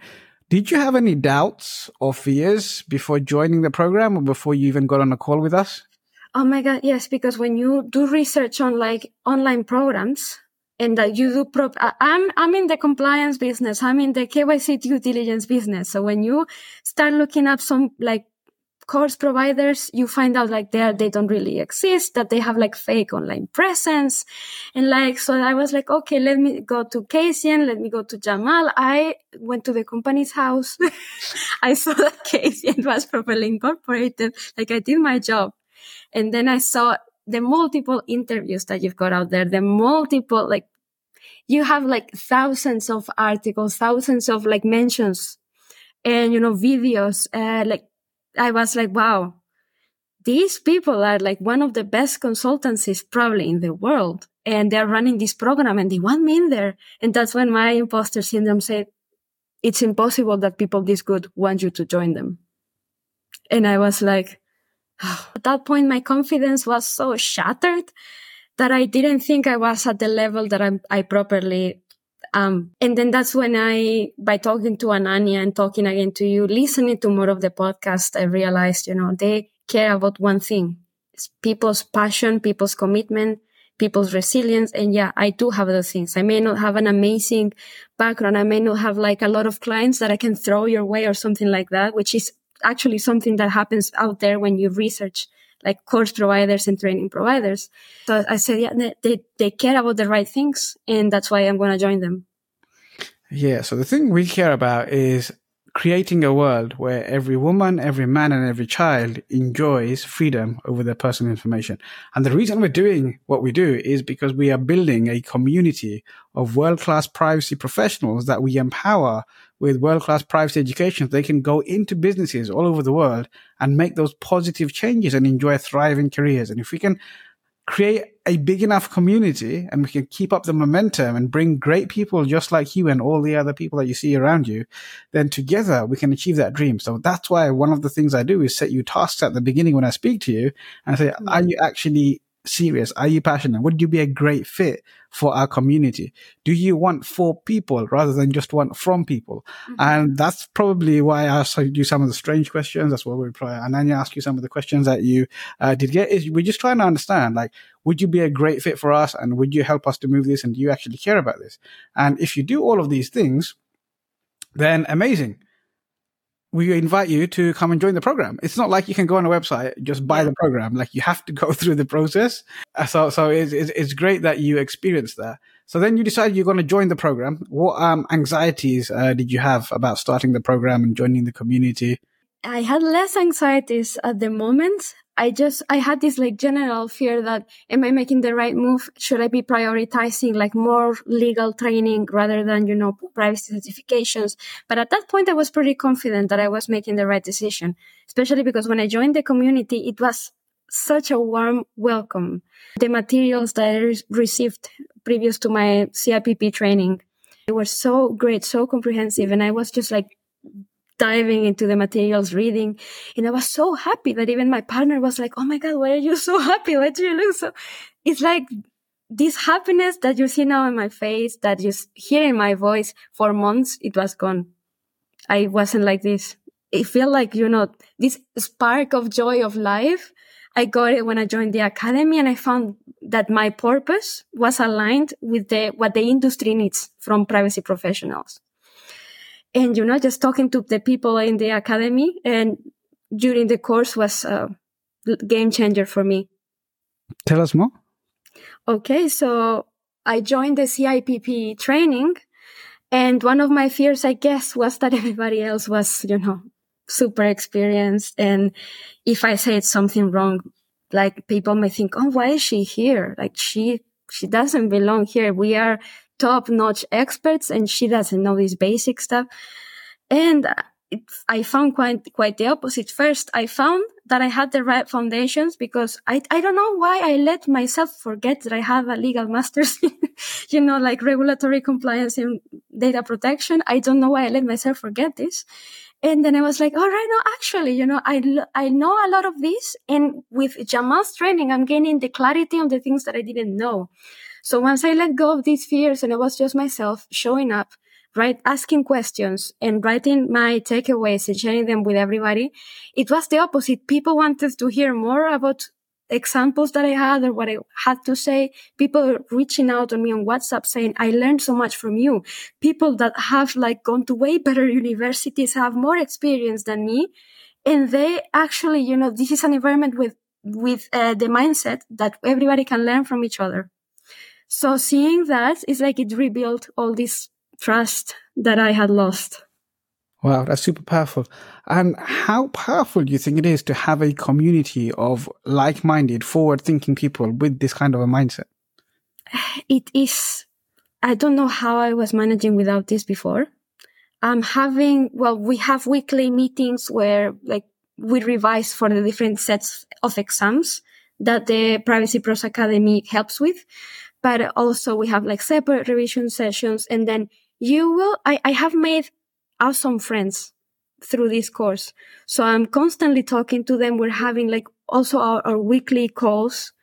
Did 0.49 0.69
you 0.69 0.77
have 0.77 0.95
any 0.95 1.15
doubts 1.15 1.89
or 1.99 2.13
fears 2.13 2.83
before 2.83 3.19
joining 3.19 3.61
the 3.61 3.71
program 3.71 4.17
or 4.17 4.21
before 4.21 4.53
you 4.53 4.67
even 4.67 4.85
got 4.85 4.99
on 4.99 5.13
a 5.13 5.17
call 5.17 5.39
with 5.39 5.53
us? 5.53 5.83
Oh 6.33 6.45
my 6.45 6.61
God, 6.61 6.79
yes, 6.83 7.09
because 7.09 7.37
when 7.37 7.57
you 7.57 7.83
do 7.89 8.07
research 8.07 8.61
on 8.61 8.79
like 8.79 9.11
online 9.25 9.65
programs 9.65 10.39
and 10.79 10.97
that 10.97 11.17
you 11.17 11.33
do 11.33 11.43
prop, 11.43 11.75
I'm, 11.79 12.31
I'm 12.37 12.55
in 12.55 12.67
the 12.67 12.77
compliance 12.77 13.37
business. 13.37 13.83
I'm 13.83 13.99
in 13.99 14.13
the 14.13 14.27
KYC 14.27 14.79
due 14.79 14.99
diligence 14.99 15.45
business. 15.45 15.89
So 15.89 16.01
when 16.01 16.23
you 16.23 16.45
start 16.85 17.13
looking 17.13 17.47
up 17.47 17.59
some 17.59 17.89
like 17.99 18.27
course 18.87 19.17
providers, 19.17 19.91
you 19.93 20.07
find 20.07 20.37
out 20.37 20.49
like 20.49 20.71
they 20.71 20.81
are, 20.81 20.93
they 20.93 21.09
don't 21.09 21.27
really 21.27 21.59
exist, 21.59 22.13
that 22.13 22.29
they 22.29 22.39
have 22.39 22.57
like 22.57 22.75
fake 22.77 23.11
online 23.11 23.47
presence. 23.47 24.23
And 24.73 24.89
like, 24.89 25.19
so 25.19 25.33
I 25.33 25.53
was 25.53 25.73
like, 25.73 25.89
okay, 25.89 26.19
let 26.19 26.39
me 26.39 26.61
go 26.61 26.85
to 26.85 27.03
Kazient, 27.03 27.67
let 27.67 27.77
me 27.77 27.89
go 27.89 28.03
to 28.03 28.17
Jamal. 28.17 28.71
I 28.77 29.15
went 29.37 29.65
to 29.65 29.73
the 29.73 29.83
company's 29.83 30.31
house. 30.31 30.77
I 31.61 31.73
saw 31.73 31.93
that 31.93 32.23
Kazient 32.23 32.85
was 32.85 33.05
properly 33.05 33.47
incorporated. 33.47 34.33
Like 34.57 34.71
I 34.71 34.79
did 34.79 34.99
my 34.99 35.19
job. 35.19 35.51
And 36.13 36.33
then 36.33 36.47
I 36.47 36.57
saw 36.57 36.97
the 37.27 37.41
multiple 37.41 38.01
interviews 38.07 38.65
that 38.65 38.81
you've 38.81 38.95
got 38.95 39.13
out 39.13 39.29
there, 39.29 39.45
the 39.45 39.61
multiple, 39.61 40.49
like, 40.49 40.65
you 41.47 41.63
have 41.63 41.85
like 41.85 42.11
thousands 42.11 42.89
of 42.89 43.09
articles, 43.17 43.77
thousands 43.77 44.29
of 44.29 44.45
like 44.45 44.65
mentions 44.65 45.37
and, 46.03 46.33
you 46.33 46.39
know, 46.39 46.53
videos, 46.53 47.27
uh, 47.33 47.63
like 47.65 47.85
I 48.37 48.51
was 48.51 48.75
like, 48.75 48.91
wow, 48.91 49.35
these 50.25 50.59
people 50.59 51.03
are 51.03 51.19
like 51.19 51.39
one 51.39 51.61
of 51.61 51.73
the 51.73 51.83
best 51.83 52.21
consultancies 52.21 53.03
probably 53.09 53.49
in 53.49 53.59
the 53.59 53.73
world. 53.73 54.27
And 54.45 54.71
they're 54.71 54.87
running 54.87 55.19
this 55.19 55.33
program 55.33 55.77
and 55.77 55.91
they 55.91 55.99
want 55.99 56.23
me 56.23 56.37
in 56.37 56.49
there. 56.49 56.75
And 57.01 57.13
that's 57.13 57.35
when 57.35 57.51
my 57.51 57.71
imposter 57.71 58.21
syndrome 58.21 58.61
said, 58.61 58.87
it's 59.61 59.83
impossible 59.83 60.37
that 60.39 60.57
people 60.57 60.81
this 60.81 61.03
good 61.03 61.31
want 61.35 61.61
you 61.61 61.69
to 61.69 61.85
join 61.85 62.13
them. 62.13 62.39
And 63.49 63.67
I 63.67 63.77
was 63.77 64.01
like. 64.01 64.40
At 65.35 65.43
that 65.43 65.65
point, 65.65 65.87
my 65.87 65.99
confidence 65.99 66.65
was 66.65 66.85
so 66.85 67.15
shattered 67.17 67.91
that 68.57 68.71
I 68.71 68.85
didn't 68.85 69.21
think 69.21 69.47
I 69.47 69.57
was 69.57 69.87
at 69.87 69.99
the 69.99 70.07
level 70.07 70.47
that 70.47 70.61
I, 70.61 70.79
I 70.89 71.01
properly 71.01 71.81
um, 72.33 72.71
and 72.79 72.97
then 72.97 73.11
that's 73.11 73.35
when 73.35 73.55
I, 73.57 74.11
by 74.17 74.37
talking 74.37 74.77
to 74.77 74.87
Ananya 74.87 75.41
and 75.41 75.55
talking 75.55 75.85
again 75.85 76.11
to 76.13 76.25
you, 76.25 76.47
listening 76.47 76.97
to 76.99 77.09
more 77.09 77.29
of 77.29 77.41
the 77.41 77.49
podcast, 77.49 78.17
I 78.17 78.23
realized, 78.23 78.87
you 78.87 78.95
know, 78.95 79.13
they 79.13 79.51
care 79.67 79.93
about 79.93 80.19
one 80.19 80.39
thing. 80.39 80.77
It's 81.13 81.29
people's 81.41 81.83
passion, 81.83 82.39
people's 82.39 82.73
commitment, 82.73 83.39
people's 83.77 84.13
resilience. 84.13 84.71
And 84.71 84.93
yeah, 84.93 85.11
I 85.17 85.31
do 85.31 85.49
have 85.49 85.67
those 85.67 85.91
things. 85.91 86.15
I 86.15 86.21
may 86.21 86.39
not 86.39 86.59
have 86.59 86.77
an 86.77 86.87
amazing 86.87 87.53
background. 87.97 88.37
I 88.37 88.43
may 88.43 88.61
not 88.61 88.79
have 88.79 88.97
like 88.97 89.21
a 89.21 89.27
lot 89.27 89.45
of 89.45 89.59
clients 89.59 89.99
that 89.99 90.11
I 90.11 90.17
can 90.17 90.35
throw 90.35 90.65
your 90.65 90.85
way 90.85 91.07
or 91.07 91.13
something 91.13 91.49
like 91.49 91.69
that, 91.71 91.93
which 91.93 92.15
is 92.15 92.31
actually 92.63 92.97
something 92.97 93.35
that 93.37 93.51
happens 93.51 93.91
out 93.95 94.19
there 94.19 94.39
when 94.39 94.57
you 94.57 94.69
research 94.69 95.27
like 95.63 95.85
course 95.85 96.11
providers 96.11 96.67
and 96.67 96.79
training 96.79 97.09
providers. 97.09 97.69
So 98.07 98.25
I 98.27 98.37
said, 98.37 98.59
yeah, 98.59 98.91
they, 99.03 99.21
they 99.37 99.51
care 99.51 99.79
about 99.79 99.97
the 99.97 100.07
right 100.07 100.27
things. 100.27 100.75
And 100.87 101.11
that's 101.11 101.29
why 101.29 101.41
I'm 101.41 101.57
going 101.57 101.71
to 101.71 101.77
join 101.77 101.99
them. 101.99 102.25
Yeah. 103.29 103.61
So 103.61 103.75
the 103.75 103.85
thing 103.85 104.09
we 104.09 104.25
care 104.25 104.51
about 104.51 104.89
is 104.89 105.31
creating 105.73 106.23
a 106.23 106.33
world 106.33 106.73
where 106.73 107.05
every 107.05 107.37
woman, 107.37 107.79
every 107.79 108.05
man, 108.05 108.31
and 108.33 108.45
every 108.49 108.65
child 108.65 109.19
enjoys 109.29 110.03
freedom 110.03 110.59
over 110.65 110.83
their 110.83 110.95
personal 110.95 111.31
information. 111.31 111.77
And 112.13 112.25
the 112.25 112.35
reason 112.35 112.59
we're 112.59 112.67
doing 112.67 113.19
what 113.27 113.41
we 113.41 113.51
do 113.53 113.79
is 113.85 114.01
because 114.01 114.33
we 114.33 114.51
are 114.51 114.57
building 114.57 115.07
a 115.07 115.21
community 115.21 116.03
of 116.35 116.57
world-class 116.57 117.07
privacy 117.07 117.55
professionals 117.55 118.25
that 118.25 118.43
we 118.43 118.57
empower 118.57 119.23
with 119.61 119.77
world-class 119.77 120.23
private 120.23 120.57
education. 120.57 121.07
They 121.07 121.21
can 121.21 121.41
go 121.41 121.59
into 121.59 121.95
businesses 121.95 122.49
all 122.49 122.65
over 122.65 122.81
the 122.81 122.91
world 122.91 123.29
and 123.59 123.77
make 123.77 123.95
those 123.95 124.15
positive 124.15 124.73
changes 124.73 125.13
and 125.13 125.25
enjoy 125.25 125.59
thriving 125.59 126.09
careers. 126.09 126.49
And 126.49 126.59
if 126.59 126.71
we 126.71 126.79
can 126.79 126.99
create 127.67 128.05
a 128.25 128.37
big 128.37 128.63
enough 128.63 128.89
community 128.89 129.67
and 129.71 129.83
we 129.83 129.89
can 129.89 130.07
keep 130.07 130.33
up 130.33 130.43
the 130.43 130.53
momentum 130.53 131.15
and 131.15 131.29
bring 131.29 131.59
great 131.59 131.89
people 131.89 132.25
just 132.25 132.51
like 132.51 132.75
you 132.75 132.89
and 132.89 133.01
all 133.01 133.21
the 133.21 133.35
other 133.35 133.53
people 133.53 133.77
that 133.77 133.85
you 133.85 133.93
see 133.93 134.15
around 134.15 134.47
you, 134.47 134.65
then 135.11 135.29
together 135.29 135.85
we 135.85 135.95
can 135.95 136.11
achieve 136.11 136.37
that 136.37 136.53
dream. 136.53 136.79
So 136.79 136.97
that's 136.97 137.29
why 137.29 137.51
one 137.51 137.71
of 137.71 137.83
the 137.83 137.89
things 137.89 138.15
I 138.15 138.23
do 138.23 138.41
is 138.41 138.57
set 138.57 138.71
you 138.71 138.81
tasks 138.81 139.21
at 139.21 139.35
the 139.35 139.41
beginning 139.41 139.75
when 139.75 139.85
I 139.85 139.91
speak 139.91 140.21
to 140.21 140.31
you 140.31 140.51
and 140.87 140.97
say, 140.97 141.09
mm-hmm. 141.09 141.29
are 141.29 141.43
you 141.43 141.55
actually 141.61 142.19
serious? 142.45 142.91
Are 142.93 143.07
you 143.07 143.21
passionate? 143.21 143.61
Would 143.61 143.81
you 143.81 143.87
be 143.87 143.99
a 143.99 144.07
great 144.07 144.47
fit 144.47 144.83
for 145.09 145.35
our 145.35 145.47
community? 145.47 146.13
Do 146.43 146.53
you 146.53 146.75
want 146.75 147.05
for 147.05 147.39
people 147.41 147.85
rather 147.87 148.13
than 148.13 148.31
just 148.31 148.53
want 148.53 148.75
from 148.75 149.05
people? 149.05 149.45
Mm-hmm. 149.63 149.75
And 149.79 150.17
that's 150.17 150.47
probably 150.53 151.01
why 151.01 151.23
I 151.23 151.39
asked 151.39 151.57
you 151.57 151.83
some 151.83 152.01
of 152.01 152.07
the 152.07 152.13
strange 152.13 152.51
questions. 152.51 152.91
That's 152.91 153.05
why 153.05 153.13
we 153.13 153.31
probably, 153.31 153.57
and 153.57 153.73
then 153.73 153.87
you 153.87 153.93
ask 153.93 154.15
you 154.15 154.21
some 154.21 154.37
of 154.37 154.41
the 154.41 154.49
questions 154.49 154.85
that 154.85 155.03
you 155.03 155.27
uh, 155.59 155.75
did 155.75 155.91
get 155.91 156.09
is 156.09 156.29
we're 156.29 156.41
just 156.41 156.59
trying 156.59 156.77
to 156.79 156.85
understand, 156.85 157.35
like, 157.35 157.51
would 157.83 158.01
you 158.01 158.07
be 158.07 158.19
a 158.19 158.29
great 158.29 158.61
fit 158.61 158.79
for 158.79 158.91
us? 158.91 159.13
And 159.13 159.37
would 159.37 159.53
you 159.53 159.63
help 159.63 159.87
us 159.87 159.97
to 159.99 160.07
move 160.07 160.25
this? 160.25 160.43
And 160.43 160.55
do 160.55 160.61
you 160.61 160.71
actually 160.71 160.97
care 160.97 161.17
about 161.17 161.39
this? 161.39 161.59
And 161.95 162.19
if 162.19 162.37
you 162.37 162.43
do 162.43 162.61
all 162.61 162.79
of 162.79 162.89
these 162.89 163.09
things, 163.09 163.55
then 164.53 164.85
amazing 164.89 165.39
we 166.51 166.77
invite 166.77 167.07
you 167.07 167.27
to 167.27 167.53
come 167.53 167.71
and 167.71 167.79
join 167.79 167.93
the 167.93 168.01
program. 168.01 168.39
It's 168.43 168.57
not 168.57 168.69
like 168.69 168.87
you 168.89 168.95
can 168.95 169.05
go 169.05 169.15
on 169.15 169.25
a 169.25 169.29
website, 169.29 169.81
just 169.83 170.05
buy 170.05 170.23
the 170.23 170.33
program. 170.33 170.73
Like 170.73 170.93
you 170.93 171.01
have 171.01 171.23
to 171.25 171.33
go 171.33 171.53
through 171.53 171.75
the 171.75 171.85
process. 171.85 172.43
Uh, 172.75 172.85
so, 172.85 173.09
so 173.09 173.29
it's, 173.29 173.53
it's, 173.53 173.71
it's 173.71 173.93
great 173.93 174.23
that 174.23 174.39
you 174.39 174.57
experienced 174.57 175.17
that. 175.17 175.39
So 175.65 175.79
then 175.79 175.95
you 175.95 176.03
decided 176.03 176.35
you're 176.35 176.45
going 176.45 176.57
to 176.57 176.63
join 176.63 176.89
the 176.89 176.97
program. 176.97 177.45
What 177.49 177.81
um, 177.81 178.05
anxieties 178.11 178.91
uh, 178.91 179.13
did 179.13 179.31
you 179.31 179.39
have 179.39 179.69
about 179.71 179.97
starting 179.97 180.33
the 180.33 180.41
program 180.41 180.83
and 180.83 180.97
joining 180.97 181.23
the 181.23 181.31
community? 181.31 181.97
I 182.43 182.63
had 182.63 182.83
less 182.83 183.15
anxieties 183.15 183.97
at 184.03 184.19
the 184.19 184.29
moment. 184.29 184.95
I 185.21 185.29
just, 185.29 185.61
I 185.69 185.77
had 185.77 186.01
this 186.01 186.17
like 186.17 186.35
general 186.35 186.87
fear 186.87 187.21
that 187.21 187.47
am 187.69 187.83
I 187.83 187.91
making 187.91 188.21
the 188.21 188.33
right 188.33 188.55
move? 188.55 188.89
Should 188.97 189.21
I 189.21 189.27
be 189.27 189.43
prioritizing 189.43 190.33
like 190.33 190.55
more 190.55 190.97
legal 191.05 191.53
training 191.53 192.07
rather 192.11 192.43
than, 192.43 192.65
you 192.65 192.73
know, 192.73 192.97
privacy 193.13 193.53
certifications? 193.53 194.35
But 194.67 194.79
at 194.79 194.89
that 194.89 195.07
point, 195.09 195.29
I 195.29 195.33
was 195.33 195.51
pretty 195.51 195.75
confident 195.75 196.29
that 196.29 196.39
I 196.39 196.47
was 196.47 196.67
making 196.67 196.95
the 196.95 197.05
right 197.05 197.23
decision, 197.23 197.75
especially 198.07 198.41
because 198.41 198.67
when 198.67 198.79
I 198.79 198.87
joined 198.87 199.15
the 199.15 199.21
community, 199.21 199.87
it 199.87 200.01
was 200.01 200.31
such 200.71 201.11
a 201.11 201.19
warm 201.19 201.65
welcome. 201.75 202.41
The 202.79 202.89
materials 202.89 203.53
that 203.53 203.65
I 203.65 203.77
re- 203.77 204.01
received 204.09 204.69
previous 205.03 205.37
to 205.39 205.49
my 205.49 205.87
CIPP 205.91 206.51
training, 206.51 206.99
they 207.45 207.53
were 207.53 207.65
so 207.65 208.09
great, 208.09 208.43
so 208.43 208.65
comprehensive. 208.65 209.31
And 209.31 209.43
I 209.43 209.51
was 209.51 209.69
just 209.69 209.91
like 209.91 210.17
diving 211.01 211.45
into 211.45 211.65
the 211.65 211.75
materials, 211.75 212.31
reading. 212.31 212.77
And 213.17 213.27
I 213.27 213.31
was 213.31 213.47
so 213.49 213.73
happy 213.73 214.13
that 214.13 214.29
even 214.29 214.51
my 214.51 214.61
partner 214.61 215.01
was 215.01 215.17
like, 215.17 215.33
Oh 215.35 215.43
my 215.43 215.57
God, 215.57 215.77
why 215.79 215.93
are 215.93 216.05
you 216.07 216.15
so 216.15 216.37
happy? 216.51 216.77
Why 216.77 216.91
do 216.91 217.03
you 217.03 217.17
look 217.17 217.35
so? 217.35 217.51
It's 218.05 218.21
like 218.21 218.43
this 219.09 219.35
happiness 219.47 219.97
that 220.03 220.19
you 220.19 220.27
see 220.27 220.45
now 220.45 220.67
in 220.67 220.75
my 220.75 220.89
face, 220.89 221.37
that 221.37 221.59
you 221.59 221.73
hear 221.95 222.23
in 222.23 222.37
my 222.37 222.53
voice 222.53 222.93
for 223.13 223.33
months, 223.33 223.79
it 223.81 223.97
was 223.97 224.13
gone. 224.13 224.45
I 225.27 225.47
wasn't 225.47 225.85
like 225.85 226.03
this. 226.03 226.35
It 226.71 226.85
felt 226.85 227.11
like, 227.11 227.33
you 227.33 227.49
know, 227.49 227.71
this 227.97 228.19
spark 228.37 228.93
of 228.93 229.09
joy 229.09 229.43
of 229.43 229.55
life. 229.55 230.13
I 230.55 230.65
got 230.65 230.93
it 230.93 231.05
when 231.05 231.17
I 231.17 231.25
joined 231.25 231.53
the 231.53 231.65
academy 231.71 232.19
and 232.19 232.29
I 232.29 232.35
found 232.35 232.75
that 233.01 233.27
my 233.29 233.49
purpose 233.49 234.23
was 234.33 234.59
aligned 234.59 235.15
with 235.19 235.49
the, 235.49 235.69
what 235.75 235.95
the 235.95 236.01
industry 236.01 236.53
needs 236.53 236.89
from 236.99 237.25
privacy 237.25 237.61
professionals 237.61 238.39
and 239.53 239.75
you 239.77 239.85
know 239.85 239.99
just 239.99 240.21
talking 240.21 240.49
to 240.49 240.61
the 240.61 240.79
people 240.79 241.17
in 241.17 241.37
the 241.37 241.49
academy 241.49 242.15
and 242.23 242.57
during 243.15 243.47
the 243.47 243.57
course 243.57 243.97
was 243.97 244.25
a 244.25 244.49
game 245.27 245.51
changer 245.51 245.85
for 245.85 246.03
me. 246.03 246.29
Tell 247.25 247.41
us 247.41 247.53
more. 247.53 247.69
Okay 248.67 249.07
so 249.09 249.65
i 250.05 250.19
joined 250.19 250.57
the 250.57 250.65
cipp 250.67 251.59
training 251.59 252.15
and 252.91 253.21
one 253.21 253.39
of 253.39 253.51
my 253.51 253.69
fears 253.69 254.03
i 254.03 254.13
guess 254.13 254.55
was 254.55 254.79
that 254.79 254.93
everybody 255.01 255.43
else 255.43 255.69
was 255.69 256.05
you 256.07 256.17
know 256.17 256.41
super 256.87 257.23
experienced. 257.23 258.15
And 258.17 258.51
if 259.05 259.23
i 259.23 259.35
said 259.35 259.63
something 259.63 260.11
wrong 260.11 260.39
like 260.93 261.27
people 261.27 261.55
may 261.55 261.69
think 261.69 261.93
oh 261.97 262.09
why 262.09 262.27
is 262.29 262.41
she 262.41 262.63
here? 262.63 263.15
Like 263.17 263.35
she 263.35 263.81
she 264.11 264.27
doesn't 264.27 264.69
belong 264.69 265.05
here. 265.05 265.33
We 265.33 265.55
are 265.55 265.79
top 266.21 266.49
notch 266.49 266.85
experts 266.91 267.49
and 267.49 267.69
she 267.69 267.87
doesn't 267.87 268.21
know 268.21 268.35
this 268.37 268.55
basic 268.55 269.01
stuff. 269.01 269.25
And 270.09 270.45
it, 270.91 271.01
I 271.27 271.41
found 271.41 271.73
quite, 271.73 272.13
quite 272.13 272.37
the 272.37 272.47
opposite. 272.47 272.89
First, 272.91 273.31
I 273.33 273.47
found 273.47 273.83
that 274.05 274.21
I 274.21 274.27
had 274.27 274.51
the 274.51 274.63
right 274.63 274.87
foundations 274.87 275.55
because 275.55 275.99
I, 276.05 276.21
I 276.29 276.41
don't 276.41 276.55
know 276.55 276.75
why 276.75 276.99
I 277.03 277.15
let 277.15 277.47
myself 277.47 277.89
forget 277.97 278.41
that 278.41 278.53
I 278.53 278.59
have 278.59 278.87
a 278.87 278.97
legal 278.97 279.27
master's, 279.27 279.79
you 280.49 280.61
know, 280.61 280.77
like 280.77 281.01
regulatory 281.01 281.61
compliance 281.61 282.17
and 282.17 282.41
data 282.77 283.01
protection. 283.03 283.63
I 283.65 283.79
don't 283.79 284.01
know 284.01 284.09
why 284.09 284.25
I 284.25 284.29
let 284.29 284.43
myself 284.43 284.77
forget 284.77 285.15
this. 285.15 285.45
And 286.03 286.25
then 286.25 286.35
I 286.35 286.41
was 286.41 286.59
like, 286.59 286.75
all 286.75 286.89
right, 286.89 287.07
no, 287.09 287.31
actually, 287.35 287.71
you 287.71 287.85
know, 287.85 288.01
I, 288.05 288.45
I 288.53 288.69
know 288.69 288.91
a 288.91 289.09
lot 289.09 289.25
of 289.25 289.39
this. 289.39 289.75
And 289.87 290.23
with 290.29 290.57
Jamal's 290.67 291.15
training, 291.15 291.51
I'm 291.51 291.65
gaining 291.65 291.99
the 291.99 292.09
clarity 292.09 292.59
on 292.59 292.67
the 292.67 292.79
things 292.79 293.05
that 293.05 293.15
I 293.15 293.21
didn't 293.21 293.55
know. 293.55 293.89
So 294.43 294.59
once 294.59 294.83
I 294.83 294.93
let 294.93 295.15
go 295.15 295.37
of 295.37 295.43
these 295.43 295.65
fears 295.65 296.03
and 296.03 296.11
it 296.11 296.19
was 296.19 296.37
just 296.37 296.55
myself 296.55 297.07
showing 297.11 297.51
up, 297.51 297.73
right, 298.15 298.39
asking 298.45 298.83
questions 298.83 299.53
and 299.61 299.83
writing 299.83 300.31
my 300.31 300.59
takeaways 300.59 301.27
and 301.27 301.37
sharing 301.37 301.65
them 301.65 301.83
with 301.83 301.95
everybody, 301.95 302.51
it 302.95 303.09
was 303.11 303.27
the 303.27 303.39
opposite. 303.39 303.87
People 303.87 304.17
wanted 304.17 304.57
to 304.57 304.67
hear 304.67 304.93
more 304.93 305.27
about 305.27 305.69
examples 306.11 306.73
that 306.73 306.85
I 306.85 306.89
had 306.89 307.23
or 307.23 307.33
what 307.33 307.49
I 307.49 307.57
had 307.85 307.99
to 308.05 308.15
say. 308.15 308.51
People 308.77 309.17
reaching 309.31 309.69
out 309.69 309.93
on 309.93 310.03
me 310.03 310.11
on 310.11 310.25
WhatsApp 310.25 310.65
saying, 310.65 310.93
I 310.97 311.09
learned 311.09 311.41
so 311.41 311.55
much 311.55 311.75
from 311.75 311.95
you. 311.95 312.23
People 312.59 312.95
that 312.97 313.17
have 313.17 313.55
like 313.55 313.83
gone 313.83 314.05
to 314.05 314.15
way 314.15 314.37
better 314.37 314.67
universities, 314.67 315.53
have 315.53 315.73
more 315.73 315.97
experience 315.97 316.63
than 316.63 316.85
me. 316.85 317.07
And 317.65 317.89
they 317.89 318.21
actually, 318.33 318.81
you 318.81 318.97
know, 318.97 319.09
this 319.09 319.31
is 319.31 319.43
an 319.43 319.53
environment 319.53 319.97
with, 319.97 320.15
with 320.43 320.89
uh, 320.91 321.13
the 321.13 321.27
mindset 321.27 321.81
that 321.91 322.17
everybody 322.25 322.65
can 322.65 322.85
learn 322.85 323.05
from 323.05 323.23
each 323.23 323.39
other. 323.39 323.69
So 324.53 324.75
seeing 324.75 325.27
that 325.27 325.63
is 325.65 325.79
like 325.79 325.97
it 325.97 326.11
rebuilt 326.11 326.69
all 326.75 326.93
this 326.93 327.29
trust 327.61 328.15
that 328.35 328.59
I 328.59 328.73
had 328.73 328.89
lost. 328.89 329.45
Wow, 330.23 330.43
that's 330.43 330.61
super 330.61 330.83
powerful. 330.83 331.25
And 331.67 331.95
how 331.97 332.49
powerful 332.49 333.05
do 333.05 333.13
you 333.13 333.17
think 333.17 333.37
it 333.37 333.45
is 333.45 333.63
to 333.63 333.73
have 333.73 334.01
a 334.01 334.11
community 334.11 334.91
of 334.91 335.29
like-minded, 335.45 336.25
forward-thinking 336.25 336.95
people 336.95 337.31
with 337.31 337.59
this 337.59 337.73
kind 337.73 337.95
of 337.95 338.01
a 338.01 338.05
mindset? 338.05 338.43
It 339.69 339.89
is. 339.93 340.45
I 341.01 341.15
don't 341.15 341.35
know 341.35 341.47
how 341.47 341.77
I 341.77 341.93
was 341.93 342.13
managing 342.13 342.57
without 342.57 342.87
this 342.87 343.05
before. 343.05 343.47
I'm 344.21 344.41
having, 344.41 345.11
well, 345.13 345.39
we 345.39 345.57
have 345.57 345.87
weekly 345.87 346.29
meetings 346.29 346.91
where 346.91 347.33
like 347.45 347.63
we 347.97 348.21
revise 348.21 348.73
for 348.73 348.89
the 348.89 349.01
different 349.01 349.39
sets 349.39 349.85
of 350.03 350.17
exams 350.17 350.81
that 351.21 351.45
the 351.45 351.77
Privacy 351.77 352.19
Pros 352.19 352.43
Academy 352.43 353.05
helps 353.09 353.39
with 353.39 353.55
but 354.21 354.51
also 354.55 354.95
we 354.95 355.07
have 355.07 355.25
like 355.25 355.41
separate 355.41 355.87
revision 355.87 356.29
sessions 356.29 356.87
and 356.87 357.07
then 357.07 357.29
you 357.59 357.91
will 357.91 358.17
I, 358.25 358.39
I 358.43 358.51
have 358.51 358.73
made 358.73 359.09
awesome 359.59 359.99
friends 359.99 360.53
through 361.03 361.29
this 361.29 361.49
course. 361.49 361.93
So 362.25 362.43
i'm 362.43 362.65
constantly 362.65 363.23
talking 363.23 363.63
to 363.65 363.77
them. 363.77 363.97
We're 363.97 364.09
having 364.09 364.47
like 364.49 364.67
also 364.87 365.19
our, 365.19 365.41
our 365.45 365.57
weekly 365.57 366.07
calls 366.07 366.73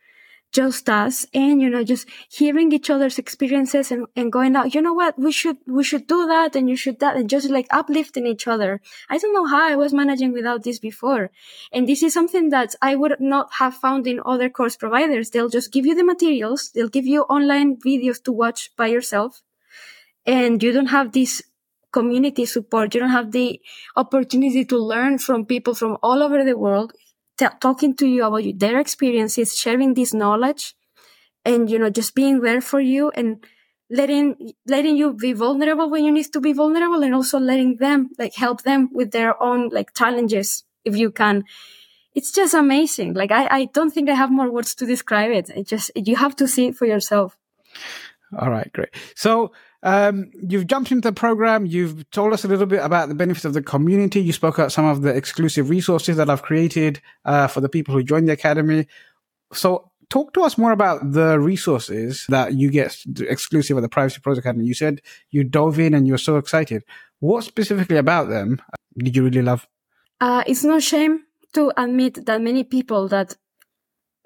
just 0.52 0.88
us 0.88 1.26
and 1.34 1.60
you 1.60 1.68
know 1.68 1.84
just 1.84 2.08
hearing 2.30 2.72
each 2.72 2.88
other's 2.88 3.18
experiences 3.18 3.92
and, 3.92 4.06
and 4.16 4.32
going 4.32 4.56
out 4.56 4.74
you 4.74 4.80
know 4.80 4.94
what? 4.94 5.18
We 5.18 5.32
should 5.32 5.58
we 5.66 5.84
should 5.84 6.06
do 6.06 6.26
that 6.26 6.56
and 6.56 6.68
you 6.68 6.76
should 6.76 7.00
that 7.00 7.16
and 7.16 7.28
just 7.28 7.50
like 7.50 7.66
uplifting 7.70 8.26
each 8.26 8.48
other. 8.48 8.80
I 9.10 9.18
don't 9.18 9.34
know 9.34 9.46
how 9.46 9.68
i 9.68 9.76
was 9.76 9.92
managing 9.92 10.32
without 10.32 10.64
this 10.64 10.78
before. 10.78 11.30
And 11.72 11.88
this 11.88 12.02
is 12.02 12.14
something 12.14 12.48
that 12.50 12.74
i 12.82 12.94
would 12.94 13.16
not 13.20 13.48
have 13.58 13.74
found 13.74 14.06
in 14.06 14.20
other 14.24 14.48
course 14.48 14.76
providers. 14.76 15.30
They'll 15.30 15.48
just 15.48 15.72
give 15.72 15.86
you 15.86 15.94
the 15.94 16.04
materials 16.04 16.70
they'll 16.74 16.88
give 16.88 17.06
you 17.06 17.22
online 17.22 17.76
videos 17.76 18.22
to 18.24 18.32
watch 18.32 18.70
by 18.76 18.86
yourself 18.86 19.42
and 20.26 20.62
you 20.62 20.72
don't 20.72 20.86
have 20.86 21.12
this 21.12 21.42
community 21.92 22.44
support. 22.44 22.94
You 22.94 23.00
don't 23.00 23.10
have 23.10 23.32
the 23.32 23.60
opportunity 23.96 24.64
to 24.66 24.78
learn 24.78 25.18
from 25.18 25.46
people 25.46 25.74
from 25.74 25.96
all 26.02 26.22
over 26.22 26.44
the 26.44 26.56
world, 26.56 26.92
t- 27.38 27.46
talking 27.60 27.94
to 27.96 28.06
you 28.06 28.24
about 28.24 28.58
their 28.58 28.78
experiences, 28.78 29.56
sharing 29.56 29.94
this 29.94 30.12
knowledge 30.12 30.74
and, 31.44 31.70
you 31.70 31.78
know, 31.78 31.90
just 31.90 32.14
being 32.14 32.40
there 32.40 32.60
for 32.60 32.80
you 32.80 33.10
and 33.10 33.44
letting, 33.90 34.52
letting 34.66 34.96
you 34.96 35.14
be 35.14 35.32
vulnerable 35.32 35.88
when 35.88 36.04
you 36.04 36.12
need 36.12 36.32
to 36.32 36.40
be 36.40 36.52
vulnerable 36.52 37.02
and 37.02 37.14
also 37.14 37.38
letting 37.38 37.76
them 37.76 38.10
like 38.18 38.34
help 38.34 38.62
them 38.62 38.90
with 38.92 39.12
their 39.12 39.40
own 39.42 39.68
like 39.70 39.94
challenges 39.94 40.64
if 40.84 40.96
you 40.96 41.10
can. 41.10 41.44
It's 42.14 42.32
just 42.32 42.54
amazing. 42.54 43.14
Like 43.14 43.30
I, 43.30 43.46
I 43.46 43.64
don't 43.66 43.90
think 43.90 44.10
I 44.10 44.14
have 44.14 44.30
more 44.30 44.50
words 44.50 44.74
to 44.76 44.86
describe 44.86 45.30
it. 45.30 45.50
It 45.50 45.68
just, 45.68 45.90
you 45.94 46.16
have 46.16 46.34
to 46.36 46.48
see 46.48 46.66
it 46.66 46.76
for 46.76 46.86
yourself. 46.86 47.38
All 48.36 48.50
right, 48.50 48.70
great. 48.72 48.90
So 49.14 49.52
um, 49.82 50.30
you've 50.48 50.66
jumped 50.66 50.90
into 50.90 51.08
the 51.08 51.12
program. 51.12 51.66
You've 51.66 52.08
told 52.10 52.32
us 52.32 52.44
a 52.44 52.48
little 52.48 52.66
bit 52.66 52.82
about 52.82 53.08
the 53.08 53.14
benefits 53.14 53.44
of 53.44 53.54
the 53.54 53.62
community. 53.62 54.20
You 54.20 54.32
spoke 54.32 54.58
about 54.58 54.72
some 54.72 54.84
of 54.84 55.02
the 55.02 55.14
exclusive 55.14 55.70
resources 55.70 56.16
that 56.16 56.28
I've 56.28 56.42
created 56.42 57.00
uh, 57.24 57.46
for 57.46 57.60
the 57.60 57.68
people 57.68 57.94
who 57.94 58.02
join 58.02 58.24
the 58.24 58.32
academy. 58.32 58.86
So 59.52 59.90
talk 60.10 60.32
to 60.34 60.42
us 60.42 60.58
more 60.58 60.72
about 60.72 61.12
the 61.12 61.38
resources 61.38 62.26
that 62.28 62.54
you 62.54 62.70
get 62.70 62.96
exclusive 63.20 63.76
of 63.76 63.82
the 63.82 63.88
Privacy 63.88 64.20
Pros 64.20 64.38
Academy. 64.38 64.64
You 64.64 64.74
said 64.74 65.00
you 65.30 65.44
dove 65.44 65.78
in 65.78 65.94
and 65.94 66.06
you 66.06 66.14
were 66.14 66.18
so 66.18 66.36
excited. 66.36 66.82
What 67.20 67.44
specifically 67.44 67.96
about 67.96 68.28
them 68.28 68.60
did 68.96 69.14
you 69.14 69.24
really 69.24 69.42
love? 69.42 69.68
Uh, 70.20 70.42
it's 70.46 70.64
no 70.64 70.80
shame 70.80 71.24
to 71.54 71.72
admit 71.76 72.26
that 72.26 72.40
many 72.40 72.64
people 72.64 73.08
that 73.08 73.36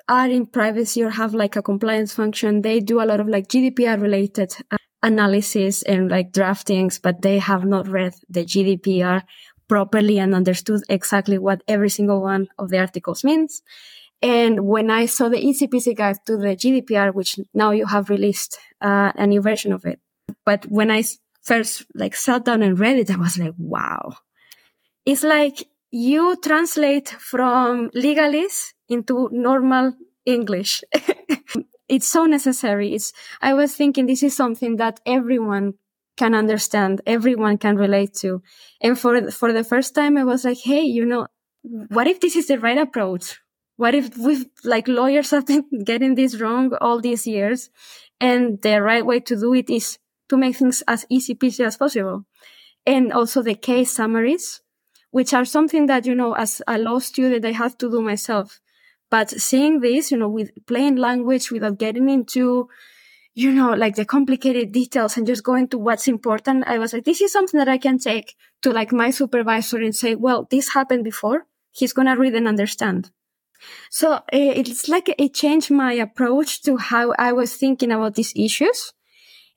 are 0.09 0.29
in 0.29 0.47
privacy 0.47 1.03
or 1.03 1.11
have 1.11 1.35
like 1.35 1.57
a 1.57 1.63
compliance 1.63 2.15
function, 2.15 2.63
they 2.63 2.81
do 2.81 3.01
a 3.01 3.05
lot 3.05 3.21
of 3.21 3.29
like 3.29 3.49
GDPR 3.49 4.01
related 4.01 4.55
uh, 4.71 4.77
analysis 5.03 5.83
and 5.83 6.11
like 6.11 6.33
draftings, 6.33 7.01
but 7.01 7.23
they 7.23 7.39
have 7.39 7.65
not 7.65 7.89
read 7.89 8.15
the 8.29 8.45
GDPR 8.45 9.23
properly 9.69 10.19
and 10.19 10.35
understood 10.35 10.83
exactly 10.89 11.39
what 11.39 11.63
every 11.67 11.89
single 11.89 12.21
one 12.21 12.49
of 12.59 12.71
the 12.71 12.79
articles 12.79 13.25
means. 13.25 13.63
And 14.21 14.67
when 14.67 14.91
I 14.91 15.07
saw 15.07 15.29
the 15.29 15.39
peasy 15.39 15.97
guide 15.97 16.19
to 16.27 16.37
the 16.37 16.55
GDPR, 16.55 17.13
which 17.13 17.41
now 17.53 17.73
you 17.73 17.87
have 17.87 18.09
released 18.09 18.59
uh, 18.81 19.13
a 19.17 19.27
new 19.27 19.41
version 19.41 19.73
of 19.73 19.85
it, 19.85 19.99
but 20.45 20.65
when 20.67 20.91
I 20.91 21.03
first 21.43 21.87
like 21.95 22.15
sat 22.15 22.45
down 22.45 22.63
and 22.63 22.79
read 22.79 22.99
it, 22.99 23.11
I 23.11 23.17
was 23.17 23.37
like, 23.39 23.55
wow. 23.59 24.13
It's 25.05 25.25
like 25.25 25.69
you 25.91 26.37
translate 26.43 27.09
from 27.09 27.91
legalese 27.91 28.75
into 28.89 29.29
normal 29.33 29.95
English. 30.25 30.83
it's 31.93 32.09
so 32.09 32.25
necessary. 32.25 32.95
It's, 32.95 33.13
I 33.43 33.53
was 33.53 33.77
thinking 33.77 34.07
this 34.07 34.23
is 34.23 34.35
something 34.35 34.77
that 34.77 34.99
everyone 35.05 35.75
can 36.17 36.35
understand, 36.35 37.03
everyone 37.07 37.59
can 37.59 37.77
relate 37.77 38.15
to. 38.15 38.43
And 38.81 38.99
for, 38.99 39.31
for 39.31 39.53
the 39.53 39.63
first 39.63 39.95
time, 39.95 40.17
I 40.17 40.25
was 40.25 40.45
like, 40.45 40.59
Hey, 40.59 40.81
you 40.81 41.05
know, 41.05 41.27
what 41.63 42.07
if 42.07 42.21
this 42.21 42.35
is 42.35 42.49
the 42.49 42.59
right 42.59 42.79
approach? 42.79 43.41
What 43.77 43.95
if 43.95 44.17
we've 44.17 44.47
like 44.65 44.89
lawyers 44.89 45.31
have 45.33 45.47
been 45.47 45.65
getting 45.85 46.15
this 46.15 46.41
wrong 46.41 46.73
all 46.81 46.99
these 46.99 47.27
years? 47.27 47.69
And 48.21 48.61
the 48.63 48.81
right 48.81 49.05
way 49.05 49.21
to 49.21 49.37
do 49.39 49.53
it 49.53 49.69
is 49.69 49.99
to 50.31 50.39
make 50.39 50.57
things 50.57 50.83
as 50.89 51.05
easy 51.11 51.35
peasy 51.35 51.67
as 51.67 51.77
possible. 51.77 52.25
And 52.87 53.13
also 53.13 53.43
the 53.43 53.55
case 53.55 53.93
summaries, 53.93 54.63
which 55.11 55.35
are 55.35 55.45
something 55.45 55.87
that, 55.87 56.07
you 56.07 56.15
know, 56.15 56.33
as 56.35 56.63
a 56.67 56.79
law 56.79 57.01
student, 57.01 57.45
I 57.45 57.53
have 57.53 57.77
to 57.79 57.91
do 57.91 58.01
myself. 58.01 58.62
But 59.13 59.29
seeing 59.29 59.81
this, 59.81 60.11
you 60.11 60.17
know, 60.17 60.31
with 60.31 60.53
plain 60.67 60.97
language 60.97 61.51
without 61.51 61.79
getting 61.79 62.09
into, 62.09 62.71
you 63.35 63.53
know, 63.53 63.75
like 63.75 63.95
the 63.95 64.07
complicated 64.07 64.73
details 64.73 65.19
and 65.19 65.27
just 65.27 65.45
going 65.45 65.69
to 65.69 65.77
what's 65.77 66.09
important, 66.09 66.65
I 66.67 66.79
was 66.79 66.95
like, 66.95 67.05
this 67.05 67.21
is 67.21 67.31
something 67.31 67.59
that 67.59 67.69
I 67.69 67.77
can 67.77 67.99
take 67.99 68.35
to 68.63 68.73
like 68.73 68.91
my 68.91 69.11
supervisor 69.11 69.77
and 69.77 69.95
say, 69.95 70.15
well, 70.15 70.49
this 70.51 70.73
happened 70.73 71.05
before. 71.05 71.47
He's 71.73 71.93
going 71.93 72.09
to 72.09 72.15
read 72.15 72.35
and 72.35 72.49
understand. 72.49 73.11
So 73.91 74.15
eh, 74.33 74.55
it's 74.57 74.89
like 74.89 75.15
it 75.19 75.35
changed 75.35 75.71
my 75.71 75.93
approach 75.93 76.63
to 76.63 76.79
how 76.79 77.13
I 77.19 77.33
was 77.33 77.55
thinking 77.55 77.93
about 77.93 78.15
these 78.15 78.33
issues 78.35 78.95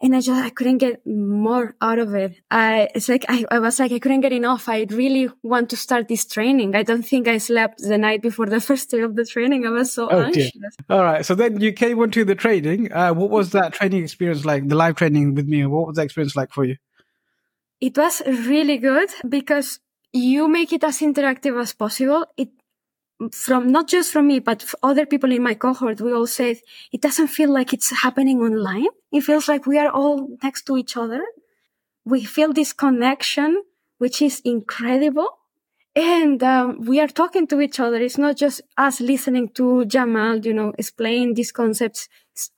and 0.01 0.15
I 0.15 0.19
just 0.19 0.43
I 0.43 0.49
couldn't 0.49 0.79
get 0.79 1.01
more 1.05 1.75
out 1.81 1.99
of 1.99 2.13
it. 2.13 2.41
I 2.51 2.89
it's 2.93 3.07
like 3.07 3.25
I, 3.29 3.45
I 3.49 3.59
was 3.59 3.79
like 3.79 3.91
I 3.91 3.99
couldn't 3.99 4.21
get 4.21 4.33
enough. 4.33 4.67
I 4.67 4.85
really 4.89 5.29
want 5.41 5.69
to 5.69 5.77
start 5.77 6.07
this 6.07 6.25
training. 6.25 6.75
I 6.75 6.83
don't 6.83 7.03
think 7.03 7.27
I 7.27 7.37
slept 7.37 7.81
the 7.81 7.97
night 7.97 8.21
before 8.21 8.45
the 8.45 8.59
first 8.69 8.89
day 8.89 9.01
of 9.01 9.15
the 9.15 9.25
training. 9.25 9.65
I 9.65 9.69
was 9.69 9.93
so 9.93 10.09
oh, 10.09 10.21
anxious. 10.21 10.51
Dear. 10.51 10.69
All 10.89 11.03
right. 11.03 11.25
So 11.25 11.33
then 11.33 11.61
you 11.61 11.71
came 11.71 12.01
into 12.01 12.25
the 12.25 12.35
training. 12.35 12.91
Uh, 12.91 13.13
what 13.13 13.29
was 13.29 13.51
that 13.51 13.73
training 13.73 14.03
experience 14.03 14.43
like? 14.43 14.67
The 14.67 14.75
live 14.75 14.95
training 14.95 15.35
with 15.35 15.47
me. 15.47 15.65
What 15.65 15.87
was 15.87 15.95
the 15.95 16.03
experience 16.03 16.35
like 16.35 16.51
for 16.51 16.65
you? 16.65 16.75
It 17.79 17.97
was 17.97 18.21
really 18.25 18.77
good 18.77 19.09
because 19.27 19.79
you 20.11 20.47
make 20.47 20.73
it 20.73 20.83
as 20.83 20.99
interactive 20.99 21.59
as 21.59 21.73
possible. 21.73 22.25
It 22.37 22.49
from 23.31 23.67
not 23.67 23.87
just 23.87 24.11
from 24.11 24.27
me, 24.27 24.39
but 24.39 24.65
other 24.83 25.05
people 25.05 25.31
in 25.31 25.41
my 25.43 25.53
cohort, 25.53 26.01
we 26.01 26.13
all 26.13 26.27
said 26.27 26.57
it 26.91 27.01
doesn't 27.01 27.27
feel 27.27 27.51
like 27.51 27.73
it's 27.73 27.91
happening 28.01 28.39
online. 28.39 28.87
It 29.11 29.21
feels 29.21 29.47
like 29.47 29.65
we 29.65 29.77
are 29.77 29.89
all 29.89 30.29
next 30.43 30.63
to 30.67 30.77
each 30.77 30.97
other. 30.97 31.23
We 32.03 32.23
feel 32.23 32.53
this 32.53 32.73
connection, 32.73 33.63
which 33.97 34.21
is 34.21 34.41
incredible. 34.43 35.29
And 35.95 36.43
um, 36.43 36.81
we 36.81 36.99
are 36.99 37.07
talking 37.07 37.47
to 37.47 37.61
each 37.61 37.79
other. 37.79 37.95
It's 37.95 38.17
not 38.17 38.35
just 38.35 38.61
us 38.77 38.99
listening 38.99 39.49
to 39.53 39.85
Jamal, 39.85 40.39
you 40.39 40.53
know, 40.53 40.73
explain 40.77 41.35
these 41.35 41.53
concepts, 41.53 42.09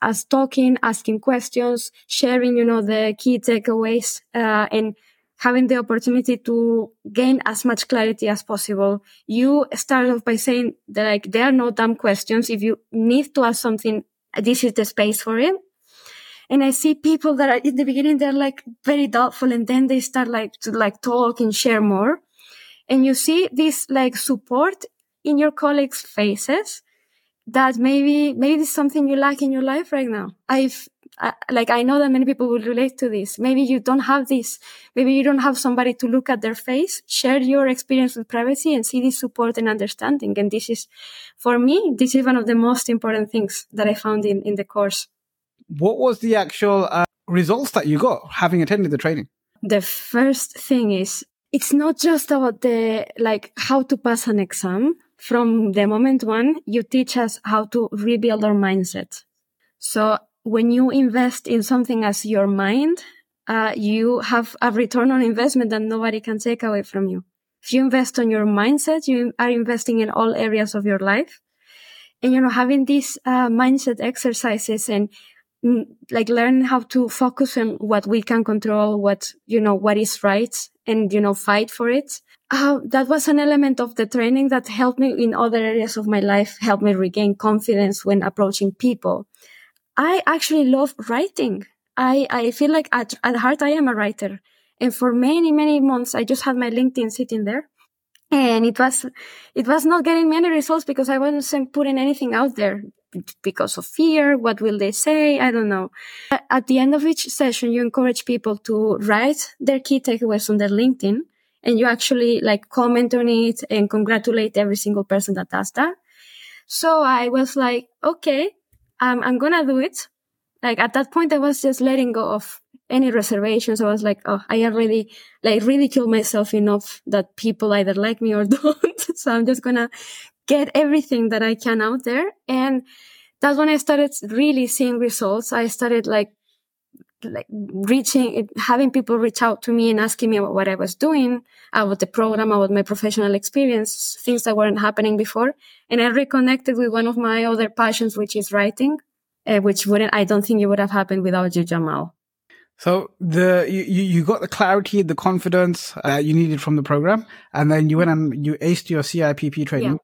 us 0.02 0.24
talking, 0.24 0.76
asking 0.82 1.20
questions, 1.20 1.92
sharing, 2.08 2.56
you 2.56 2.64
know, 2.64 2.82
the 2.82 3.14
key 3.16 3.38
takeaways, 3.38 4.22
uh, 4.34 4.66
and 4.72 4.96
having 5.38 5.68
the 5.68 5.78
opportunity 5.78 6.36
to 6.36 6.90
gain 7.12 7.40
as 7.46 7.64
much 7.64 7.88
clarity 7.88 8.28
as 8.28 8.42
possible. 8.42 9.02
You 9.26 9.66
start 9.74 10.08
off 10.10 10.24
by 10.24 10.36
saying 10.36 10.74
that 10.88 11.04
like 11.04 11.30
there 11.30 11.44
are 11.44 11.52
no 11.52 11.70
dumb 11.70 11.94
questions. 11.96 12.50
If 12.50 12.62
you 12.62 12.78
need 12.92 13.34
to 13.36 13.44
ask 13.44 13.60
something, 13.60 14.04
this 14.36 14.64
is 14.64 14.72
the 14.72 14.84
space 14.84 15.22
for 15.22 15.38
it. 15.38 15.54
And 16.50 16.64
I 16.64 16.70
see 16.70 16.94
people 16.94 17.36
that 17.36 17.50
are 17.50 17.60
in 17.62 17.76
the 17.76 17.84
beginning, 17.84 18.18
they're 18.18 18.32
like 18.32 18.64
very 18.84 19.06
doubtful 19.06 19.52
and 19.52 19.66
then 19.66 19.86
they 19.86 20.00
start 20.00 20.28
like 20.28 20.54
to 20.62 20.72
like 20.72 21.00
talk 21.02 21.40
and 21.40 21.54
share 21.54 21.80
more. 21.80 22.20
And 22.88 23.04
you 23.04 23.14
see 23.14 23.48
this 23.52 23.86
like 23.90 24.16
support 24.16 24.86
in 25.24 25.38
your 25.38 25.52
colleagues' 25.52 26.00
faces 26.00 26.82
that 27.46 27.76
maybe, 27.76 28.32
maybe 28.32 28.62
it's 28.62 28.72
something 28.74 29.08
you 29.08 29.16
lack 29.16 29.42
in 29.42 29.52
your 29.52 29.62
life 29.62 29.92
right 29.92 30.08
now. 30.08 30.30
I've 30.48 30.88
like 31.50 31.70
I 31.70 31.82
know 31.82 31.98
that 31.98 32.10
many 32.10 32.24
people 32.24 32.48
will 32.48 32.60
relate 32.60 32.98
to 32.98 33.08
this. 33.08 33.38
Maybe 33.38 33.62
you 33.62 33.80
don't 33.80 34.00
have 34.00 34.28
this. 34.28 34.58
Maybe 34.94 35.12
you 35.12 35.24
don't 35.24 35.40
have 35.40 35.58
somebody 35.58 35.94
to 35.94 36.06
look 36.06 36.30
at 36.30 36.40
their 36.40 36.54
face, 36.54 37.02
share 37.06 37.38
your 37.38 37.66
experience 37.68 38.16
with 38.16 38.28
privacy 38.28 38.74
and 38.74 38.84
see 38.84 39.00
this 39.00 39.18
support 39.18 39.58
and 39.58 39.68
understanding. 39.68 40.38
And 40.38 40.50
this 40.50 40.70
is, 40.70 40.86
for 41.36 41.58
me, 41.58 41.94
this 41.96 42.14
is 42.14 42.24
one 42.24 42.36
of 42.36 42.46
the 42.46 42.54
most 42.54 42.88
important 42.88 43.30
things 43.30 43.66
that 43.72 43.88
I 43.88 43.94
found 43.94 44.24
in, 44.24 44.42
in 44.42 44.54
the 44.54 44.64
course. 44.64 45.08
What 45.68 45.98
was 45.98 46.20
the 46.20 46.36
actual 46.36 46.88
uh, 46.90 47.04
results 47.26 47.72
that 47.72 47.86
you 47.86 47.98
got 47.98 48.20
having 48.32 48.62
attended 48.62 48.90
the 48.90 48.98
training? 48.98 49.28
The 49.62 49.80
first 49.80 50.56
thing 50.56 50.92
is 50.92 51.24
it's 51.50 51.72
not 51.72 51.98
just 51.98 52.30
about 52.30 52.60
the, 52.60 53.06
like 53.18 53.52
how 53.56 53.82
to 53.82 53.96
pass 53.96 54.26
an 54.28 54.38
exam. 54.38 54.96
From 55.16 55.72
the 55.72 55.86
moment 55.86 56.22
one, 56.22 56.60
you 56.64 56.84
teach 56.84 57.16
us 57.16 57.40
how 57.42 57.64
to 57.66 57.88
rebuild 57.90 58.44
our 58.44 58.54
mindset. 58.54 59.24
So 59.80 60.18
when 60.42 60.70
you 60.70 60.90
invest 60.90 61.46
in 61.46 61.62
something 61.62 62.04
as 62.04 62.24
your 62.24 62.46
mind, 62.46 63.04
uh, 63.46 63.72
you 63.76 64.20
have 64.20 64.56
a 64.60 64.70
return 64.70 65.10
on 65.10 65.22
investment 65.22 65.70
that 65.70 65.82
nobody 65.82 66.20
can 66.20 66.38
take 66.38 66.62
away 66.62 66.82
from 66.82 67.08
you. 67.08 67.24
If 67.62 67.72
you 67.72 67.82
invest 67.82 68.18
on 68.18 68.30
your 68.30 68.46
mindset, 68.46 69.08
you 69.08 69.32
are 69.38 69.50
investing 69.50 70.00
in 70.00 70.10
all 70.10 70.34
areas 70.34 70.74
of 70.74 70.86
your 70.86 70.98
life. 70.98 71.40
And, 72.22 72.32
you 72.32 72.40
know, 72.40 72.50
having 72.50 72.84
these 72.84 73.18
uh, 73.24 73.48
mindset 73.48 74.00
exercises 74.00 74.88
and 74.88 75.08
mm, 75.64 75.84
like 76.10 76.28
learn 76.28 76.62
how 76.62 76.80
to 76.80 77.08
focus 77.08 77.56
on 77.56 77.76
what 77.78 78.06
we 78.06 78.22
can 78.22 78.44
control, 78.44 79.00
what, 79.00 79.32
you 79.46 79.60
know, 79.60 79.74
what 79.74 79.96
is 79.96 80.22
right 80.22 80.54
and, 80.86 81.12
you 81.12 81.20
know, 81.20 81.34
fight 81.34 81.70
for 81.70 81.88
it. 81.88 82.20
Uh, 82.50 82.80
that 82.86 83.08
was 83.08 83.28
an 83.28 83.38
element 83.38 83.80
of 83.80 83.94
the 83.96 84.06
training 84.06 84.48
that 84.48 84.68
helped 84.68 84.98
me 84.98 85.22
in 85.22 85.34
other 85.34 85.58
areas 85.58 85.96
of 85.96 86.06
my 86.06 86.20
life, 86.20 86.56
helped 86.60 86.82
me 86.82 86.94
regain 86.94 87.34
confidence 87.34 88.04
when 88.04 88.22
approaching 88.22 88.72
people. 88.72 89.26
I 89.98 90.22
actually 90.26 90.64
love 90.64 90.94
writing. 91.08 91.66
I, 91.96 92.28
I 92.30 92.52
feel 92.52 92.72
like 92.72 92.88
at, 92.92 93.14
at 93.24 93.36
heart, 93.36 93.60
I 93.62 93.70
am 93.70 93.88
a 93.88 93.94
writer. 93.94 94.40
And 94.80 94.94
for 94.94 95.12
many, 95.12 95.50
many 95.50 95.80
months, 95.80 96.14
I 96.14 96.22
just 96.22 96.44
had 96.44 96.56
my 96.56 96.70
LinkedIn 96.70 97.10
sitting 97.10 97.44
there. 97.44 97.68
And 98.30 98.64
it 98.64 98.78
was, 98.78 99.06
it 99.56 99.66
was 99.66 99.84
not 99.84 100.04
getting 100.04 100.30
many 100.30 100.48
results 100.48 100.84
because 100.84 101.08
I 101.08 101.18
wasn't 101.18 101.72
putting 101.72 101.98
anything 101.98 102.32
out 102.32 102.54
there 102.54 102.84
because 103.42 103.76
of 103.76 103.86
fear. 103.86 104.38
What 104.38 104.60
will 104.60 104.78
they 104.78 104.92
say? 104.92 105.40
I 105.40 105.50
don't 105.50 105.68
know. 105.68 105.90
At 106.48 106.68
the 106.68 106.78
end 106.78 106.94
of 106.94 107.04
each 107.04 107.24
session, 107.24 107.72
you 107.72 107.82
encourage 107.82 108.24
people 108.24 108.56
to 108.58 108.98
write 108.98 109.54
their 109.58 109.80
key 109.80 109.98
takeaways 109.98 110.48
on 110.48 110.58
their 110.58 110.68
LinkedIn 110.68 111.20
and 111.64 111.78
you 111.78 111.86
actually 111.86 112.40
like 112.40 112.68
comment 112.68 113.14
on 113.14 113.28
it 113.28 113.64
and 113.68 113.90
congratulate 113.90 114.56
every 114.56 114.76
single 114.76 115.04
person 115.04 115.34
that 115.34 115.48
does 115.48 115.72
that. 115.72 115.94
So 116.66 117.02
I 117.02 117.30
was 117.30 117.56
like, 117.56 117.88
okay, 118.04 118.50
um, 119.00 119.22
I'm 119.22 119.38
gonna 119.38 119.64
do 119.66 119.78
it. 119.78 120.08
Like 120.62 120.78
at 120.78 120.92
that 120.94 121.12
point, 121.12 121.32
I 121.32 121.38
was 121.38 121.62
just 121.62 121.80
letting 121.80 122.12
go 122.12 122.30
of 122.30 122.60
any 122.90 123.10
reservations. 123.10 123.80
I 123.80 123.90
was 123.90 124.02
like, 124.02 124.20
oh, 124.24 124.40
I 124.48 124.64
already 124.64 125.12
like 125.42 125.62
ridicule 125.64 126.08
myself 126.08 126.54
enough 126.54 127.02
that 127.06 127.36
people 127.36 127.72
either 127.72 127.94
like 127.94 128.20
me 128.20 128.34
or 128.34 128.44
don't. 128.56 129.00
so 129.14 129.32
I'm 129.32 129.46
just 129.46 129.62
gonna 129.62 129.90
get 130.46 130.70
everything 130.74 131.28
that 131.28 131.42
I 131.42 131.54
can 131.54 131.80
out 131.80 132.04
there. 132.04 132.32
And 132.48 132.82
that's 133.40 133.58
when 133.58 133.68
I 133.68 133.76
started 133.76 134.12
really 134.22 134.66
seeing 134.66 134.98
results. 134.98 135.52
I 135.52 135.68
started 135.68 136.06
like 136.06 136.32
like 137.24 137.46
reaching, 137.50 138.48
having 138.56 138.90
people 138.90 139.18
reach 139.18 139.42
out 139.42 139.62
to 139.62 139.72
me 139.72 139.90
and 139.90 140.00
asking 140.00 140.30
me 140.30 140.36
about 140.36 140.54
what 140.54 140.68
I 140.68 140.74
was 140.74 140.94
doing, 140.94 141.42
about 141.72 142.00
the 142.00 142.06
program, 142.06 142.52
about 142.52 142.70
my 142.70 142.82
professional 142.82 143.34
experience, 143.34 144.16
things 144.24 144.44
that 144.44 144.56
weren't 144.56 144.78
happening 144.78 145.16
before. 145.16 145.54
And 145.90 146.00
I 146.00 146.06
reconnected 146.06 146.76
with 146.76 146.92
one 146.92 147.06
of 147.06 147.16
my 147.16 147.44
other 147.44 147.68
passions, 147.68 148.16
which 148.16 148.36
is 148.36 148.52
writing, 148.52 148.98
uh, 149.46 149.58
which 149.58 149.86
wouldn't, 149.86 150.14
I 150.14 150.24
don't 150.24 150.44
think 150.44 150.60
it 150.60 150.66
would 150.66 150.78
have 150.78 150.90
happened 150.90 151.22
without 151.22 151.56
you, 151.56 151.64
Jamal. 151.64 152.14
So 152.78 153.10
the 153.18 153.66
you, 153.68 153.82
you 153.82 154.24
got 154.24 154.40
the 154.40 154.46
clarity, 154.46 155.02
the 155.02 155.16
confidence 155.16 155.94
uh, 156.04 156.20
you 156.22 156.32
needed 156.32 156.62
from 156.62 156.76
the 156.76 156.82
program, 156.84 157.26
and 157.52 157.72
then 157.72 157.90
you 157.90 157.98
went 157.98 158.10
and 158.10 158.46
you 158.46 158.54
aced 158.58 158.88
your 158.88 159.02
CIPP 159.02 159.66
training. 159.66 159.98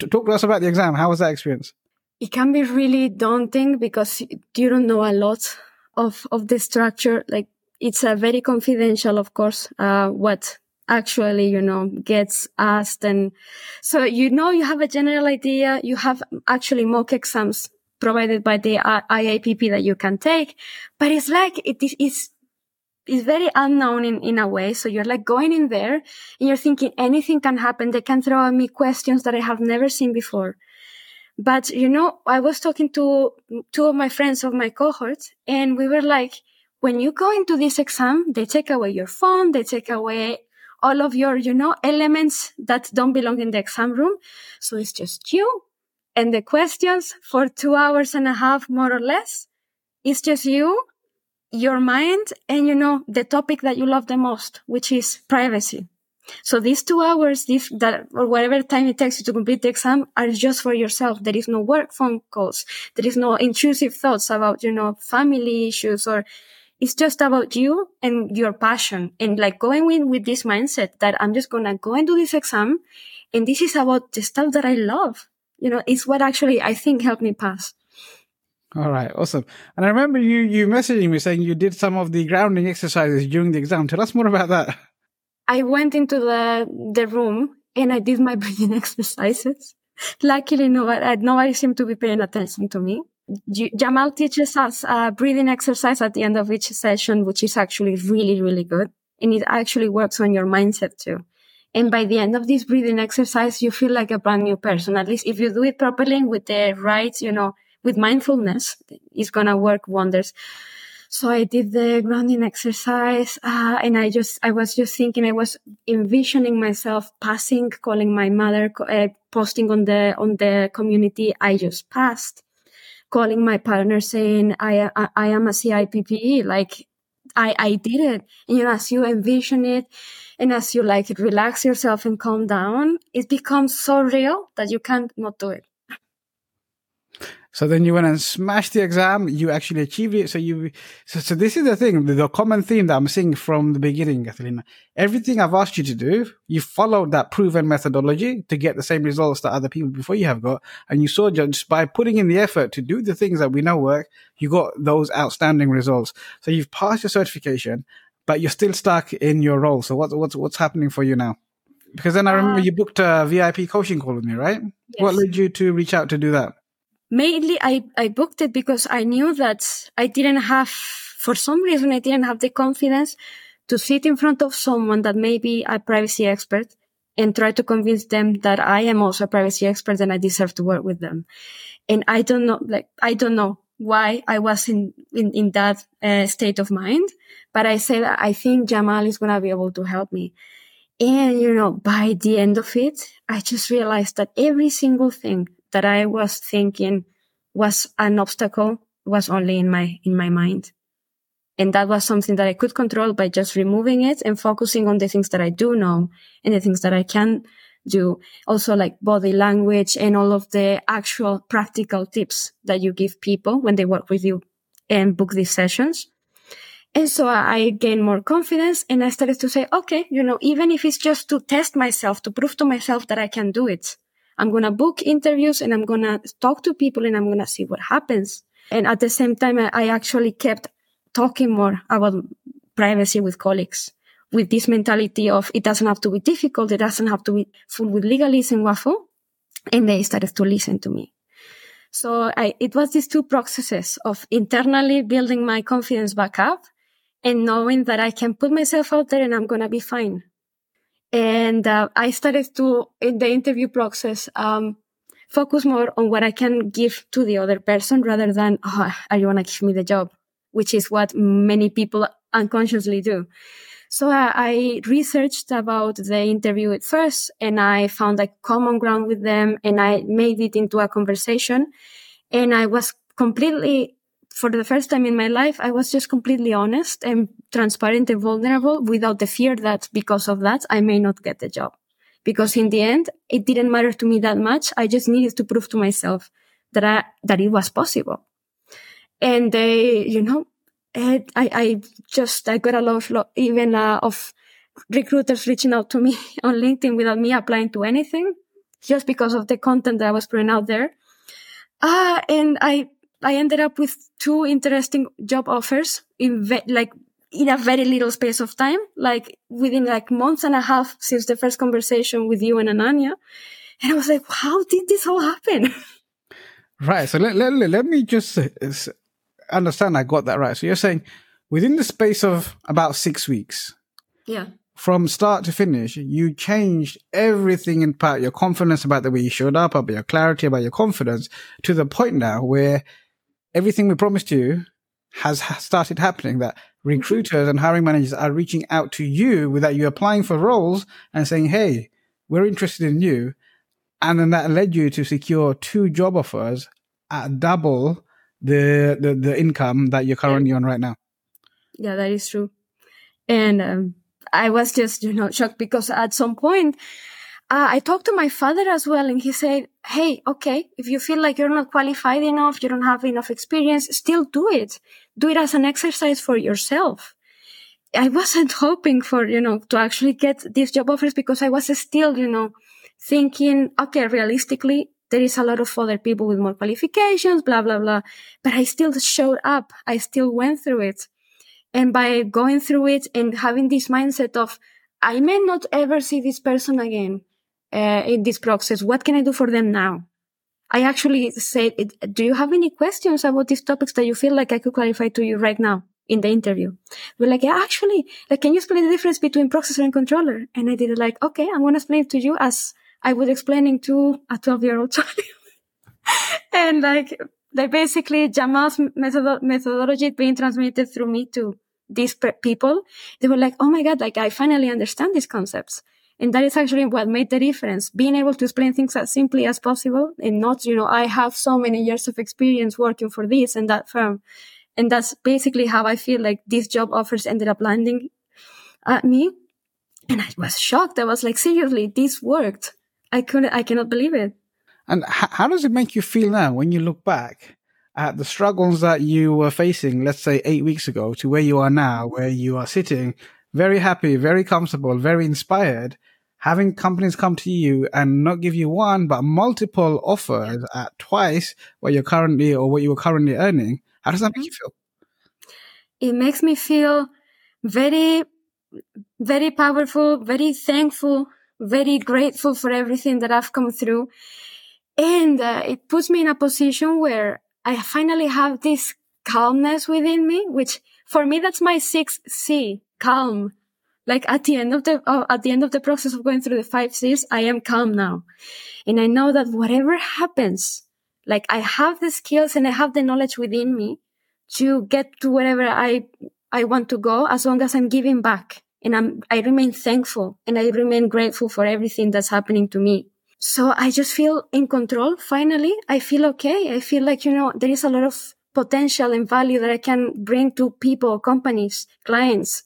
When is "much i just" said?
284.36-285.08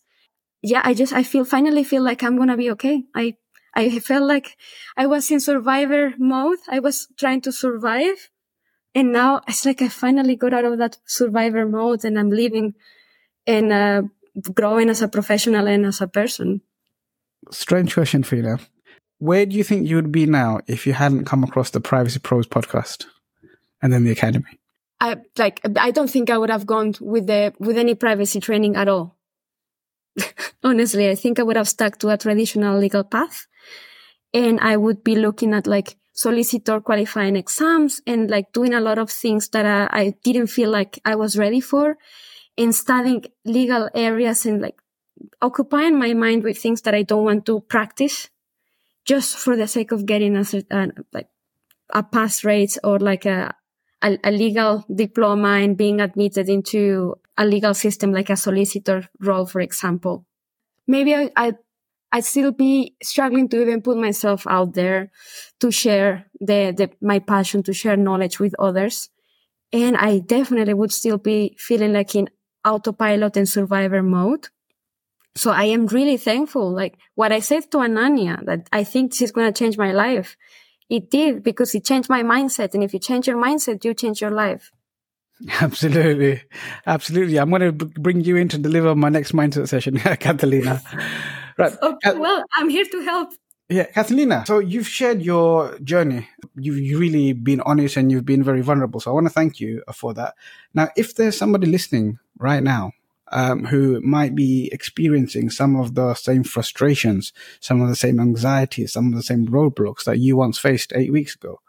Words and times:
Yeah, 0.62 0.82
I 0.84 0.94
just, 0.94 1.12
I 1.12 1.22
feel, 1.22 1.44
finally 1.44 1.84
feel 1.84 2.02
like 2.02 2.22
I'm 2.22 2.36
going 2.36 2.48
to 2.48 2.56
be 2.56 2.70
okay. 2.72 3.04
I, 3.14 3.36
I 3.74 3.98
felt 4.00 4.24
like 4.24 4.56
I 4.96 5.06
was 5.06 5.30
in 5.30 5.40
survivor 5.40 6.14
mode. 6.18 6.58
I 6.68 6.80
was 6.80 7.08
trying 7.16 7.40
to 7.42 7.52
survive. 7.52 8.30
And 8.94 9.12
now 9.12 9.42
it's 9.46 9.64
like 9.64 9.82
I 9.82 9.88
finally 9.88 10.34
got 10.34 10.52
out 10.54 10.64
of 10.64 10.78
that 10.78 10.98
survivor 11.06 11.66
mode 11.66 12.04
and 12.04 12.18
I'm 12.18 12.30
living 12.30 12.74
and 13.46 13.72
uh, 13.72 14.02
growing 14.54 14.90
as 14.90 15.02
a 15.02 15.08
professional 15.08 15.68
and 15.68 15.86
as 15.86 16.00
a 16.00 16.08
person. 16.08 16.62
Strange 17.50 17.94
question 17.94 18.22
for 18.22 18.36
you 18.36 18.42
now. 18.42 18.58
Where 19.18 19.46
do 19.46 19.56
you 19.56 19.64
think 19.64 19.88
you 19.88 19.96
would 19.96 20.12
be 20.12 20.26
now 20.26 20.60
if 20.66 20.86
you 20.86 20.92
hadn't 20.92 21.24
come 21.24 21.42
across 21.42 21.70
the 21.70 21.80
Privacy 21.80 22.20
Pros 22.20 22.46
podcast 22.46 23.06
and 23.82 23.92
then 23.92 24.04
the 24.04 24.12
Academy? 24.12 24.58
I 25.00 25.16
like 25.36 25.60
I 25.76 25.90
don't 25.90 26.10
think 26.10 26.30
I 26.30 26.38
would 26.38 26.50
have 26.50 26.66
gone 26.66 26.94
with 27.00 27.26
the 27.26 27.54
with 27.58 27.78
any 27.78 27.94
privacy 27.94 28.40
training 28.40 28.76
at 28.76 28.88
all. 28.88 29.17
Honestly, 30.64 31.08
I 31.08 31.14
think 31.14 31.38
I 31.38 31.42
would 31.42 31.56
have 31.56 31.68
stuck 31.68 31.98
to 31.98 32.08
a 32.08 32.16
traditional 32.16 32.78
legal 32.78 33.04
path 33.04 33.46
and 34.34 34.60
I 34.60 34.76
would 34.76 35.02
be 35.04 35.16
looking 35.16 35.54
at 35.54 35.66
like 35.66 35.96
solicitor 36.12 36.80
qualifying 36.80 37.36
exams 37.36 38.00
and 38.06 38.30
like 38.30 38.52
doing 38.52 38.74
a 38.74 38.80
lot 38.80 38.98
of 38.98 39.10
things 39.10 39.48
that 39.50 39.64
I, 39.64 40.00
I 40.00 40.14
didn't 40.24 40.48
feel 40.48 40.70
like 40.70 40.98
I 41.04 41.14
was 41.14 41.38
ready 41.38 41.60
for 41.60 41.96
and 42.56 42.74
studying 42.74 43.24
legal 43.44 43.88
areas 43.94 44.44
and 44.44 44.60
like 44.60 44.76
occupying 45.40 45.98
my 45.98 46.14
mind 46.14 46.42
with 46.42 46.58
things 46.58 46.82
that 46.82 46.94
I 46.94 47.02
don't 47.02 47.24
want 47.24 47.46
to 47.46 47.60
practice 47.60 48.28
just 49.04 49.36
for 49.36 49.56
the 49.56 49.68
sake 49.68 49.92
of 49.92 50.06
getting 50.06 50.36
a, 50.36 50.44
a 50.70 50.76
uh, 50.76 50.86
like 51.12 51.28
a 51.90 52.02
pass 52.02 52.44
rate 52.44 52.76
or 52.84 52.98
like 52.98 53.24
a, 53.24 53.54
a, 54.02 54.18
a 54.24 54.30
legal 54.30 54.84
diploma 54.94 55.60
and 55.62 55.76
being 55.76 56.00
admitted 56.00 56.48
into 56.48 57.14
a 57.38 57.46
legal 57.46 57.72
system 57.72 58.12
like 58.12 58.28
a 58.28 58.36
solicitor 58.36 59.08
role, 59.20 59.46
for 59.46 59.60
example. 59.60 60.26
Maybe 60.86 61.14
I, 61.14 61.52
I'd 62.10 62.24
still 62.24 62.52
be 62.52 62.96
struggling 63.02 63.48
to 63.50 63.62
even 63.62 63.80
put 63.80 63.96
myself 63.96 64.46
out 64.48 64.74
there 64.74 65.10
to 65.60 65.70
share 65.70 66.26
the, 66.40 66.74
the, 66.76 66.90
my 67.00 67.20
passion, 67.20 67.62
to 67.62 67.72
share 67.72 67.96
knowledge 67.96 68.40
with 68.40 68.54
others. 68.58 69.08
And 69.72 69.96
I 69.96 70.18
definitely 70.18 70.74
would 70.74 70.92
still 70.92 71.18
be 71.18 71.54
feeling 71.58 71.92
like 71.92 72.14
in 72.14 72.28
autopilot 72.66 73.36
and 73.36 73.48
survivor 73.48 74.02
mode. 74.02 74.48
So 75.36 75.52
I 75.52 75.64
am 75.64 75.86
really 75.86 76.16
thankful. 76.16 76.72
Like 76.72 76.98
what 77.14 77.30
I 77.30 77.40
said 77.40 77.70
to 77.70 77.78
Ananya, 77.78 78.44
that 78.46 78.68
I 78.72 78.82
think 78.82 79.14
she's 79.14 79.30
going 79.30 79.52
to 79.52 79.56
change 79.56 79.78
my 79.78 79.92
life. 79.92 80.36
It 80.88 81.10
did 81.10 81.44
because 81.44 81.74
it 81.74 81.84
changed 81.84 82.08
my 82.08 82.22
mindset. 82.22 82.74
And 82.74 82.82
if 82.82 82.94
you 82.94 82.98
change 82.98 83.28
your 83.28 83.36
mindset, 83.36 83.84
you 83.84 83.94
change 83.94 84.20
your 84.20 84.30
life. 84.30 84.72
Absolutely. 85.60 86.42
Absolutely. 86.86 87.38
I'm 87.38 87.50
going 87.50 87.62
to 87.62 87.72
b- 87.72 87.92
bring 87.98 88.24
you 88.24 88.36
in 88.36 88.48
to 88.48 88.58
deliver 88.58 88.94
my 88.94 89.08
next 89.08 89.32
mindset 89.32 89.68
session, 89.68 89.96
Katalina. 89.98 90.82
Right. 91.56 91.76
Okay, 91.80 92.12
well, 92.18 92.44
I'm 92.56 92.68
here 92.68 92.84
to 92.84 93.00
help. 93.02 93.32
Yeah, 93.68 93.86
Katalina. 93.86 94.46
So 94.46 94.58
you've 94.58 94.88
shared 94.88 95.22
your 95.22 95.78
journey. 95.80 96.28
You've 96.56 96.98
really 96.98 97.34
been 97.34 97.60
honest 97.60 97.96
and 97.96 98.10
you've 98.10 98.24
been 98.24 98.42
very 98.42 98.62
vulnerable. 98.62 99.00
So 99.00 99.10
I 99.10 99.14
want 99.14 99.26
to 99.26 99.32
thank 99.32 99.60
you 99.60 99.82
for 99.92 100.14
that. 100.14 100.34
Now, 100.74 100.88
if 100.96 101.14
there's 101.14 101.36
somebody 101.36 101.66
listening 101.66 102.18
right 102.38 102.62
now 102.62 102.92
um, 103.30 103.66
who 103.66 104.00
might 104.00 104.34
be 104.34 104.70
experiencing 104.72 105.50
some 105.50 105.76
of 105.76 105.94
the 105.94 106.14
same 106.14 106.44
frustrations, 106.44 107.32
some 107.60 107.82
of 107.82 107.88
the 107.88 107.96
same 107.96 108.18
anxieties, 108.18 108.92
some 108.92 109.08
of 109.08 109.14
the 109.14 109.22
same 109.22 109.46
roadblocks 109.46 110.04
that 110.04 110.18
you 110.18 110.36
once 110.36 110.58
faced 110.58 110.92
eight 110.96 111.12
weeks 111.12 111.34
ago, 111.34 111.60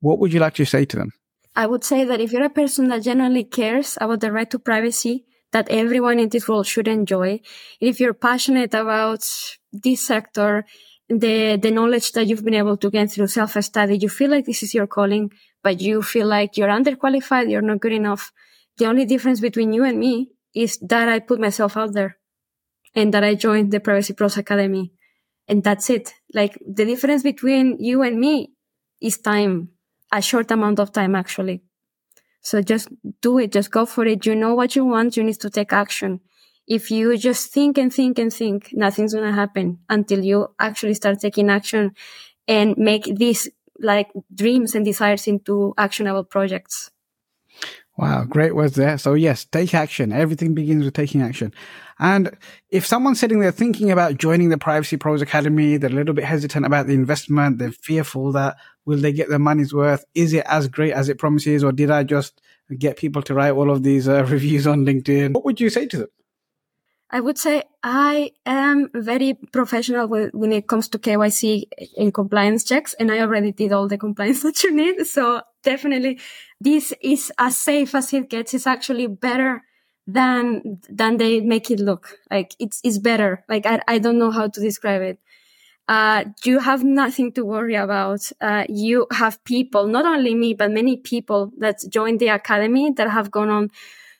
what 0.00 0.18
would 0.20 0.32
you 0.32 0.40
like 0.40 0.54
to 0.54 0.64
say 0.64 0.84
to 0.84 0.96
them? 0.96 1.12
I 1.56 1.66
would 1.66 1.84
say 1.84 2.04
that 2.04 2.20
if 2.20 2.32
you're 2.32 2.44
a 2.44 2.50
person 2.50 2.88
that 2.88 3.02
genuinely 3.02 3.44
cares 3.44 3.96
about 4.00 4.20
the 4.20 4.30
right 4.30 4.50
to 4.50 4.58
privacy, 4.58 5.24
that 5.52 5.70
everyone 5.70 6.20
in 6.20 6.28
this 6.28 6.46
world 6.48 6.66
should 6.66 6.86
enjoy. 6.86 7.40
If 7.80 7.98
you're 7.98 8.12
passionate 8.12 8.74
about 8.74 9.26
this 9.72 10.06
sector, 10.06 10.66
the, 11.08 11.56
the 11.56 11.70
knowledge 11.70 12.12
that 12.12 12.26
you've 12.26 12.44
been 12.44 12.54
able 12.54 12.76
to 12.76 12.90
gain 12.90 13.08
through 13.08 13.28
self-study, 13.28 13.96
you 13.96 14.10
feel 14.10 14.30
like 14.30 14.44
this 14.44 14.62
is 14.62 14.74
your 14.74 14.86
calling, 14.86 15.30
but 15.62 15.80
you 15.80 16.02
feel 16.02 16.26
like 16.26 16.58
you're 16.58 16.68
underqualified, 16.68 17.50
you're 17.50 17.62
not 17.62 17.80
good 17.80 17.92
enough. 17.92 18.32
The 18.76 18.86
only 18.86 19.06
difference 19.06 19.40
between 19.40 19.72
you 19.72 19.84
and 19.84 19.98
me 19.98 20.32
is 20.54 20.78
that 20.82 21.08
I 21.08 21.20
put 21.20 21.40
myself 21.40 21.76
out 21.76 21.94
there 21.94 22.18
and 22.94 23.14
that 23.14 23.24
I 23.24 23.34
joined 23.34 23.72
the 23.72 23.80
Privacy 23.80 24.12
Pros 24.12 24.36
Academy. 24.36 24.92
And 25.48 25.64
that's 25.64 25.88
it. 25.88 26.12
Like 26.34 26.58
the 26.66 26.84
difference 26.84 27.22
between 27.22 27.78
you 27.78 28.02
and 28.02 28.18
me 28.18 28.52
is 29.00 29.18
time, 29.18 29.70
a 30.12 30.22
short 30.22 30.50
amount 30.50 30.78
of 30.80 30.92
time 30.92 31.14
actually. 31.14 31.62
So 32.42 32.62
just 32.62 32.88
do 33.22 33.38
it. 33.38 33.52
Just 33.52 33.70
go 33.70 33.86
for 33.86 34.04
it. 34.06 34.24
You 34.26 34.34
know 34.34 34.54
what 34.54 34.76
you 34.76 34.84
want. 34.84 35.16
You 35.16 35.24
need 35.24 35.40
to 35.40 35.50
take 35.50 35.72
action. 35.72 36.20
If 36.66 36.90
you 36.90 37.16
just 37.16 37.52
think 37.52 37.78
and 37.78 37.92
think 37.92 38.18
and 38.18 38.32
think, 38.32 38.70
nothing's 38.72 39.14
going 39.14 39.26
to 39.26 39.32
happen 39.32 39.78
until 39.88 40.24
you 40.24 40.48
actually 40.58 40.94
start 40.94 41.20
taking 41.20 41.50
action 41.50 41.94
and 42.48 42.76
make 42.76 43.04
these 43.16 43.48
like 43.80 44.10
dreams 44.34 44.74
and 44.74 44.84
desires 44.84 45.26
into 45.28 45.74
actionable 45.78 46.24
projects. 46.24 46.90
Wow, 47.98 48.24
great 48.24 48.54
words 48.54 48.74
there. 48.74 48.98
So 48.98 49.14
yes, 49.14 49.44
take 49.46 49.74
action. 49.74 50.12
Everything 50.12 50.54
begins 50.54 50.84
with 50.84 50.92
taking 50.92 51.22
action. 51.22 51.54
And 51.98 52.36
if 52.68 52.84
someone's 52.86 53.18
sitting 53.18 53.40
there 53.40 53.52
thinking 53.52 53.90
about 53.90 54.18
joining 54.18 54.50
the 54.50 54.58
Privacy 54.58 54.98
Pros 54.98 55.22
Academy, 55.22 55.78
they're 55.78 55.90
a 55.90 55.94
little 55.94 56.14
bit 56.14 56.24
hesitant 56.24 56.66
about 56.66 56.86
the 56.86 56.94
investment, 56.94 57.58
they're 57.58 57.72
fearful 57.72 58.32
that 58.32 58.56
will 58.84 58.98
they 58.98 59.12
get 59.12 59.30
their 59.30 59.38
money's 59.38 59.72
worth? 59.72 60.04
Is 60.14 60.34
it 60.34 60.44
as 60.46 60.68
great 60.68 60.92
as 60.92 61.08
it 61.08 61.18
promises? 61.18 61.64
Or 61.64 61.72
did 61.72 61.90
I 61.90 62.04
just 62.04 62.40
get 62.78 62.98
people 62.98 63.22
to 63.22 63.34
write 63.34 63.52
all 63.52 63.70
of 63.70 63.82
these 63.82 64.08
uh, 64.08 64.24
reviews 64.28 64.66
on 64.66 64.84
LinkedIn? 64.84 65.32
What 65.32 65.46
would 65.46 65.60
you 65.60 65.70
say 65.70 65.86
to 65.86 65.98
them? 65.98 66.08
I 67.08 67.20
would 67.20 67.38
say 67.38 67.62
I 67.84 68.32
am 68.44 68.90
very 68.92 69.34
professional 69.52 70.08
when 70.08 70.52
it 70.52 70.66
comes 70.66 70.88
to 70.88 70.98
KYC 70.98 71.62
and 71.96 72.12
compliance 72.12 72.64
checks, 72.64 72.94
and 72.94 73.12
I 73.12 73.20
already 73.20 73.52
did 73.52 73.72
all 73.72 73.86
the 73.86 73.96
compliance 73.96 74.42
that 74.42 74.62
you 74.64 74.74
need. 74.74 75.06
So 75.06 75.40
definitely, 75.62 76.18
this 76.60 76.92
is 77.02 77.32
as 77.38 77.56
safe 77.58 77.94
as 77.94 78.12
it 78.12 78.30
gets. 78.30 78.54
It's 78.54 78.66
actually 78.66 79.06
better 79.06 79.62
than 80.06 80.80
than 80.88 81.16
they 81.16 81.40
make 81.40 81.70
it 81.70 81.80
look. 81.80 82.18
Like 82.30 82.54
it's 82.58 82.80
it's 82.84 82.98
better. 82.98 83.44
Like 83.48 83.66
I 83.66 83.80
I 83.88 83.98
don't 83.98 84.18
know 84.18 84.30
how 84.30 84.48
to 84.48 84.60
describe 84.60 85.02
it. 85.02 85.18
Uh, 85.88 86.24
you 86.44 86.58
have 86.58 86.82
nothing 86.82 87.32
to 87.32 87.44
worry 87.44 87.76
about. 87.76 88.20
Uh, 88.40 88.64
you 88.68 89.06
have 89.12 89.42
people, 89.44 89.86
not 89.86 90.04
only 90.04 90.34
me, 90.34 90.52
but 90.52 90.70
many 90.72 90.96
people 90.96 91.52
that 91.58 91.76
joined 91.88 92.18
the 92.18 92.26
academy 92.28 92.90
that 92.96 93.08
have 93.08 93.30
gone 93.30 93.48
on 93.48 93.70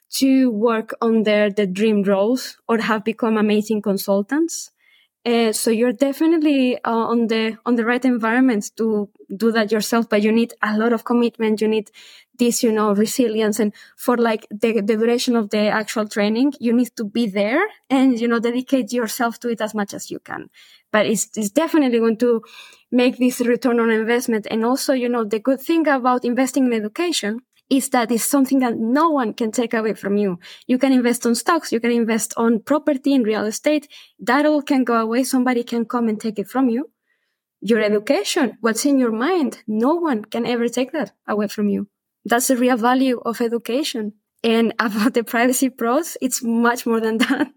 to 0.08 0.50
work 0.50 0.94
on 1.00 1.24
their 1.24 1.50
the 1.50 1.66
dream 1.66 2.02
roles 2.02 2.56
or 2.68 2.78
have 2.78 3.04
become 3.04 3.36
amazing 3.36 3.82
consultants. 3.82 4.70
Uh, 5.24 5.50
so 5.52 5.72
you're 5.72 5.92
definitely 5.92 6.76
uh, 6.84 6.90
on 7.12 7.26
the 7.26 7.58
on 7.66 7.74
the 7.74 7.84
right 7.84 8.04
environment 8.04 8.70
to 8.76 9.08
do 9.36 9.50
that 9.50 9.72
yourself, 9.72 10.08
but 10.08 10.22
you 10.22 10.30
need 10.30 10.54
a 10.62 10.78
lot 10.78 10.92
of 10.92 11.04
commitment. 11.04 11.60
You 11.60 11.66
need 11.66 11.90
this, 12.38 12.62
you 12.62 12.72
know, 12.72 12.92
resilience, 12.94 13.58
and 13.60 13.72
for 13.96 14.16
like 14.16 14.46
the, 14.50 14.80
the 14.80 14.96
duration 14.96 15.36
of 15.36 15.50
the 15.50 15.68
actual 15.68 16.06
training, 16.08 16.54
you 16.60 16.72
need 16.72 16.90
to 16.96 17.04
be 17.04 17.26
there 17.26 17.62
and 17.90 18.20
you 18.20 18.28
know 18.28 18.38
dedicate 18.38 18.92
yourself 18.92 19.38
to 19.40 19.48
it 19.48 19.60
as 19.60 19.74
much 19.74 19.94
as 19.94 20.10
you 20.10 20.18
can. 20.18 20.48
But 20.92 21.06
it's 21.06 21.30
it's 21.36 21.50
definitely 21.50 21.98
going 21.98 22.18
to 22.18 22.42
make 22.90 23.18
this 23.18 23.40
return 23.40 23.80
on 23.80 23.90
investment, 23.90 24.46
and 24.50 24.64
also, 24.64 24.92
you 24.92 25.08
know, 25.08 25.24
the 25.24 25.40
good 25.40 25.60
thing 25.60 25.86
about 25.88 26.24
investing 26.24 26.66
in 26.66 26.72
education 26.72 27.40
is 27.68 27.88
that 27.90 28.12
it's 28.12 28.24
something 28.24 28.60
that 28.60 28.76
no 28.76 29.10
one 29.10 29.34
can 29.34 29.50
take 29.50 29.74
away 29.74 29.94
from 29.94 30.16
you. 30.16 30.38
You 30.66 30.78
can 30.78 30.92
invest 30.92 31.26
on 31.26 31.34
stocks, 31.34 31.72
you 31.72 31.80
can 31.80 31.90
invest 31.90 32.32
on 32.36 32.60
property 32.60 33.14
and 33.14 33.26
real 33.26 33.44
estate. 33.44 33.88
That 34.20 34.46
all 34.46 34.62
can 34.62 34.84
go 34.84 34.94
away. 34.94 35.24
Somebody 35.24 35.64
can 35.64 35.84
come 35.84 36.08
and 36.08 36.20
take 36.20 36.38
it 36.38 36.48
from 36.48 36.68
you. 36.68 36.90
Your 37.60 37.80
education, 37.80 38.58
what's 38.60 38.84
in 38.84 38.98
your 38.98 39.10
mind, 39.10 39.62
no 39.66 39.94
one 39.94 40.24
can 40.24 40.46
ever 40.46 40.68
take 40.68 40.92
that 40.92 41.12
away 41.26 41.48
from 41.48 41.68
you. 41.68 41.88
That's 42.26 42.48
the 42.48 42.56
real 42.56 42.76
value 42.76 43.20
of 43.24 43.40
education. 43.40 44.12
And 44.44 44.74
about 44.78 45.14
the 45.14 45.24
privacy 45.24 45.70
pros, 45.70 46.16
it's 46.20 46.42
much 46.42 46.84
more 46.84 47.00
than 47.00 47.18
that. 47.18 47.48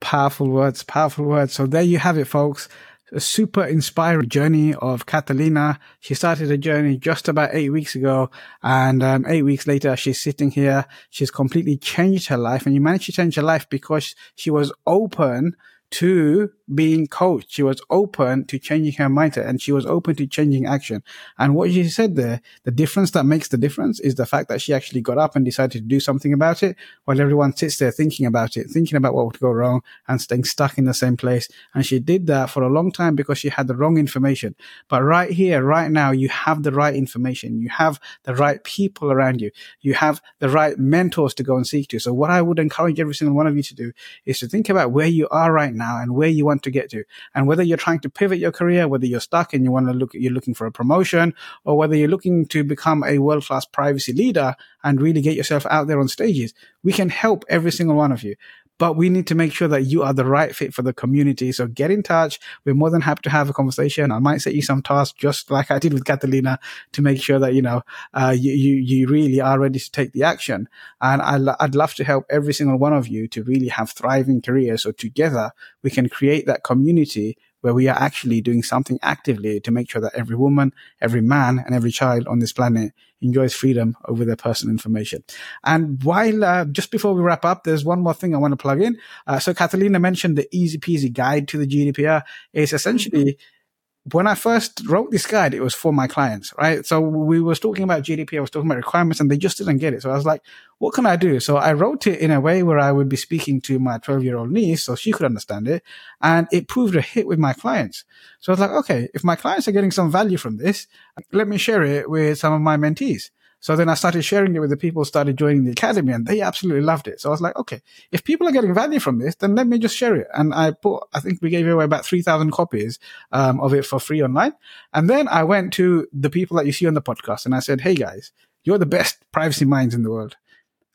Powerful 0.00 0.48
words, 0.48 0.82
powerful 0.82 1.24
words. 1.26 1.52
So 1.52 1.66
there 1.66 1.82
you 1.82 1.98
have 1.98 2.16
it, 2.18 2.26
folks 2.26 2.68
a 3.14 3.20
super 3.20 3.64
inspiring 3.64 4.28
journey 4.28 4.74
of 4.74 5.06
Katalina. 5.06 5.78
She 6.00 6.14
started 6.14 6.50
a 6.50 6.58
journey 6.58 6.96
just 6.96 7.28
about 7.28 7.50
eight 7.52 7.70
weeks 7.70 7.94
ago. 7.94 8.30
And 8.62 9.02
um, 9.02 9.24
eight 9.26 9.42
weeks 9.42 9.66
later, 9.66 9.96
she's 9.96 10.20
sitting 10.20 10.50
here. 10.50 10.84
She's 11.10 11.30
completely 11.30 11.76
changed 11.76 12.28
her 12.28 12.36
life. 12.36 12.66
And 12.66 12.74
you 12.74 12.80
managed 12.80 13.06
to 13.06 13.12
change 13.12 13.36
her 13.36 13.42
life 13.42 13.68
because 13.68 14.14
she 14.34 14.50
was 14.50 14.72
open 14.86 15.56
to 15.92 16.50
being 16.72 17.06
coached. 17.06 17.50
She 17.50 17.62
was 17.62 17.82
open 17.90 18.46
to 18.46 18.58
changing 18.58 18.94
her 18.94 19.08
mindset 19.08 19.46
and 19.46 19.60
she 19.60 19.72
was 19.72 19.84
open 19.84 20.16
to 20.16 20.26
changing 20.26 20.66
action. 20.66 21.02
And 21.38 21.54
what 21.54 21.70
she 21.70 21.88
said 21.88 22.16
there, 22.16 22.40
the 22.62 22.70
difference 22.70 23.10
that 23.12 23.24
makes 23.24 23.48
the 23.48 23.58
difference 23.58 24.00
is 24.00 24.14
the 24.14 24.26
fact 24.26 24.48
that 24.48 24.62
she 24.62 24.72
actually 24.72 25.02
got 25.02 25.18
up 25.18 25.36
and 25.36 25.44
decided 25.44 25.72
to 25.72 25.80
do 25.80 26.00
something 26.00 26.32
about 26.32 26.62
it 26.62 26.76
while 27.04 27.20
everyone 27.20 27.54
sits 27.54 27.78
there 27.78 27.90
thinking 27.90 28.24
about 28.24 28.56
it, 28.56 28.70
thinking 28.70 28.96
about 28.96 29.14
what 29.14 29.26
would 29.26 29.40
go 29.40 29.50
wrong 29.50 29.82
and 30.08 30.20
staying 30.20 30.44
stuck 30.44 30.78
in 30.78 30.84
the 30.84 30.94
same 30.94 31.16
place. 31.16 31.48
And 31.74 31.84
she 31.84 31.98
did 31.98 32.26
that 32.28 32.50
for 32.50 32.62
a 32.62 32.68
long 32.68 32.92
time 32.92 33.14
because 33.14 33.38
she 33.38 33.50
had 33.50 33.68
the 33.68 33.76
wrong 33.76 33.98
information. 33.98 34.54
But 34.88 35.02
right 35.02 35.30
here, 35.30 35.62
right 35.62 35.90
now, 35.90 36.12
you 36.12 36.28
have 36.30 36.62
the 36.62 36.72
right 36.72 36.94
information. 36.94 37.60
You 37.60 37.68
have 37.68 38.00
the 38.22 38.34
right 38.34 38.62
people 38.64 39.12
around 39.12 39.40
you. 39.40 39.50
You 39.80 39.94
have 39.94 40.22
the 40.38 40.48
right 40.48 40.78
mentors 40.78 41.34
to 41.34 41.42
go 41.42 41.56
and 41.56 41.66
seek 41.66 41.88
to. 41.88 41.98
So 41.98 42.14
what 42.14 42.30
I 42.30 42.40
would 42.40 42.58
encourage 42.58 43.00
every 43.00 43.14
single 43.14 43.36
one 43.36 43.46
of 43.46 43.56
you 43.56 43.62
to 43.62 43.74
do 43.74 43.92
is 44.24 44.38
to 44.38 44.48
think 44.48 44.68
about 44.68 44.92
where 44.92 45.06
you 45.06 45.28
are 45.28 45.52
right 45.52 45.74
now 45.74 46.00
and 46.00 46.14
where 46.14 46.28
you 46.28 46.44
want 46.44 46.53
to 46.60 46.70
get 46.70 46.90
to. 46.90 47.04
And 47.34 47.46
whether 47.46 47.62
you're 47.62 47.76
trying 47.78 48.00
to 48.00 48.10
pivot 48.10 48.38
your 48.38 48.52
career, 48.52 48.88
whether 48.88 49.06
you're 49.06 49.20
stuck 49.20 49.54
and 49.54 49.64
you 49.64 49.70
want 49.70 49.86
to 49.86 49.92
look, 49.92 50.14
you're 50.14 50.32
looking 50.32 50.54
for 50.54 50.66
a 50.66 50.72
promotion 50.72 51.34
or 51.64 51.76
whether 51.76 51.96
you're 51.96 52.08
looking 52.08 52.46
to 52.46 52.64
become 52.64 53.04
a 53.04 53.18
world 53.18 53.44
class 53.44 53.64
privacy 53.64 54.12
leader 54.12 54.54
and 54.82 55.00
really 55.00 55.20
get 55.20 55.36
yourself 55.36 55.66
out 55.70 55.86
there 55.86 56.00
on 56.00 56.08
stages, 56.08 56.54
we 56.82 56.92
can 56.92 57.08
help 57.08 57.44
every 57.48 57.72
single 57.72 57.96
one 57.96 58.12
of 58.12 58.22
you 58.22 58.36
but 58.78 58.96
we 58.96 59.08
need 59.08 59.26
to 59.28 59.34
make 59.34 59.52
sure 59.52 59.68
that 59.68 59.82
you 59.82 60.02
are 60.02 60.12
the 60.12 60.24
right 60.24 60.54
fit 60.54 60.74
for 60.74 60.82
the 60.82 60.92
community. 60.92 61.52
So 61.52 61.66
get 61.66 61.90
in 61.90 62.02
touch. 62.02 62.40
We're 62.64 62.74
more 62.74 62.90
than 62.90 63.02
happy 63.02 63.22
to 63.24 63.30
have 63.30 63.48
a 63.48 63.52
conversation. 63.52 64.10
I 64.10 64.18
might 64.18 64.38
set 64.38 64.54
you 64.54 64.62
some 64.62 64.82
tasks, 64.82 65.16
just 65.18 65.50
like 65.50 65.70
I 65.70 65.78
did 65.78 65.92
with 65.92 66.04
Katalina, 66.04 66.58
to 66.92 67.02
make 67.02 67.22
sure 67.22 67.38
that, 67.38 67.54
you 67.54 67.62
know, 67.62 67.82
uh, 68.12 68.34
you, 68.36 68.52
you, 68.52 69.04
really 69.04 69.40
are 69.40 69.60
ready 69.60 69.78
to 69.78 69.90
take 69.90 70.12
the 70.12 70.22
action. 70.22 70.68
And 71.00 71.22
I, 71.22 71.54
I'd 71.60 71.74
love 71.74 71.94
to 71.94 72.04
help 72.04 72.24
every 72.30 72.54
single 72.54 72.78
one 72.78 72.94
of 72.94 73.06
you 73.06 73.28
to 73.28 73.42
really 73.44 73.68
have 73.68 73.90
thriving 73.90 74.40
careers. 74.40 74.82
So 74.82 74.92
together 74.92 75.52
we 75.82 75.90
can 75.90 76.08
create 76.08 76.46
that 76.46 76.64
community 76.64 77.36
where 77.60 77.74
we 77.74 77.88
are 77.88 77.98
actually 77.98 78.40
doing 78.40 78.62
something 78.62 78.98
actively 79.02 79.58
to 79.60 79.70
make 79.70 79.90
sure 79.90 80.02
that 80.02 80.14
every 80.14 80.36
woman, 80.36 80.72
every 81.00 81.22
man, 81.22 81.58
and 81.64 81.74
every 81.74 81.90
child 81.90 82.26
on 82.26 82.38
this 82.38 82.52
planet 82.52 82.92
enjoys 83.24 83.54
freedom 83.54 83.96
over 84.04 84.24
their 84.24 84.36
personal 84.36 84.72
information. 84.72 85.24
And 85.64 86.02
while, 86.02 86.44
uh, 86.44 86.64
just 86.66 86.90
before 86.90 87.14
we 87.14 87.22
wrap 87.22 87.44
up, 87.44 87.64
there's 87.64 87.84
one 87.84 88.00
more 88.00 88.14
thing 88.14 88.34
I 88.34 88.38
want 88.38 88.52
to 88.52 88.56
plug 88.56 88.80
in. 88.80 88.98
Uh, 89.26 89.38
so 89.38 89.54
Katalina 89.54 90.00
mentioned 90.00 90.36
the 90.36 90.48
easy 90.52 90.78
peasy 90.78 91.12
guide 91.12 91.48
to 91.48 91.58
the 91.58 91.66
GDPR. 91.66 92.22
It's 92.52 92.72
essentially 92.72 93.38
when 94.12 94.26
I 94.26 94.34
first 94.34 94.82
wrote 94.86 95.10
this 95.10 95.26
guide, 95.26 95.54
it 95.54 95.62
was 95.62 95.74
for 95.74 95.90
my 95.90 96.06
clients, 96.06 96.52
right? 96.58 96.84
So 96.84 97.00
we 97.00 97.40
was 97.40 97.58
talking 97.58 97.84
about 97.84 98.02
GDP, 98.02 98.36
I 98.36 98.40
was 98.40 98.50
talking 98.50 98.68
about 98.68 98.76
requirements 98.76 99.18
and 99.18 99.30
they 99.30 99.38
just 99.38 99.56
didn't 99.56 99.78
get 99.78 99.94
it. 99.94 100.02
So 100.02 100.10
I 100.10 100.14
was 100.14 100.26
like, 100.26 100.42
what 100.76 100.92
can 100.92 101.06
I 101.06 101.16
do? 101.16 101.40
So 101.40 101.56
I 101.56 101.72
wrote 101.72 102.06
it 102.06 102.20
in 102.20 102.30
a 102.30 102.40
way 102.40 102.62
where 102.62 102.78
I 102.78 102.92
would 102.92 103.08
be 103.08 103.16
speaking 103.16 103.62
to 103.62 103.78
my 103.78 103.96
12 103.96 104.22
year 104.22 104.36
old 104.36 104.50
niece 104.50 104.82
so 104.82 104.94
she 104.94 105.10
could 105.10 105.24
understand 105.24 105.68
it. 105.68 105.82
And 106.20 106.46
it 106.52 106.68
proved 106.68 106.96
a 106.96 107.00
hit 107.00 107.26
with 107.26 107.38
my 107.38 107.54
clients. 107.54 108.04
So 108.40 108.52
I 108.52 108.54
was 108.54 108.60
like, 108.60 108.70
okay, 108.72 109.08
if 109.14 109.24
my 109.24 109.36
clients 109.36 109.68
are 109.68 109.72
getting 109.72 109.90
some 109.90 110.10
value 110.10 110.36
from 110.36 110.58
this, 110.58 110.86
let 111.32 111.48
me 111.48 111.56
share 111.56 111.82
it 111.82 112.10
with 112.10 112.38
some 112.38 112.52
of 112.52 112.60
my 112.60 112.76
mentees. 112.76 113.30
So 113.64 113.76
then 113.76 113.88
I 113.88 113.94
started 113.94 114.20
sharing 114.20 114.54
it 114.54 114.58
with 114.58 114.68
the 114.68 114.76
people 114.76 115.06
started 115.06 115.38
joining 115.38 115.64
the 115.64 115.70
academy 115.70 116.12
and 116.12 116.26
they 116.26 116.42
absolutely 116.42 116.82
loved 116.82 117.08
it. 117.08 117.18
So 117.18 117.30
I 117.30 117.32
was 117.32 117.40
like, 117.40 117.56
okay, 117.56 117.80
if 118.12 118.22
people 118.22 118.46
are 118.46 118.52
getting 118.52 118.74
value 118.74 119.00
from 119.00 119.18
this, 119.18 119.36
then 119.36 119.54
let 119.54 119.66
me 119.66 119.78
just 119.78 119.96
share 119.96 120.14
it. 120.16 120.26
And 120.34 120.52
I 120.52 120.72
put, 120.72 121.04
I 121.14 121.20
think 121.20 121.40
we 121.40 121.48
gave 121.48 121.66
away 121.66 121.86
about 121.86 122.04
3,000 122.04 122.50
copies 122.50 122.98
um, 123.32 123.62
of 123.62 123.72
it 123.72 123.86
for 123.86 123.98
free 123.98 124.22
online. 124.22 124.52
And 124.92 125.08
then 125.08 125.28
I 125.28 125.44
went 125.44 125.72
to 125.74 126.06
the 126.12 126.28
people 126.28 126.58
that 126.58 126.66
you 126.66 126.72
see 126.72 126.86
on 126.86 126.92
the 126.92 127.00
podcast 127.00 127.46
and 127.46 127.54
I 127.54 127.60
said, 127.60 127.80
Hey 127.80 127.94
guys, 127.94 128.32
you're 128.64 128.76
the 128.76 128.84
best 128.84 129.24
privacy 129.32 129.64
minds 129.64 129.94
in 129.94 130.02
the 130.02 130.10
world. 130.10 130.36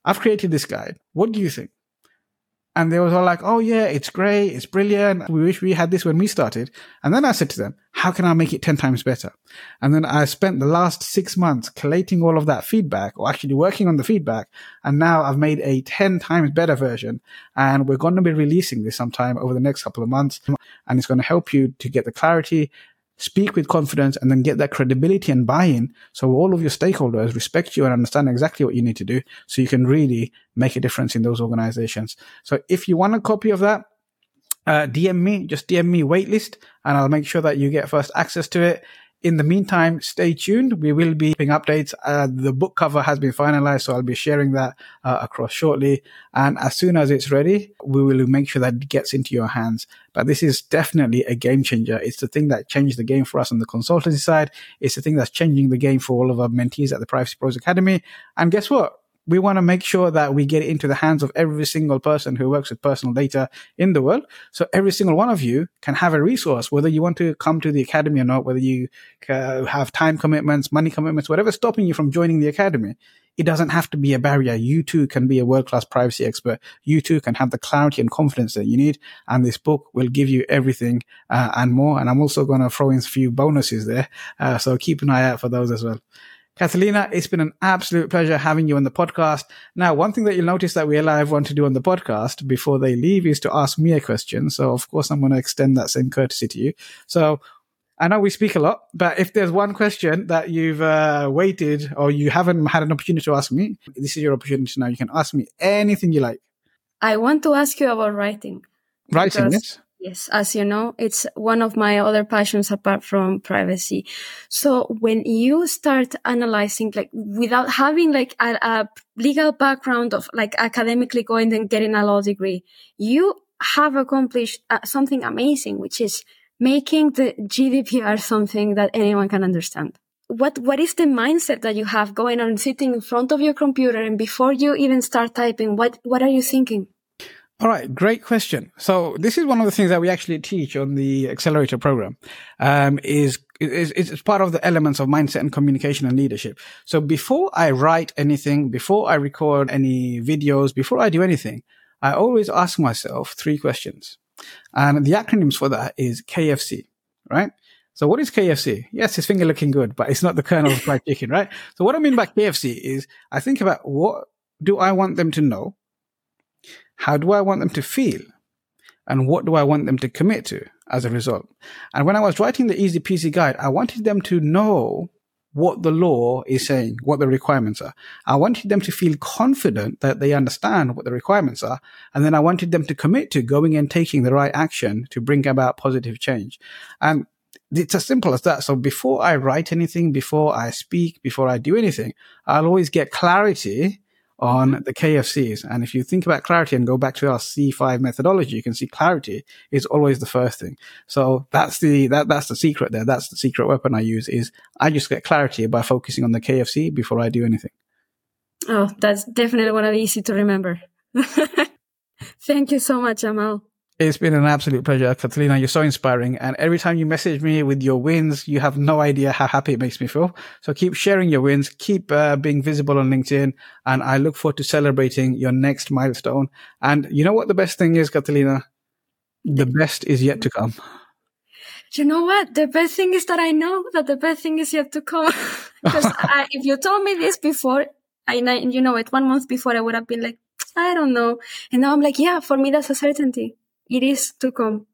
I've 0.05 0.19
created 0.19 0.51
this 0.51 0.65
guide. 0.65 0.99
What 1.13 1.31
do 1.31 1.39
you 1.39 1.49
think? 1.49 1.71
And 2.79 2.93
they 2.93 2.99
was 2.99 3.11
all 3.11 3.25
like, 3.25 3.41
Oh 3.43 3.59
yeah, 3.59 3.87
it's 3.87 4.09
great. 4.09 4.53
It's 4.53 4.65
brilliant. 4.65 5.29
We 5.29 5.43
wish 5.43 5.61
we 5.61 5.73
had 5.73 5.91
this 5.91 6.05
when 6.05 6.17
we 6.17 6.27
started. 6.27 6.71
And 7.03 7.13
then 7.13 7.25
I 7.25 7.33
said 7.33 7.49
to 7.49 7.59
them, 7.59 7.75
how 7.91 8.11
can 8.11 8.23
I 8.23 8.33
make 8.33 8.53
it 8.53 8.61
10 8.61 8.77
times 8.77 9.03
better? 9.03 9.33
And 9.81 9.93
then 9.93 10.05
I 10.05 10.23
spent 10.23 10.61
the 10.61 10.65
last 10.65 11.03
six 11.03 11.35
months 11.35 11.69
collating 11.69 12.21
all 12.21 12.37
of 12.37 12.45
that 12.45 12.63
feedback 12.63 13.19
or 13.19 13.27
actually 13.27 13.55
working 13.55 13.89
on 13.89 13.97
the 13.97 14.05
feedback. 14.05 14.47
And 14.85 14.97
now 14.97 15.23
I've 15.23 15.37
made 15.37 15.59
a 15.59 15.81
10 15.81 16.19
times 16.19 16.51
better 16.51 16.75
version. 16.75 17.19
And 17.57 17.89
we're 17.89 17.97
going 17.97 18.15
to 18.15 18.21
be 18.21 18.31
releasing 18.31 18.83
this 18.83 18.95
sometime 18.95 19.37
over 19.37 19.53
the 19.53 19.59
next 19.59 19.83
couple 19.83 20.01
of 20.01 20.07
months. 20.07 20.39
And 20.87 20.97
it's 20.97 21.07
going 21.07 21.17
to 21.17 21.25
help 21.25 21.51
you 21.51 21.73
to 21.79 21.89
get 21.89 22.05
the 22.05 22.13
clarity 22.13 22.71
speak 23.19 23.55
with 23.55 23.67
confidence 23.67 24.17
and 24.17 24.31
then 24.31 24.41
get 24.41 24.57
that 24.57 24.71
credibility 24.71 25.31
and 25.31 25.45
buy-in 25.45 25.93
so 26.13 26.31
all 26.31 26.53
of 26.53 26.61
your 26.61 26.69
stakeholders 26.69 27.35
respect 27.35 27.75
you 27.75 27.83
and 27.83 27.93
understand 27.93 28.29
exactly 28.29 28.65
what 28.65 28.73
you 28.73 28.81
need 28.81 28.95
to 28.95 29.03
do 29.03 29.21
so 29.45 29.61
you 29.61 29.67
can 29.67 29.85
really 29.85 30.31
make 30.55 30.75
a 30.75 30.79
difference 30.79 31.15
in 31.15 31.21
those 31.21 31.41
organizations. 31.41 32.15
So 32.43 32.61
if 32.69 32.87
you 32.87 32.97
want 32.97 33.15
a 33.15 33.21
copy 33.21 33.49
of 33.51 33.59
that, 33.59 33.85
uh, 34.65 34.87
DM 34.87 35.17
me, 35.17 35.47
just 35.47 35.67
DM 35.67 35.85
me 35.85 36.01
waitlist 36.01 36.57
and 36.85 36.97
I'll 36.97 37.09
make 37.09 37.27
sure 37.27 37.41
that 37.41 37.57
you 37.57 37.69
get 37.69 37.89
first 37.89 38.11
access 38.15 38.47
to 38.49 38.61
it. 38.61 38.83
In 39.21 39.35
the 39.35 39.43
meantime, 39.43 39.99
stay 39.99 40.33
tuned. 40.33 40.81
We 40.81 40.93
will 40.93 41.13
be 41.13 41.33
giving 41.33 41.49
updates. 41.49 41.93
Uh, 42.05 42.29
the 42.31 42.53
book 42.53 42.77
cover 42.77 43.01
has 43.01 43.19
been 43.19 43.33
finalized, 43.33 43.81
so 43.81 43.93
I'll 43.93 44.01
be 44.01 44.15
sharing 44.15 44.53
that 44.53 44.77
uh, 45.03 45.19
across 45.21 45.51
shortly. 45.51 46.03
And 46.33 46.57
as 46.57 46.77
soon 46.77 46.95
as 46.95 47.11
it's 47.11 47.29
ready, 47.29 47.73
we 47.83 48.01
will 48.01 48.25
make 48.27 48.47
sure 48.47 48.61
that 48.61 48.75
it 48.75 48.87
gets 48.87 49.13
into 49.13 49.35
your 49.35 49.47
hands. 49.47 49.87
But 50.13 50.27
this 50.27 50.41
is 50.41 50.61
definitely 50.61 51.25
a 51.25 51.35
game 51.35 51.63
changer. 51.63 51.99
It's 51.99 52.21
the 52.21 52.29
thing 52.29 52.47
that 52.47 52.69
changed 52.69 52.97
the 52.97 53.03
game 53.03 53.25
for 53.25 53.41
us 53.41 53.51
on 53.51 53.59
the 53.59 53.65
consultancy 53.65 54.19
side. 54.19 54.51
It's 54.79 54.95
the 54.95 55.01
thing 55.01 55.17
that's 55.17 55.29
changing 55.29 55.67
the 55.67 55.77
game 55.77 55.99
for 55.99 56.13
all 56.13 56.31
of 56.31 56.39
our 56.39 56.47
mentees 56.47 56.93
at 56.93 57.01
the 57.01 57.05
Privacy 57.05 57.35
Pros 57.37 57.57
Academy. 57.57 58.01
And 58.37 58.51
guess 58.51 58.69
what? 58.69 58.98
We 59.29 59.37
want 59.37 59.57
to 59.57 59.61
make 59.61 59.83
sure 59.83 60.09
that 60.09 60.33
we 60.33 60.45
get 60.45 60.63
it 60.63 60.69
into 60.69 60.87
the 60.87 60.95
hands 60.95 61.21
of 61.21 61.31
every 61.35 61.65
single 61.65 61.99
person 61.99 62.35
who 62.35 62.49
works 62.49 62.71
with 62.71 62.81
personal 62.81 63.13
data 63.13 63.47
in 63.77 63.93
the 63.93 64.01
world. 64.01 64.23
So 64.51 64.65
every 64.73 64.91
single 64.91 65.15
one 65.15 65.29
of 65.29 65.41
you 65.41 65.67
can 65.81 65.93
have 65.95 66.15
a 66.15 66.21
resource, 66.21 66.71
whether 66.71 66.89
you 66.89 67.03
want 67.03 67.17
to 67.17 67.35
come 67.35 67.61
to 67.61 67.71
the 67.71 67.81
academy 67.81 68.19
or 68.19 68.23
not, 68.23 68.43
whether 68.43 68.59
you 68.59 68.87
uh, 69.29 69.65
have 69.65 69.91
time 69.91 70.17
commitments, 70.17 70.71
money 70.71 70.89
commitments, 70.89 71.29
whatever's 71.29 71.55
stopping 71.55 71.85
you 71.85 71.93
from 71.93 72.11
joining 72.11 72.39
the 72.39 72.47
academy. 72.47 72.95
It 73.37 73.45
doesn't 73.45 73.69
have 73.69 73.89
to 73.91 73.97
be 73.97 74.13
a 74.13 74.19
barrier. 74.19 74.55
You 74.55 74.83
too 74.83 75.07
can 75.07 75.27
be 75.27 75.39
a 75.39 75.45
world-class 75.45 75.85
privacy 75.85 76.25
expert. 76.25 76.59
You 76.83 76.99
too 76.99 77.21
can 77.21 77.35
have 77.35 77.51
the 77.51 77.57
clarity 77.57 78.01
and 78.01 78.11
confidence 78.11 78.55
that 78.55 78.65
you 78.65 78.75
need. 78.75 78.99
And 79.29 79.45
this 79.45 79.57
book 79.57 79.89
will 79.93 80.09
give 80.09 80.27
you 80.27 80.43
everything 80.49 81.03
uh, 81.29 81.51
and 81.55 81.71
more. 81.71 82.01
And 82.01 82.09
I'm 82.09 82.19
also 82.19 82.43
going 82.43 82.59
to 82.61 82.69
throw 82.69 82.89
in 82.89 82.97
a 82.97 83.01
few 83.01 83.31
bonuses 83.31 83.85
there. 83.85 84.09
Uh, 84.39 84.57
so 84.57 84.75
keep 84.77 85.01
an 85.03 85.09
eye 85.09 85.29
out 85.29 85.39
for 85.39 85.47
those 85.47 85.71
as 85.71 85.85
well. 85.85 86.01
Katalina, 86.59 87.09
it's 87.13 87.27
been 87.27 87.39
an 87.39 87.53
absolute 87.61 88.09
pleasure 88.09 88.37
having 88.37 88.67
you 88.67 88.75
on 88.75 88.83
the 88.83 88.91
podcast. 88.91 89.45
Now, 89.75 89.93
one 89.93 90.11
thing 90.11 90.25
that 90.25 90.35
you'll 90.35 90.45
notice 90.45 90.73
that 90.73 90.89
we 90.89 90.97
allow 90.97 91.17
everyone 91.17 91.45
to 91.45 91.53
do 91.53 91.65
on 91.65 91.71
the 91.71 91.81
podcast 91.81 92.45
before 92.47 92.79
they 92.79 92.97
leave 92.97 93.25
is 93.25 93.39
to 93.41 93.55
ask 93.55 93.79
me 93.79 93.93
a 93.93 94.01
question. 94.01 94.49
So, 94.49 94.73
of 94.73 94.89
course, 94.91 95.09
I'm 95.09 95.21
going 95.21 95.31
to 95.31 95.37
extend 95.37 95.77
that 95.77 95.89
same 95.89 96.09
courtesy 96.09 96.49
to 96.49 96.59
you. 96.59 96.73
So, 97.07 97.39
I 97.97 98.09
know 98.09 98.19
we 98.19 98.29
speak 98.29 98.55
a 98.55 98.59
lot, 98.59 98.83
but 98.93 99.19
if 99.19 99.33
there's 99.33 99.51
one 99.51 99.73
question 99.73 100.27
that 100.27 100.49
you've 100.49 100.81
uh, 100.81 101.29
waited 101.31 101.93
or 101.95 102.11
you 102.11 102.29
haven't 102.29 102.65
had 102.65 102.83
an 102.83 102.91
opportunity 102.91 103.23
to 103.23 103.35
ask 103.35 103.51
me, 103.51 103.77
this 103.95 104.17
is 104.17 104.23
your 104.23 104.33
opportunity 104.33 104.73
now. 104.77 104.87
You 104.87 104.97
can 104.97 105.09
ask 105.13 105.33
me 105.33 105.47
anything 105.59 106.11
you 106.11 106.19
like. 106.19 106.41
I 107.01 107.17
want 107.17 107.43
to 107.43 107.53
ask 107.53 107.79
you 107.79 107.89
about 107.89 108.13
writing. 108.13 108.65
Writing, 109.11 109.51
yes. 109.51 109.79
Yes, 109.99 110.29
as 110.31 110.55
you 110.55 110.63
know, 110.63 110.95
it's 110.97 111.27
one 111.35 111.61
of 111.61 111.75
my 111.75 111.99
other 111.99 112.23
passions 112.23 112.71
apart 112.71 113.03
from 113.03 113.41
privacy. 113.41 114.05
So 114.47 114.95
when 115.01 115.25
you 115.25 115.67
start 115.67 116.15
analyzing, 116.23 116.93
like 116.95 117.09
without 117.11 117.69
having 117.71 118.13
like 118.13 118.33
a, 118.39 118.57
a 118.61 118.89
legal 119.17 119.51
background 119.51 120.13
of 120.13 120.29
like 120.33 120.55
academically 120.57 121.23
going 121.23 121.51
and 121.51 121.69
getting 121.69 121.95
a 121.95 122.05
law 122.05 122.21
degree, 122.21 122.63
you 122.97 123.35
have 123.75 123.97
accomplished 123.97 124.61
uh, 124.69 124.79
something 124.85 125.21
amazing, 125.21 125.79
which 125.79 125.99
is 125.99 126.23
making 126.61 127.11
the 127.11 127.33
GDPR 127.37 128.21
something 128.21 128.75
that 128.75 128.91
anyone 128.93 129.27
can 129.27 129.43
understand. 129.43 129.97
What, 130.27 130.59
what 130.59 130.79
is 130.79 130.93
the 130.93 131.07
mindset 131.07 131.61
that 131.63 131.75
you 131.75 131.83
have 131.83 132.15
going 132.15 132.39
on 132.39 132.55
sitting 132.55 132.93
in 132.93 133.01
front 133.01 133.33
of 133.33 133.41
your 133.41 133.53
computer 133.53 134.01
and 134.01 134.17
before 134.17 134.53
you 134.53 134.75
even 134.75 135.01
start 135.01 135.35
typing, 135.35 135.75
what, 135.75 135.99
what 136.03 136.21
are 136.21 136.29
you 136.29 136.41
thinking? 136.41 136.87
All 137.61 137.67
right, 137.67 137.93
great 137.93 138.23
question. 138.23 138.71
So 138.77 139.17
this 139.19 139.37
is 139.37 139.45
one 139.45 139.59
of 139.59 139.65
the 139.65 139.71
things 139.71 139.89
that 139.89 139.99
we 139.99 140.07
actually 140.07 140.39
teach 140.39 140.77
on 140.77 140.95
the 140.95 141.29
accelerator 141.29 141.77
program. 141.77 142.15
Um, 142.57 142.99
is 143.03 143.39
is 143.59 143.91
it's 143.91 144.21
part 144.21 144.39
of 144.41 144.53
the 144.53 144.65
elements 144.65 145.01
of 145.01 145.09
mindset 145.09 145.41
and 145.41 145.51
communication 145.51 146.07
and 146.07 146.17
leadership. 146.17 146.57
So 146.85 147.01
before 147.01 147.51
I 147.53 147.71
write 147.71 148.13
anything, 148.15 148.69
before 148.69 149.09
I 149.09 149.15
record 149.15 149.69
any 149.69 150.21
videos, 150.21 150.73
before 150.73 150.99
I 150.99 151.09
do 151.09 151.21
anything, 151.21 151.63
I 152.01 152.13
always 152.13 152.47
ask 152.47 152.79
myself 152.79 153.33
three 153.37 153.57
questions, 153.57 154.17
and 154.73 155.05
the 155.05 155.11
acronyms 155.11 155.57
for 155.57 155.67
that 155.67 155.95
is 155.97 156.21
KFC, 156.21 156.87
right? 157.29 157.51
So 157.93 158.07
what 158.07 158.21
is 158.21 158.31
KFC? 158.31 158.85
Yes, 158.93 159.17
his 159.17 159.25
finger 159.25 159.43
looking 159.43 159.71
good, 159.71 159.97
but 159.97 160.09
it's 160.09 160.23
not 160.23 160.37
the 160.37 160.43
colonel 160.43 160.71
of 160.71 160.81
fried 160.81 161.01
chicken, 161.05 161.29
right? 161.29 161.49
So 161.75 161.83
what 161.83 161.95
I 161.95 161.99
mean 161.99 162.15
by 162.15 162.27
KFC 162.27 162.79
is 162.81 163.05
I 163.33 163.41
think 163.41 163.59
about 163.59 163.81
what 163.83 164.29
do 164.63 164.77
I 164.77 164.93
want 164.93 165.17
them 165.17 165.31
to 165.31 165.41
know? 165.41 165.75
How 166.99 167.15
do 167.15 167.31
I 167.31 167.39
want 167.39 167.61
them 167.61 167.69
to 167.69 167.81
feel? 167.81 168.19
And 169.07 169.25
what 169.25 169.45
do 169.45 169.55
I 169.55 169.63
want 169.63 169.85
them 169.85 169.97
to 169.99 170.09
commit 170.09 170.45
to 170.45 170.65
as 170.91 171.05
a 171.05 171.09
result? 171.09 171.47
And 171.93 172.05
when 172.05 172.17
I 172.17 172.19
was 172.19 172.39
writing 172.39 172.67
the 172.67 172.79
easy 172.79 172.99
peasy 172.99 173.31
guide, 173.31 173.55
I 173.57 173.69
wanted 173.69 174.03
them 174.03 174.21
to 174.23 174.41
know 174.41 175.09
what 175.53 175.81
the 175.81 175.91
law 175.91 176.43
is 176.45 176.67
saying, 176.67 176.97
what 177.03 177.19
the 177.19 177.27
requirements 177.27 177.81
are. 177.81 177.93
I 178.25 178.35
wanted 178.35 178.69
them 178.69 178.81
to 178.81 178.91
feel 178.91 179.15
confident 179.17 180.01
that 180.01 180.19
they 180.19 180.33
understand 180.33 180.95
what 180.95 181.05
the 181.05 181.11
requirements 181.11 181.63
are. 181.63 181.79
And 182.13 182.25
then 182.25 182.33
I 182.33 182.41
wanted 182.41 182.71
them 182.71 182.85
to 182.85 182.93
commit 182.93 183.31
to 183.31 183.41
going 183.41 183.77
and 183.77 183.89
taking 183.89 184.23
the 184.23 184.33
right 184.33 184.51
action 184.53 185.07
to 185.11 185.21
bring 185.21 185.47
about 185.47 185.77
positive 185.77 186.19
change. 186.19 186.59
And 186.99 187.25
it's 187.71 187.95
as 187.95 188.05
simple 188.05 188.33
as 188.33 188.41
that. 188.41 188.63
So 188.63 188.75
before 188.75 189.23
I 189.23 189.37
write 189.37 189.71
anything, 189.71 190.11
before 190.11 190.53
I 190.55 190.69
speak, 190.71 191.21
before 191.23 191.47
I 191.47 191.59
do 191.59 191.77
anything, 191.77 192.13
I'll 192.45 192.65
always 192.65 192.89
get 192.89 193.09
clarity 193.09 194.01
on 194.39 194.83
the 194.85 194.93
KFCs. 194.93 195.65
And 195.69 195.83
if 195.83 195.93
you 195.93 196.03
think 196.03 196.25
about 196.25 196.43
clarity 196.43 196.75
and 196.75 196.87
go 196.87 196.97
back 196.97 197.15
to 197.15 197.29
our 197.29 197.37
C5 197.37 197.99
methodology, 197.99 198.55
you 198.55 198.63
can 198.63 198.73
see 198.73 198.87
clarity 198.87 199.43
is 199.71 199.85
always 199.85 200.19
the 200.19 200.25
first 200.25 200.59
thing. 200.59 200.77
So 201.07 201.47
that's 201.51 201.79
the, 201.79 202.07
that, 202.07 202.27
that's 202.27 202.47
the 202.47 202.55
secret 202.55 202.91
there. 202.91 203.05
That's 203.05 203.27
the 203.29 203.35
secret 203.35 203.67
weapon 203.67 203.93
I 203.93 203.99
use 203.99 204.29
is 204.29 204.51
I 204.79 204.89
just 204.89 205.09
get 205.09 205.23
clarity 205.23 205.67
by 205.67 205.81
focusing 205.81 206.23
on 206.23 206.31
the 206.31 206.41
KFC 206.41 206.93
before 206.93 207.19
I 207.19 207.29
do 207.29 207.45
anything. 207.45 207.71
Oh, 208.67 208.89
that's 208.99 209.23
definitely 209.25 209.71
one 209.71 209.85
of 209.85 209.93
easy 209.93 210.21
to 210.21 210.33
remember. 210.33 210.81
Thank 212.41 212.71
you 212.71 212.79
so 212.79 213.01
much, 213.01 213.21
Jamal. 213.21 213.63
It's 213.99 214.17
been 214.17 214.33
an 214.33 214.45
absolute 214.45 214.85
pleasure, 214.85 215.13
Katalina. 215.13 215.59
You're 215.59 215.67
so 215.67 215.81
inspiring. 215.81 216.37
And 216.37 216.55
every 216.55 216.79
time 216.79 216.97
you 216.97 217.05
message 217.05 217.41
me 217.41 217.63
with 217.63 217.83
your 217.83 218.01
wins, 218.01 218.47
you 218.47 218.61
have 218.61 218.77
no 218.77 219.01
idea 219.01 219.33
how 219.33 219.45
happy 219.45 219.73
it 219.73 219.81
makes 219.81 219.99
me 219.99 220.07
feel. 220.07 220.33
So 220.61 220.73
keep 220.73 220.93
sharing 220.93 221.27
your 221.27 221.41
wins, 221.41 221.67
keep 221.67 222.09
uh, 222.09 222.37
being 222.37 222.63
visible 222.63 222.97
on 222.97 223.09
LinkedIn. 223.09 223.51
And 223.85 224.01
I 224.01 224.15
look 224.15 224.37
forward 224.37 224.55
to 224.55 224.63
celebrating 224.63 225.33
your 225.33 225.51
next 225.51 225.91
milestone. 225.91 226.47
And 226.81 227.09
you 227.11 227.25
know 227.25 227.33
what 227.33 227.49
the 227.49 227.53
best 227.53 227.77
thing 227.77 227.97
is, 227.97 228.09
Katalina? 228.09 228.63
The 229.43 229.65
best 229.65 230.05
is 230.05 230.23
yet 230.23 230.39
to 230.43 230.49
come. 230.49 230.75
You 231.91 232.05
know 232.05 232.23
what? 232.23 232.55
The 232.55 232.67
best 232.67 232.95
thing 232.95 233.13
is 233.13 233.25
that 233.25 233.39
I 233.39 233.51
know 233.51 233.83
that 233.91 234.07
the 234.07 234.15
best 234.15 234.43
thing 234.43 234.59
is 234.59 234.71
yet 234.73 234.93
to 234.93 235.01
come. 235.01 235.33
Because 235.83 236.05
if 236.51 236.63
you 236.63 236.77
told 236.77 237.03
me 237.03 237.15
this 237.15 237.37
before, 237.37 237.87
I, 238.25 238.35
you 238.35 238.81
know 238.81 238.95
it, 238.95 239.11
one 239.11 239.27
month 239.27 239.49
before, 239.49 239.75
I 239.75 239.81
would 239.81 239.95
have 239.95 240.07
been 240.07 240.21
like, 240.21 240.37
I 240.77 240.93
don't 240.93 241.13
know. 241.13 241.39
And 241.71 241.81
now 241.81 241.91
I'm 241.91 242.01
like, 242.01 242.17
yeah, 242.17 242.39
for 242.39 242.55
me, 242.55 242.71
that's 242.71 242.89
a 242.89 242.95
certainty 242.95 243.57
it 243.89 244.03
is 244.03 244.33
to 244.39 244.51
come. 244.51 244.85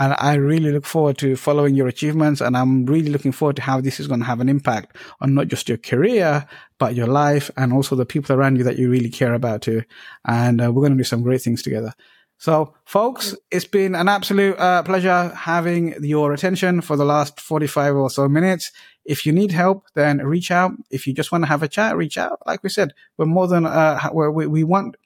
And 0.00 0.14
I 0.18 0.34
really 0.34 0.70
look 0.70 0.84
forward 0.84 1.18
to 1.18 1.34
following 1.34 1.74
your 1.74 1.88
achievements. 1.88 2.40
And 2.40 2.56
I'm 2.56 2.86
really 2.86 3.10
looking 3.10 3.32
forward 3.32 3.56
to 3.56 3.62
how 3.62 3.80
this 3.80 3.98
is 3.98 4.06
going 4.06 4.20
to 4.20 4.26
have 4.26 4.40
an 4.40 4.48
impact 4.48 4.96
on 5.20 5.34
not 5.34 5.48
just 5.48 5.68
your 5.68 5.78
career, 5.78 6.46
but 6.78 6.94
your 6.94 7.08
life 7.08 7.50
and 7.56 7.72
also 7.72 7.96
the 7.96 8.06
people 8.06 8.36
around 8.36 8.56
you 8.56 8.64
that 8.64 8.78
you 8.78 8.88
really 8.88 9.10
care 9.10 9.34
about 9.34 9.62
too. 9.62 9.82
And 10.24 10.60
uh, 10.60 10.72
we're 10.72 10.82
going 10.82 10.92
to 10.92 10.98
do 10.98 11.04
some 11.04 11.22
great 11.22 11.42
things 11.42 11.62
together. 11.62 11.94
So, 12.40 12.74
folks, 12.84 13.34
it's 13.50 13.64
been 13.64 13.96
an 13.96 14.08
absolute 14.08 14.56
uh, 14.60 14.84
pleasure 14.84 15.30
having 15.34 15.96
your 16.04 16.32
attention 16.32 16.80
for 16.82 16.96
the 16.96 17.04
last 17.04 17.40
45 17.40 17.96
or 17.96 18.10
so 18.10 18.28
minutes. 18.28 18.70
If 19.04 19.26
you 19.26 19.32
need 19.32 19.50
help, 19.50 19.86
then 19.96 20.18
reach 20.18 20.52
out. 20.52 20.70
If 20.88 21.08
you 21.08 21.14
just 21.14 21.32
want 21.32 21.42
to 21.42 21.48
have 21.48 21.64
a 21.64 21.68
chat, 21.68 21.96
reach 21.96 22.16
out. 22.16 22.38
Like 22.46 22.62
we 22.62 22.68
said, 22.68 22.92
we're 23.16 23.26
more 23.26 23.48
than, 23.48 23.66
uh, 23.66 24.10
we, 24.12 24.46
we 24.46 24.62
want 24.62 24.96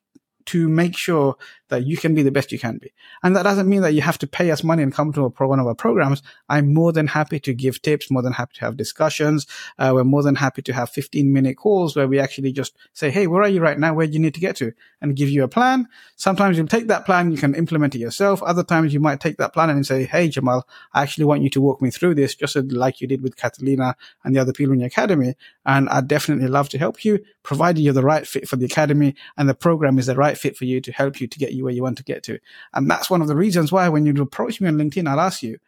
to 0.47 0.69
make 0.69 0.97
sure 0.97 1.37
that 1.73 1.87
you 1.87 1.97
can 1.97 2.15
be 2.15 2.23
the 2.23 2.31
best 2.31 2.53
you 2.53 2.59
can 2.59 2.77
be. 2.77 2.93
And 3.23 3.35
that 3.35 3.45
doesn't 3.45 3.67
mean 3.69 3.81
that 3.81 3.95
you 3.95 4.03
have 4.03 4.19
to 4.19 4.27
pay 4.27 4.51
us 4.51 4.63
money 4.63 4.83
and 4.83 4.93
come 4.93 5.11
to 5.15 5.31
pro- 5.31 5.49
one 5.49 5.59
of 5.59 5.67
our 5.67 5.75
programs. 5.75 6.23
I'm 6.51 6.75
more 6.75 6.93
than 6.93 7.07
happy 7.07 7.41
to 7.41 7.55
give 7.55 7.81
tips, 7.81 8.11
more 8.11 8.21
than 8.21 8.35
happy 8.35 8.53
to 8.57 8.67
have 8.67 8.77
discussions. 8.77 9.47
Uh, 9.79 9.93
we're 9.95 10.05
more 10.05 10.23
than 10.23 10.35
happy 10.35 10.61
to 10.63 10.73
have 10.75 10.91
15 10.91 11.33
minute 11.33 11.57
calls 11.57 11.97
where 11.97 12.07
we 12.07 12.19
actually 12.19 12.53
just 12.53 12.77
say, 12.93 13.11
Hey, 13.11 13.27
where 13.27 13.43
are 13.43 13.49
you 13.49 13.63
right 13.63 13.79
now? 13.79 13.95
Where 13.95 14.07
do 14.07 14.13
you 14.13 14.19
need 14.19 14.35
to 14.35 14.41
get 14.41 14.57
to? 14.57 14.73
And 15.01 15.17
give 15.17 15.31
you 15.31 15.45
a 15.45 15.49
plan. 15.49 15.89
Sometimes 16.17 16.59
you'll 16.59 16.67
take 16.67 16.89
that 16.89 17.07
plan, 17.07 17.33
you 17.33 17.39
can 17.39 17.55
implement 17.55 17.95
it 17.95 18.01
yourself. 18.01 18.43
Other 18.43 18.63
times 18.63 18.93
you 18.93 19.01
might 19.01 19.21
take 19.21 19.39
that 19.39 19.55
plan 19.55 19.71
and 19.71 19.87
say, 19.87 20.05
Hey, 20.05 20.29
Jamal, 20.29 20.69
I 20.93 21.03
actually 21.03 21.25
want 21.25 21.43
you 21.43 21.51
to 21.51 21.61
walk 21.63 21.81
me 21.81 21.91
through 21.91 22.17
this 22.17 22.35
just 22.35 22.55
like 22.55 23.01
you 23.01 23.09
did 23.09 23.23
with 23.23 23.37
Katalina 23.37 23.95
and 24.25 24.37
the 24.37 24.41
other 24.41 24.53
people 24.53 24.75
in 24.75 24.81
your 24.81 24.89
academy. 24.89 25.37
And 25.65 25.89
I'd 25.89 26.07
definitely 26.07 26.49
love 26.49 26.69
to 26.71 26.79
help 26.79 27.03
you, 27.03 27.25
provided 27.43 27.81
you're 27.81 27.95
the 27.95 28.03
right 28.03 28.27
fit 28.27 28.47
for 28.47 28.57
the 28.57 28.67
academy 28.67 29.15
and 29.39 29.49
the 29.49 29.55
program 29.55 29.99
is 29.99 30.07
the 30.07 30.17
right 30.17 30.32
fit 30.39 30.57
for 30.57 30.65
you 30.65 30.81
to 30.81 30.93
help 30.93 31.21
you 31.21 31.27
to 31.27 31.39
get 31.39 31.53
you 31.53 31.65
where 31.65 31.73
you 31.73 31.83
want 31.83 31.99
to 31.99 32.05
get 32.05 32.23
to. 32.25 32.39
And 32.75 32.91
that's 32.91 33.11
one 33.11 33.23
of 33.23 33.29
the 33.29 33.37
reasons 33.37 33.73
why 33.73 33.89
when 33.89 34.07
you 34.07 34.21
approach 34.23 34.61
me 34.61 34.69
on 34.69 34.77
LinkedIn, 34.77 35.09
I'll 35.09 35.21
ask 35.21 35.43
you, 35.43 35.59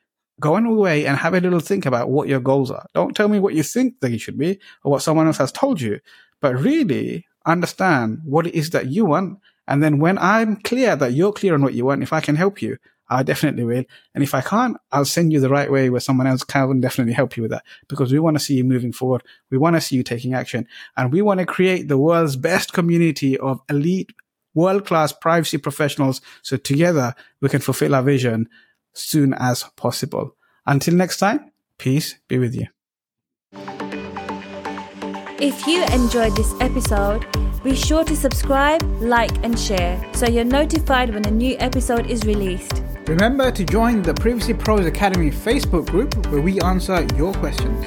go 0.40 0.56
on 0.56 0.66
away 0.66 1.06
and 1.06 1.16
have 1.16 1.34
a 1.34 1.40
little 1.40 1.60
think 1.60 1.86
about 1.86 2.10
what 2.10 2.28
your 2.28 2.40
goals 2.40 2.70
are. 2.70 2.86
Don't 2.94 3.14
tell 3.14 3.28
me 3.28 3.38
what 3.38 3.54
you 3.54 3.62
think 3.62 4.00
they 4.00 4.18
should 4.18 4.38
be 4.38 4.58
or 4.82 4.92
what 4.92 5.02
someone 5.02 5.26
else 5.26 5.38
has 5.38 5.52
told 5.52 5.80
you, 5.80 6.00
but 6.40 6.58
really 6.58 7.26
understand 7.46 8.20
what 8.24 8.46
it 8.46 8.54
is 8.54 8.70
that 8.70 8.86
you 8.86 9.04
want. 9.04 9.38
And 9.66 9.82
then 9.82 9.98
when 9.98 10.18
I'm 10.18 10.56
clear 10.56 10.96
that 10.96 11.12
you're 11.12 11.32
clear 11.32 11.54
on 11.54 11.62
what 11.62 11.74
you 11.74 11.84
want, 11.84 12.02
if 12.02 12.12
I 12.12 12.20
can 12.20 12.36
help 12.36 12.60
you, 12.60 12.78
I 13.08 13.22
definitely 13.22 13.64
will. 13.64 13.84
And 14.14 14.24
if 14.24 14.34
I 14.34 14.40
can't, 14.40 14.76
I'll 14.90 15.04
send 15.04 15.32
you 15.32 15.40
the 15.40 15.50
right 15.50 15.70
way 15.70 15.90
where 15.90 16.00
someone 16.00 16.26
else 16.26 16.42
can 16.42 16.80
definitely 16.80 17.12
help 17.12 17.36
you 17.36 17.42
with 17.42 17.50
that 17.50 17.64
because 17.88 18.12
we 18.12 18.18
want 18.18 18.36
to 18.36 18.42
see 18.42 18.54
you 18.54 18.64
moving 18.64 18.92
forward. 18.92 19.22
We 19.50 19.58
want 19.58 19.76
to 19.76 19.80
see 19.80 19.96
you 19.96 20.02
taking 20.02 20.34
action 20.34 20.66
and 20.96 21.12
we 21.12 21.22
want 21.22 21.40
to 21.40 21.46
create 21.46 21.88
the 21.88 21.98
world's 21.98 22.36
best 22.36 22.72
community 22.72 23.38
of 23.38 23.60
elite 23.68 24.12
world 24.54 24.86
class 24.86 25.12
privacy 25.12 25.58
professionals 25.58 26.20
so 26.42 26.56
together 26.56 27.14
we 27.40 27.48
can 27.48 27.60
fulfill 27.60 27.94
our 27.94 28.02
vision 28.02 28.48
soon 28.92 29.34
as 29.34 29.64
possible. 29.76 30.36
Until 30.66 30.94
next 30.94 31.18
time, 31.18 31.50
peace 31.78 32.16
be 32.28 32.38
with 32.38 32.54
you. 32.54 32.66
If 35.40 35.66
you 35.66 35.84
enjoyed 35.86 36.36
this 36.36 36.54
episode, 36.60 37.26
be 37.62 37.74
sure 37.74 38.04
to 38.04 38.16
subscribe, 38.16 38.82
like, 39.00 39.32
and 39.44 39.58
share 39.58 40.02
so 40.14 40.26
you're 40.26 40.44
notified 40.44 41.12
when 41.12 41.26
a 41.26 41.30
new 41.30 41.56
episode 41.58 42.06
is 42.06 42.24
released. 42.24 42.82
Remember 43.06 43.50
to 43.50 43.64
join 43.64 44.00
the 44.00 44.14
Privacy 44.14 44.54
Pros 44.54 44.86
Academy 44.86 45.30
Facebook 45.30 45.90
group 45.90 46.14
where 46.28 46.40
we 46.40 46.60
answer 46.60 47.06
your 47.16 47.34
questions. 47.34 47.86